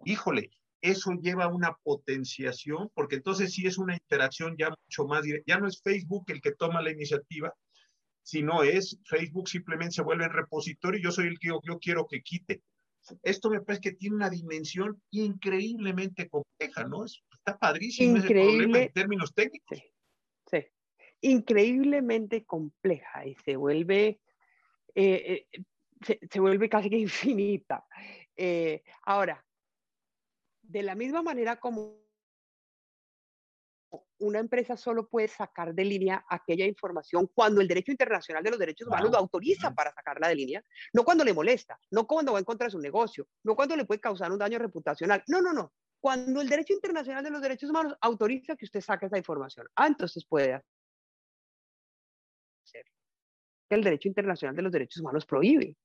Híjole, 0.06 0.52
eso 0.82 1.12
lleva 1.14 1.48
una 1.48 1.76
potenciación, 1.84 2.90
porque 2.94 3.16
entonces 3.16 3.54
sí 3.54 3.66
es 3.66 3.78
una 3.78 3.96
interacción 3.96 4.56
ya 4.58 4.70
mucho 4.70 5.06
más 5.06 5.24
directa. 5.24 5.54
Ya 5.54 5.60
no 5.60 5.68
es 5.68 5.82
Facebook 5.82 6.26
el 6.28 6.42
que 6.42 6.52
toma 6.52 6.82
la 6.82 6.92
iniciativa, 6.92 7.54
sino 8.22 8.64
es 8.64 9.00
Facebook 9.06 9.48
simplemente 9.50 9.96
se 9.96 10.02
vuelve 10.04 10.26
en 10.26 10.34
repositorio 10.34 11.00
y 11.00 11.04
yo 11.04 11.12
soy 11.12 11.28
el 11.28 11.40
que 11.40 11.48
yo, 11.48 11.80
quiero 11.80 12.06
que 12.08 12.22
quite. 12.22 12.62
Esto 13.24 13.50
me 13.50 13.62
parece 13.62 13.82
que 13.82 13.96
tiene 13.96 14.18
una 14.18 14.30
dimensión 14.30 15.02
increíblemente 15.12 16.30
compleja, 16.30 16.84
¿no? 16.84 17.06
Está 17.48 17.60
padrísimo 17.60 18.22
problema 18.22 18.80
en 18.80 18.92
términos 18.92 19.34
técnicos. 19.34 19.82
Sí, 20.52 20.66
increíblemente 21.22 22.46
compleja 22.46 23.26
y 23.26 23.36
se 23.36 23.56
vuelve, 23.56 24.20
eh, 24.94 25.48
eh, 25.54 26.20
se, 26.30 26.40
vuelve 26.42 26.68
casi 26.68 26.90
que 26.90 26.98
infinita. 26.98 27.86
Eh, 28.36 28.84
ahora, 29.04 29.46
de 30.62 30.84
la 30.84 30.94
misma 30.96 31.22
manera 31.22 31.58
como 31.58 32.06
una 34.20 34.40
empresa 34.40 34.76
solo 34.76 35.08
puede 35.08 35.30
sacar 35.30 35.74
de 35.74 35.86
línea 35.86 36.26
aquella 36.28 36.66
información 36.66 37.30
cuando 37.34 37.62
el 37.62 37.68
derecho 37.70 37.94
internacional 37.94 38.44
de 38.44 38.50
los 38.50 38.60
derechos 38.60 38.90
humanos 38.90 39.10
lo 39.10 39.18
autoriza 39.18 39.74
para 39.74 39.94
sacarla 39.94 40.28
de 40.28 40.36
línea, 40.36 40.62
no 40.92 41.06
cuando 41.06 41.24
le 41.24 41.34
molesta, 41.34 41.80
no 41.92 42.06
cuando 42.06 42.34
va 42.34 42.40
en 42.40 42.46
contra 42.46 42.66
de 42.66 42.72
su 42.72 42.80
negocio, 42.80 43.26
no 43.44 43.56
cuando 43.56 43.78
le 43.78 43.86
puede 43.86 44.02
causar 44.02 44.34
un 44.34 44.40
daño 44.40 44.60
reputacional. 44.60 45.24
No, 45.28 45.42
no, 45.42 45.54
no. 45.54 45.72
Cuando 46.00 46.42
el 46.42 46.50
derecho 46.50 46.74
internacional 46.74 47.24
de 47.24 47.32
los 47.32 47.42
derechos 47.42 47.70
humanos 47.70 47.96
autoriza 48.02 48.56
que 48.56 48.66
usted 48.66 48.82
saque 48.82 49.08
esa 49.08 49.18
información. 49.18 49.68
Ah, 49.76 49.88
entonces 49.88 50.26
puede 50.26 50.54
hacer. 52.64 52.86
El 53.70 53.84
derecho 53.84 54.08
internacional 54.08 54.56
de 54.56 54.62
los 54.62 54.72
derechos 54.72 55.02
humanos 55.02 55.26
prohíbe. 55.26 55.76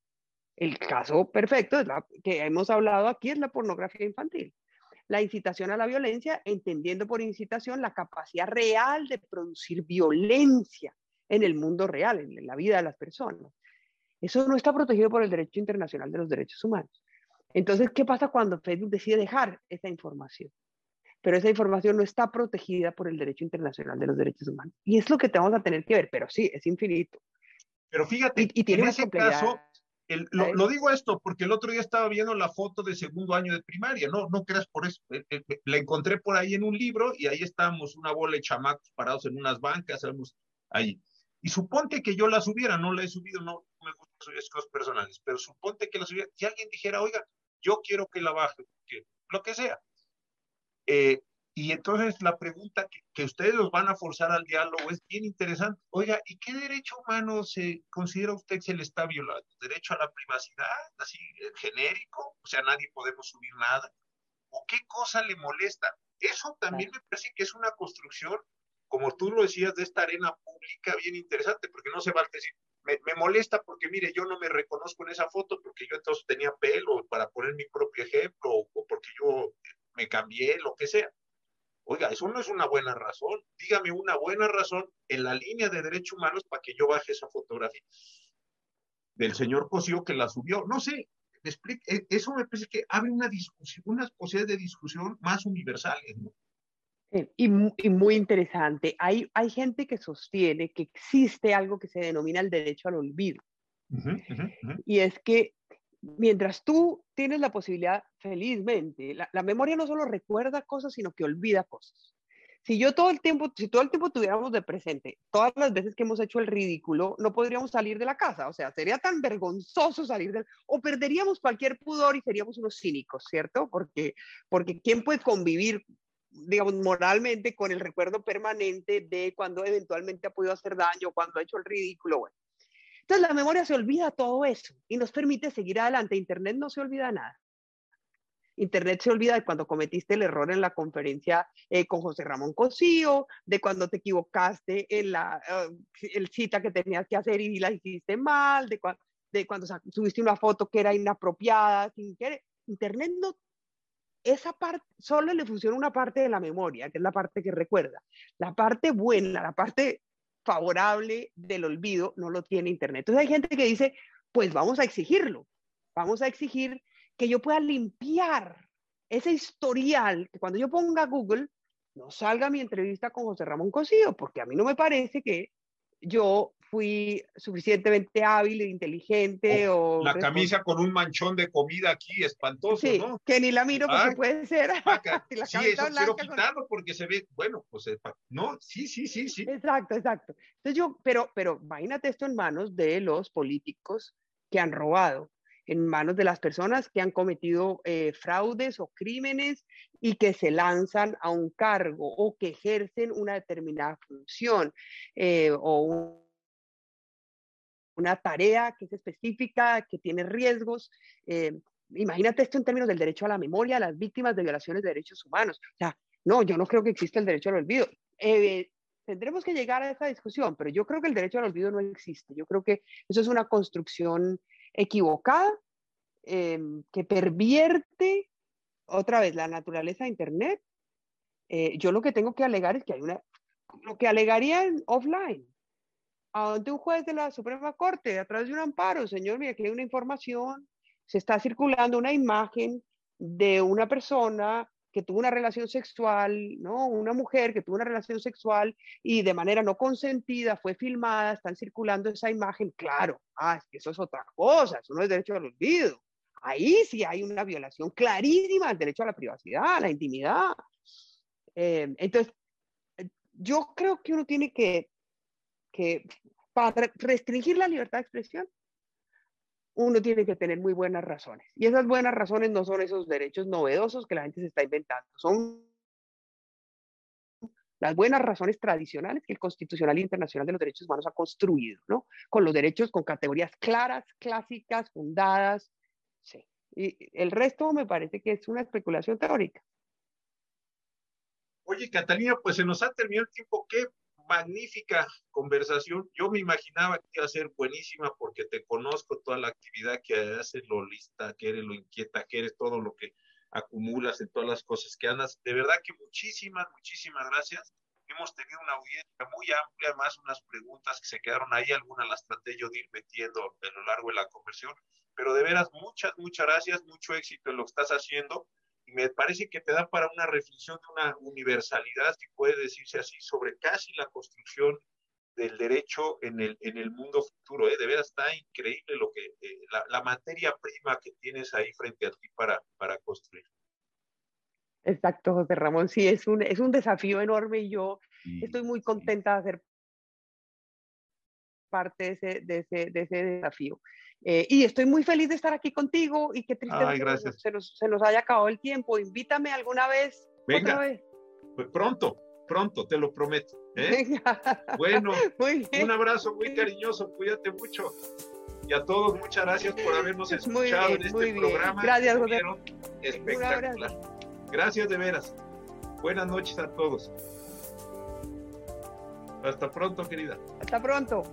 El 0.54 0.78
caso 0.78 1.30
perfecto 1.30 1.78
que 2.22 2.42
hemos 2.42 2.70
hablado 2.70 3.08
aquí 3.08 3.30
es 3.30 3.38
la 3.38 3.48
pornografía 3.48 4.06
infantil. 4.06 4.54
La 5.08 5.20
incitación 5.20 5.70
a 5.70 5.76
la 5.76 5.86
violencia, 5.86 6.40
entendiendo 6.44 7.06
por 7.06 7.20
incitación 7.20 7.82
la 7.82 7.92
capacidad 7.92 8.46
real 8.46 9.08
de 9.08 9.18
producir 9.18 9.82
violencia 9.82 10.94
en 11.28 11.42
el 11.42 11.54
mundo 11.54 11.86
real, 11.86 12.20
en 12.20 12.46
la 12.46 12.54
vida 12.54 12.76
de 12.76 12.82
las 12.84 12.96
personas. 12.96 13.52
Eso 14.20 14.46
no 14.46 14.56
está 14.56 14.72
protegido 14.72 15.10
por 15.10 15.22
el 15.24 15.30
derecho 15.30 15.58
internacional 15.58 16.12
de 16.12 16.18
los 16.18 16.28
derechos 16.28 16.62
humanos. 16.62 17.01
Entonces, 17.54 17.90
¿qué 17.94 18.04
pasa 18.04 18.28
cuando 18.28 18.60
Facebook 18.60 18.90
decide 18.90 19.16
dejar 19.16 19.60
esa 19.68 19.88
información? 19.88 20.50
Pero 21.20 21.36
esa 21.36 21.48
información 21.48 21.96
no 21.96 22.02
está 22.02 22.30
protegida 22.30 22.92
por 22.92 23.08
el 23.08 23.16
derecho 23.16 23.44
internacional 23.44 23.98
de 23.98 24.06
los 24.06 24.16
derechos 24.16 24.48
humanos. 24.48 24.74
Y 24.84 24.98
es 24.98 25.08
lo 25.08 25.18
que 25.18 25.28
tenemos 25.28 25.54
a 25.54 25.62
tener 25.62 25.84
que 25.84 25.94
ver, 25.94 26.08
pero 26.10 26.26
sí, 26.28 26.50
es 26.52 26.66
infinito. 26.66 27.20
Pero 27.90 28.06
fíjate, 28.06 28.48
y, 28.54 28.64
tiene 28.64 28.84
en 28.84 28.88
ese 28.88 29.08
caso, 29.08 29.60
lo, 30.30 30.68
digo 30.68 30.90
esto 30.90 31.20
porque 31.22 31.44
el 31.44 31.52
otro 31.52 31.70
día 31.70 31.80
estaba 31.80 32.08
viendo 32.08 32.34
la 32.34 32.48
foto 32.48 32.82
de 32.82 32.96
segundo 32.96 33.34
año 33.34 33.52
de 33.52 33.62
primaria, 33.62 34.08
no, 34.08 34.28
no 34.30 34.44
creas 34.44 34.66
por 34.66 34.86
eso, 34.86 35.00
eh, 35.10 35.24
eh, 35.30 35.42
eh, 35.48 35.60
la 35.64 35.76
encontré 35.76 36.18
por 36.18 36.36
ahí 36.36 36.54
en 36.54 36.64
un 36.64 36.76
libro 36.76 37.12
y 37.16 37.26
ahí 37.26 37.42
estábamos 37.42 37.96
una 37.96 38.12
bola 38.12 38.36
de 38.36 38.42
chamacos 38.42 38.90
parados 38.94 39.26
en 39.26 39.36
unas 39.36 39.60
bancas, 39.60 40.02
ahí. 40.70 41.00
Y 41.42 41.48
suponte 41.48 42.02
que 42.02 42.14
yo 42.14 42.28
la 42.28 42.40
subiera, 42.40 42.78
no 42.78 42.92
la 42.92 43.02
he 43.02 43.08
subido, 43.08 43.40
no, 43.40 43.64
me 43.84 43.92
gusta 43.98 44.14
subir 44.20 44.38
cosas 44.50 44.70
personales, 44.70 45.20
pero 45.24 45.38
suponte 45.38 45.90
que 45.90 45.98
la 45.98 46.06
subiera, 46.06 46.28
si 46.36 46.46
alguien 46.46 46.68
dijera, 46.70 47.02
oiga, 47.02 47.24
yo 47.62 47.80
quiero 47.82 48.08
que 48.08 48.20
la 48.20 48.32
baje, 48.32 48.64
que, 48.86 49.06
lo 49.30 49.42
que 49.42 49.54
sea. 49.54 49.80
Eh, 50.86 51.22
y 51.54 51.72
entonces 51.72 52.16
la 52.22 52.38
pregunta 52.38 52.88
que, 53.12 53.24
ustedes 53.24 53.54
los 53.54 53.70
van 53.70 53.88
a 53.88 53.94
forzar 53.94 54.32
al 54.32 54.44
diálogo 54.44 54.90
es 54.90 55.02
bien 55.06 55.24
interesante. 55.24 55.80
Oiga, 55.90 56.20
¿y 56.24 56.38
qué 56.38 56.54
derecho 56.54 56.96
humano 56.98 57.44
se 57.44 57.84
considera 57.90 58.32
usted 58.32 58.56
que 58.56 58.62
se 58.62 58.74
le 58.74 58.82
está 58.82 59.06
violando? 59.06 59.46
¿Derecho 59.60 59.92
a 59.92 59.98
la 59.98 60.10
privacidad, 60.10 60.66
así 60.96 61.18
genérico? 61.56 62.36
O 62.42 62.46
sea, 62.46 62.62
nadie 62.62 62.90
podemos 62.94 63.28
subir 63.28 63.54
nada. 63.56 63.92
¿O 64.48 64.64
qué 64.66 64.78
cosa 64.86 65.22
le 65.24 65.36
molesta? 65.36 65.94
Eso 66.18 66.56
también 66.58 66.90
me 66.90 67.00
parece 67.00 67.32
que 67.34 67.42
es 67.42 67.54
una 67.54 67.70
construcción, 67.72 68.38
como 68.88 69.14
tú 69.16 69.30
lo 69.30 69.42
decías, 69.42 69.74
de 69.74 69.82
esta 69.82 70.02
arena 70.02 70.34
pública 70.44 70.96
bien 70.96 71.16
interesante, 71.16 71.68
porque 71.68 71.90
no 71.94 72.00
se 72.00 72.12
va 72.12 72.22
a 72.22 72.28
decir, 72.32 72.52
me, 72.84 72.98
molesta 73.16 73.62
porque, 73.62 73.88
mire, 73.88 74.12
yo 74.14 74.24
no 74.24 74.38
me 74.38 74.48
reconozco 74.48 75.04
en 75.04 75.12
esa 75.12 75.28
foto 75.30 75.60
porque 75.62 75.86
yo 75.90 75.96
entonces 75.96 76.24
tenía 76.26 76.52
pelo 76.60 77.06
para 77.08 77.28
poner 77.28 77.54
mi 77.54 77.64
propio 77.66 78.04
ejemplo 78.04 78.50
o, 78.50 78.86
porque 78.86 79.08
yo 79.20 79.52
me 79.94 80.08
cambié, 80.08 80.58
lo 80.58 80.74
que 80.74 80.86
sea. 80.86 81.10
Oiga, 81.84 82.08
eso 82.08 82.28
no 82.28 82.40
es 82.40 82.48
una 82.48 82.66
buena 82.66 82.94
razón. 82.94 83.40
Dígame 83.58 83.90
una 83.92 84.16
buena 84.16 84.48
razón 84.48 84.88
en 85.08 85.24
la 85.24 85.34
línea 85.34 85.68
de 85.68 85.82
derechos 85.82 86.18
humanos 86.18 86.44
para 86.48 86.62
que 86.62 86.74
yo 86.78 86.86
baje 86.86 87.12
esa 87.12 87.28
fotografía 87.28 87.82
del 89.14 89.34
señor 89.34 89.68
Cosío 89.68 90.04
que 90.04 90.14
la 90.14 90.28
subió. 90.28 90.64
No 90.66 90.80
sé, 90.80 91.08
me 91.42 91.50
explique, 91.50 91.82
e, 91.86 92.06
eso 92.08 92.32
me 92.34 92.46
parece 92.46 92.66
que 92.66 92.84
abre 92.88 93.10
una 93.10 93.28
discusión, 93.28 93.82
unas 93.86 94.10
posibilidades 94.12 94.56
de 94.56 94.62
discusión 94.62 95.18
más 95.20 95.44
universales, 95.46 96.16
¿no? 96.16 96.32
Y, 97.36 97.48
muy 97.48 98.14
interesante. 98.14 98.96
Hay, 98.98 99.30
hay 99.34 99.50
gente 99.50 99.86
que 99.86 99.98
sostiene 99.98 100.72
que 100.72 100.82
existe 100.84 101.52
algo 101.52 101.78
que 101.78 101.88
se 101.88 102.00
denomina 102.00 102.40
el 102.40 102.48
derecho 102.48 102.88
al 102.88 102.94
olvido. 102.94 103.42
Y 104.86 105.00
es 105.00 105.18
que 105.18 105.54
mientras 106.00 106.64
tú 106.64 107.04
tienes 107.14 107.40
la 107.40 107.52
posibilidad, 107.52 108.02
felizmente, 108.18 109.12
la, 109.12 109.28
la, 109.32 109.42
memoria 109.42 109.76
no 109.76 109.86
solo 109.86 110.06
recuerda 110.06 110.62
cosas, 110.62 110.94
sino 110.94 111.12
que 111.12 111.24
olvida 111.24 111.64
cosas. 111.64 112.14
Si 112.64 112.78
yo 112.78 112.92
todo 112.92 113.10
el 113.10 113.20
tiempo, 113.20 113.52
si 113.56 113.68
todo 113.68 113.82
el 113.82 113.90
tiempo 113.90 114.10
tuviéramos 114.10 114.52
de 114.52 114.62
presente 114.62 115.18
todas 115.32 115.52
las 115.56 115.72
veces 115.72 115.96
que 115.96 116.04
hemos 116.04 116.20
hecho 116.20 116.38
el 116.38 116.46
ridículo, 116.46 117.16
no 117.18 117.32
podríamos 117.34 117.72
salir 117.72 117.98
de 117.98 118.04
la 118.04 118.16
casa. 118.16 118.48
O 118.48 118.52
sea, 118.52 118.72
sería 118.72 118.98
tan 118.98 119.20
vergonzoso 119.20 120.06
salir 120.06 120.32
del, 120.32 120.46
o 120.66 120.80
perderíamos 120.80 121.40
cualquier 121.40 121.76
pudor 121.78 122.16
y 122.16 122.22
seríamos 122.22 122.58
unos 122.58 122.78
cínicos, 122.78 123.24
¿cierto? 123.28 123.68
Porque, 123.68 124.14
porque 124.48 124.80
¿quién 124.80 125.02
puede 125.02 125.18
convivir 125.18 125.84
digamos, 126.32 126.74
moralmente 126.74 127.54
con 127.54 127.72
el 127.72 127.80
recuerdo 127.80 128.24
permanente 128.24 129.00
de 129.00 129.34
cuando 129.36 129.64
eventualmente 129.64 130.26
ha 130.26 130.30
podido 130.30 130.52
hacer 130.52 130.76
daño, 130.76 131.12
cuando 131.12 131.38
ha 131.38 131.42
hecho 131.42 131.58
el 131.58 131.64
ridículo. 131.64 132.20
Bueno. 132.20 132.36
Entonces 133.02 133.28
la 133.28 133.34
memoria 133.34 133.64
se 133.64 133.74
olvida 133.74 134.10
todo 134.10 134.44
eso 134.44 134.74
y 134.88 134.96
nos 134.96 135.12
permite 135.12 135.50
seguir 135.50 135.80
adelante. 135.80 136.16
Internet 136.16 136.56
no 136.56 136.70
se 136.70 136.80
olvida 136.80 137.12
nada. 137.12 137.38
Internet 138.56 139.00
se 139.02 139.10
olvida 139.10 139.34
de 139.34 139.44
cuando 139.44 139.66
cometiste 139.66 140.14
el 140.14 140.22
error 140.22 140.52
en 140.52 140.60
la 140.60 140.74
conferencia 140.74 141.48
eh, 141.70 141.86
con 141.86 142.00
José 142.02 142.22
Ramón 142.22 142.52
Cosío, 142.52 143.26
de 143.46 143.60
cuando 143.60 143.88
te 143.88 143.96
equivocaste 143.96 144.86
en 144.88 145.12
la 145.12 145.40
el 146.00 146.28
cita 146.28 146.60
que 146.60 146.70
tenías 146.70 147.06
que 147.08 147.16
hacer 147.16 147.40
y 147.40 147.58
la 147.58 147.70
hiciste 147.70 148.16
mal, 148.16 148.68
de, 148.68 148.78
cuando 149.46 149.66
subiste 149.90 150.20
una 150.20 150.36
foto 150.36 150.68
que 150.68 150.80
era 150.80 150.94
inapropiada. 150.94 151.92
Internet 152.66 153.12
no 153.20 153.36
esa 154.24 154.52
parte, 154.52 154.84
solo 154.98 155.32
le 155.34 155.44
funciona 155.44 155.76
una 155.76 155.92
parte 155.92 156.20
de 156.20 156.28
la 156.28 156.40
memoria, 156.40 156.90
que 156.90 156.98
es 156.98 157.02
la 157.02 157.12
parte 157.12 157.42
que 157.42 157.50
recuerda. 157.50 158.02
La 158.38 158.54
parte 158.54 158.90
buena, 158.90 159.42
la 159.42 159.52
parte 159.52 160.02
favorable 160.44 161.32
del 161.34 161.64
olvido 161.64 162.14
no 162.16 162.30
lo 162.30 162.42
tiene 162.42 162.70
Internet. 162.70 163.00
Entonces 163.00 163.20
hay 163.20 163.28
gente 163.28 163.56
que 163.56 163.64
dice, 163.64 163.94
pues 164.32 164.52
vamos 164.52 164.78
a 164.78 164.84
exigirlo, 164.84 165.46
vamos 165.94 166.22
a 166.22 166.26
exigir 166.26 166.82
que 167.16 167.28
yo 167.28 167.40
pueda 167.40 167.60
limpiar 167.60 168.68
ese 169.08 169.32
historial, 169.32 170.28
que 170.32 170.38
cuando 170.38 170.58
yo 170.58 170.68
ponga 170.68 171.06
Google, 171.06 171.48
no 171.94 172.10
salga 172.10 172.48
mi 172.48 172.60
entrevista 172.60 173.10
con 173.10 173.24
José 173.24 173.44
Ramón 173.44 173.70
Cosío, 173.70 174.14
porque 174.16 174.40
a 174.40 174.46
mí 174.46 174.56
no 174.56 174.64
me 174.64 174.74
parece 174.74 175.22
que 175.22 175.52
yo 176.00 176.54
fui 176.72 177.22
suficientemente 177.36 178.24
hábil 178.24 178.62
e 178.62 178.66
inteligente 178.66 179.68
o, 179.68 180.02
la 180.02 180.14
camisa 180.14 180.62
con 180.62 180.80
un 180.80 180.90
manchón 180.90 181.36
de 181.36 181.50
comida 181.50 181.90
aquí 181.90 182.24
espantoso, 182.24 182.78
sí, 182.78 182.98
¿no? 182.98 183.20
Que 183.26 183.40
ni 183.40 183.52
la 183.52 183.66
miro 183.66 183.86
porque 183.86 184.16
puede 184.16 184.46
ser. 184.46 184.70
sí, 185.46 185.58
eso 185.66 185.84
quiero 185.94 186.16
quitarlo 186.16 186.66
porque 186.66 186.94
se 186.94 187.06
ve, 187.06 187.26
bueno, 187.34 187.66
pues 187.68 187.84
no, 188.30 188.56
sí, 188.58 188.88
sí, 188.88 189.06
sí, 189.06 189.28
sí. 189.28 189.42
Exacto, 189.42 189.96
exacto. 189.96 190.34
Entonces 190.56 190.78
yo, 190.78 190.98
pero, 191.04 191.30
pero 191.34 191.60
imagínate 191.62 192.08
esto 192.08 192.24
en 192.24 192.34
manos 192.34 192.74
de 192.74 193.02
los 193.02 193.28
políticos 193.28 194.16
que 194.50 194.58
han 194.58 194.72
robado, 194.72 195.30
en 195.66 195.86
manos 195.86 196.16
de 196.16 196.24
las 196.24 196.40
personas 196.40 196.88
que 196.88 197.02
han 197.02 197.10
cometido 197.10 197.82
eh, 197.84 198.14
fraudes 198.18 198.80
o 198.80 198.90
crímenes 198.94 199.66
y 200.00 200.14
que 200.14 200.32
se 200.32 200.50
lanzan 200.50 201.18
a 201.20 201.28
un 201.28 201.50
cargo 201.50 202.14
o 202.16 202.34
que 202.38 202.48
ejercen 202.48 203.12
una 203.14 203.34
determinada 203.34 203.98
función 204.08 204.72
eh, 205.14 205.50
o 205.50 205.82
un 205.82 206.22
una 207.96 208.16
tarea 208.16 208.74
que 208.78 208.86
es 208.86 208.92
específica, 208.92 209.86
que 209.88 209.98
tiene 209.98 210.24
riesgos. 210.24 210.90
Eh, 211.26 211.58
imagínate 211.94 212.42
esto 212.42 212.58
en 212.58 212.64
términos 212.64 212.88
del 212.88 212.98
derecho 212.98 213.26
a 213.26 213.28
la 213.28 213.38
memoria 213.38 213.76
a 213.76 213.80
las 213.80 213.98
víctimas 213.98 214.34
de 214.36 214.42
violaciones 214.42 214.82
de 214.82 214.90
derechos 214.90 215.24
humanos. 215.24 215.60
O 215.74 215.76
sea, 215.78 215.96
no, 216.24 216.42
yo 216.42 216.56
no 216.56 216.66
creo 216.66 216.82
que 216.82 216.90
exista 216.90 217.18
el 217.18 217.26
derecho 217.26 217.50
al 217.50 217.56
olvido. 217.56 217.86
Eh, 218.18 218.70
tendremos 219.04 219.44
que 219.44 219.54
llegar 219.54 219.82
a 219.82 219.90
esa 219.90 220.06
discusión, 220.06 220.56
pero 220.56 220.70
yo 220.70 220.86
creo 220.86 221.00
que 221.00 221.08
el 221.08 221.14
derecho 221.14 221.38
al 221.38 221.44
olvido 221.44 221.70
no 221.70 221.80
existe. 221.80 222.34
Yo 222.34 222.46
creo 222.46 222.62
que 222.62 222.82
eso 223.08 223.20
es 223.20 223.28
una 223.28 223.46
construcción 223.48 224.40
equivocada 224.72 225.52
eh, 226.24 226.60
que 226.92 227.04
pervierte 227.04 228.30
otra 228.86 229.20
vez 229.20 229.34
la 229.34 229.48
naturaleza 229.48 230.04
de 230.04 230.10
Internet. 230.10 230.62
yo 231.78 231.92
lo 231.92 232.00
que 232.00 232.12
tengo 232.12 232.34
que 232.34 232.44
alegar 232.44 232.76
es 232.76 232.84
que 232.84 232.94
hay 232.94 233.02
una, 233.02 233.22
lo 233.82 233.96
que 233.98 234.06
alegaría 234.06 234.64
en 234.64 234.82
offline, 234.86 235.46
ante 236.32 236.70
un 236.70 236.78
juez 236.78 237.04
de 237.04 237.12
la 237.12 237.30
Suprema 237.30 237.72
Corte 237.72 238.18
a 238.18 238.24
través 238.24 238.48
de 238.48 238.54
un 238.54 238.60
amparo, 238.60 239.06
señor, 239.06 239.38
mire, 239.38 239.54
que 239.54 239.64
hay 239.64 239.70
una 239.70 239.82
información, 239.82 240.66
se 241.06 241.18
está 241.18 241.38
circulando 241.38 241.98
una 241.98 242.12
imagen 242.12 242.82
de 243.18 243.60
una 243.60 243.86
persona 243.86 244.68
que 244.90 245.02
tuvo 245.02 245.18
una 245.18 245.30
relación 245.30 245.68
sexual, 245.68 246.60
¿no? 246.60 246.86
Una 246.86 247.12
mujer 247.12 247.54
que 247.54 247.62
tuvo 247.62 247.76
una 247.76 247.84
relación 247.84 248.20
sexual 248.20 248.76
y 249.02 249.22
de 249.22 249.34
manera 249.34 249.62
no 249.62 249.76
consentida 249.76 250.56
fue 250.56 250.74
filmada, 250.74 251.32
están 251.32 251.56
circulando 251.56 252.10
esa 252.10 252.30
imagen, 252.30 252.70
claro, 252.76 253.20
ah, 253.36 253.56
es 253.56 253.64
que 253.70 253.78
eso 253.78 253.90
es 253.90 253.98
otra 253.98 254.24
cosa, 254.34 254.78
eso 254.78 254.94
no 254.94 255.02
es 255.02 255.08
derecho 255.08 255.34
al 255.34 255.46
olvido. 255.46 256.02
Ahí 256.42 256.84
sí 256.84 257.04
hay 257.04 257.22
una 257.22 257.44
violación 257.44 257.90
clarísima 257.90 258.68
del 258.68 258.78
derecho 258.78 259.02
a 259.04 259.06
la 259.06 259.12
privacidad, 259.12 259.76
a 259.76 259.80
la 259.80 259.90
intimidad. 259.90 260.50
Eh, 261.54 261.94
entonces, 261.98 262.34
yo 263.32 263.72
creo 263.74 264.02
que 264.02 264.12
uno 264.12 264.26
tiene 264.26 264.52
que 264.52 264.90
que 265.72 266.04
para 266.52 266.92
restringir 266.96 267.56
la 267.56 267.68
libertad 267.68 267.98
de 267.98 268.02
expresión, 268.02 268.48
uno 269.74 270.02
tiene 270.02 270.26
que 270.26 270.36
tener 270.36 270.58
muy 270.58 270.72
buenas 270.72 271.02
razones. 271.04 271.46
Y 271.54 271.66
esas 271.66 271.86
buenas 271.86 272.14
razones 272.14 272.50
no 272.50 272.64
son 272.64 272.82
esos 272.82 273.06
derechos 273.08 273.46
novedosos 273.46 274.06
que 274.06 274.14
la 274.14 274.22
gente 274.22 274.40
se 274.40 274.48
está 274.48 274.62
inventando, 274.62 275.08
son 275.16 275.66
las 277.82 277.96
buenas 277.96 278.22
razones 278.22 278.60
tradicionales 278.60 279.24
que 279.26 279.32
el 279.32 279.40
Constitucional 279.40 279.98
Internacional 279.98 280.46
de 280.46 280.52
los 280.52 280.60
Derechos 280.60 280.86
Humanos 280.86 281.04
ha 281.08 281.10
construido, 281.10 281.82
¿no? 281.88 282.06
Con 282.30 282.44
los 282.44 282.54
derechos, 282.54 282.92
con 282.92 283.02
categorías 283.02 283.50
claras, 283.58 284.04
clásicas, 284.20 284.88
fundadas, 284.92 285.72
sí. 286.22 286.46
Y 286.76 286.96
el 287.12 287.32
resto 287.32 287.72
me 287.72 287.84
parece 287.84 288.22
que 288.22 288.32
es 288.32 288.46
una 288.46 288.60
especulación 288.60 289.18
teórica. 289.18 289.60
Oye, 291.64 291.90
Catalina, 291.90 292.36
pues 292.40 292.54
se 292.54 292.64
nos 292.64 292.84
ha 292.84 292.92
terminado 292.92 293.26
el 293.26 293.32
tiempo. 293.32 293.66
Qué 293.68 293.86
magnífica 294.28 295.06
conversación. 295.30 296.08
Yo 296.14 296.30
me 296.30 296.38
imaginaba 296.38 296.98
que 296.98 297.04
iba 297.14 297.24
a 297.24 297.28
ser 297.28 297.50
buenísima 297.56 298.12
porque 298.18 298.44
te 298.44 298.64
conozco 298.64 299.20
toda 299.24 299.38
la 299.38 299.48
actividad 299.48 300.00
que 300.02 300.14
haces, 300.38 300.62
lo 300.68 300.84
lista 300.84 301.34
que 301.38 301.50
eres, 301.50 301.64
lo 301.64 301.74
inquieta 301.74 302.24
que 302.28 302.40
eres, 302.40 302.56
todo 302.56 302.80
lo 302.80 302.94
que 302.94 303.14
acumulas 303.50 304.20
en 304.20 304.28
todas 304.30 304.48
las 304.48 304.62
cosas 304.62 304.96
que 304.96 305.08
andas. 305.08 305.38
De 305.44 305.52
verdad 305.52 305.76
que 305.84 305.92
muchísimas, 305.98 306.66
muchísimas 306.72 307.28
gracias. 307.30 307.72
Hemos 308.08 308.34
tenido 308.34 308.58
una 308.60 308.72
audiencia 308.72 309.28
muy 309.36 309.46
amplia, 309.52 309.94
más 309.96 310.18
unas 310.18 310.40
preguntas 310.42 311.00
que 311.00 311.06
se 311.06 311.20
quedaron 311.20 311.48
ahí, 311.52 311.70
algunas 311.70 312.08
las 312.08 312.26
traté 312.26 312.56
yo 312.58 312.68
de 312.68 312.80
ir 312.80 312.88
metiendo 312.92 313.40
a 313.40 313.70
lo 313.74 313.84
largo 313.84 314.08
de 314.08 314.14
la 314.14 314.28
conversión, 314.28 314.74
pero 315.14 315.32
de 315.34 315.42
veras 315.42 315.68
muchas, 315.72 316.12
muchas 316.16 316.46
gracias, 316.46 316.82
mucho 316.82 317.14
éxito 317.14 317.50
en 317.50 317.56
lo 317.56 317.64
que 317.64 317.70
estás 317.70 317.90
haciendo 317.90 318.46
y 318.86 318.92
me 318.92 319.08
parece 319.10 319.48
que 319.48 319.60
te 319.60 319.72
da 319.72 319.88
para 319.88 320.08
una 320.12 320.26
reflexión 320.26 320.78
de 320.78 320.92
una 320.92 321.16
universalidad, 321.20 322.14
si 322.18 322.26
puede 322.34 322.60
decirse 322.60 322.98
así, 322.98 323.16
sobre 323.20 323.56
casi 323.58 323.92
la 323.94 324.06
construcción 324.06 324.78
del 325.36 325.56
derecho 325.56 326.18
en 326.22 326.40
el, 326.40 326.58
en 326.60 326.76
el 326.76 326.90
mundo 326.90 327.22
futuro. 327.22 327.68
¿eh? 327.68 327.76
De 327.78 327.86
veras 327.86 328.08
está 328.08 328.34
increíble 328.34 328.96
lo 328.96 329.10
que, 329.12 329.24
eh, 329.40 329.58
la, 329.70 329.84
la, 329.88 330.02
materia 330.02 330.54
prima 330.60 330.98
que 331.02 331.12
tienes 331.20 331.54
ahí 331.54 331.72
frente 331.72 332.06
a 332.06 332.10
ti 332.10 332.28
para, 332.34 332.60
para 332.76 332.98
construir. 332.98 333.44
Exacto, 334.84 335.34
José 335.34 335.54
Ramón. 335.54 335.88
Sí, 335.88 336.06
es 336.06 336.26
un, 336.26 336.42
es 336.42 336.58
un 336.58 336.70
desafío 336.70 337.20
enorme 337.20 337.60
y 337.60 337.70
yo 337.70 338.00
estoy 338.42 338.62
muy 338.62 338.82
contenta 338.82 339.40
de 339.40 339.42
ser 339.42 339.62
parte 341.70 342.04
de 342.04 342.10
ese, 342.12 342.40
de 342.42 342.58
ese, 342.58 342.90
de 342.90 343.00
ese 343.02 343.24
desafío. 343.24 343.80
Eh, 344.24 344.46
y 344.48 344.64
estoy 344.64 344.86
muy 344.86 345.02
feliz 345.02 345.28
de 345.28 345.34
estar 345.34 345.52
aquí 345.52 345.72
contigo 345.72 346.30
y 346.32 346.44
qué 346.44 346.54
triste 346.54 346.78
se, 347.38 347.50
nos, 347.50 347.76
se, 347.76 347.88
nos, 347.88 348.02
haya 348.02 348.20
acabado 348.20 348.48
el 348.48 348.60
tiempo. 348.60 348.98
Invítame 348.98 349.52
alguna 349.52 349.88
vez. 349.88 350.28
Venga, 350.46 350.74
otra 350.74 350.86
vez. 350.86 351.02
Pues 351.56 351.68
pronto, 351.68 352.16
pronto, 352.46 352.86
te 352.86 352.96
lo 352.98 353.12
prometo. 353.12 353.56
¿eh? 353.76 354.20
Bueno, 354.78 355.12
un 355.82 355.90
abrazo 355.90 356.34
muy 356.34 356.54
cariñoso, 356.54 357.10
cuídate 357.16 357.50
mucho. 357.52 357.92
Y 358.68 358.74
a 358.74 358.84
todos, 358.84 359.18
muchas 359.18 359.44
gracias 359.44 359.74
por 359.74 359.94
habernos 359.94 360.30
escuchado 360.30 360.94
en 360.94 361.02
este 361.02 361.34
programa. 361.34 361.82
Gracias, 361.82 362.16
José. 362.16 362.40
Espectacular. 363.02 364.00
Gracias 364.52 364.88
de 364.88 364.96
veras. 364.96 365.34
Buenas 366.00 366.28
noches 366.28 366.58
a 366.58 366.68
todos. 366.74 367.10
Hasta 369.42 369.70
pronto, 369.70 370.08
querida. 370.08 370.38
Hasta 370.60 370.80
pronto. 370.80 371.24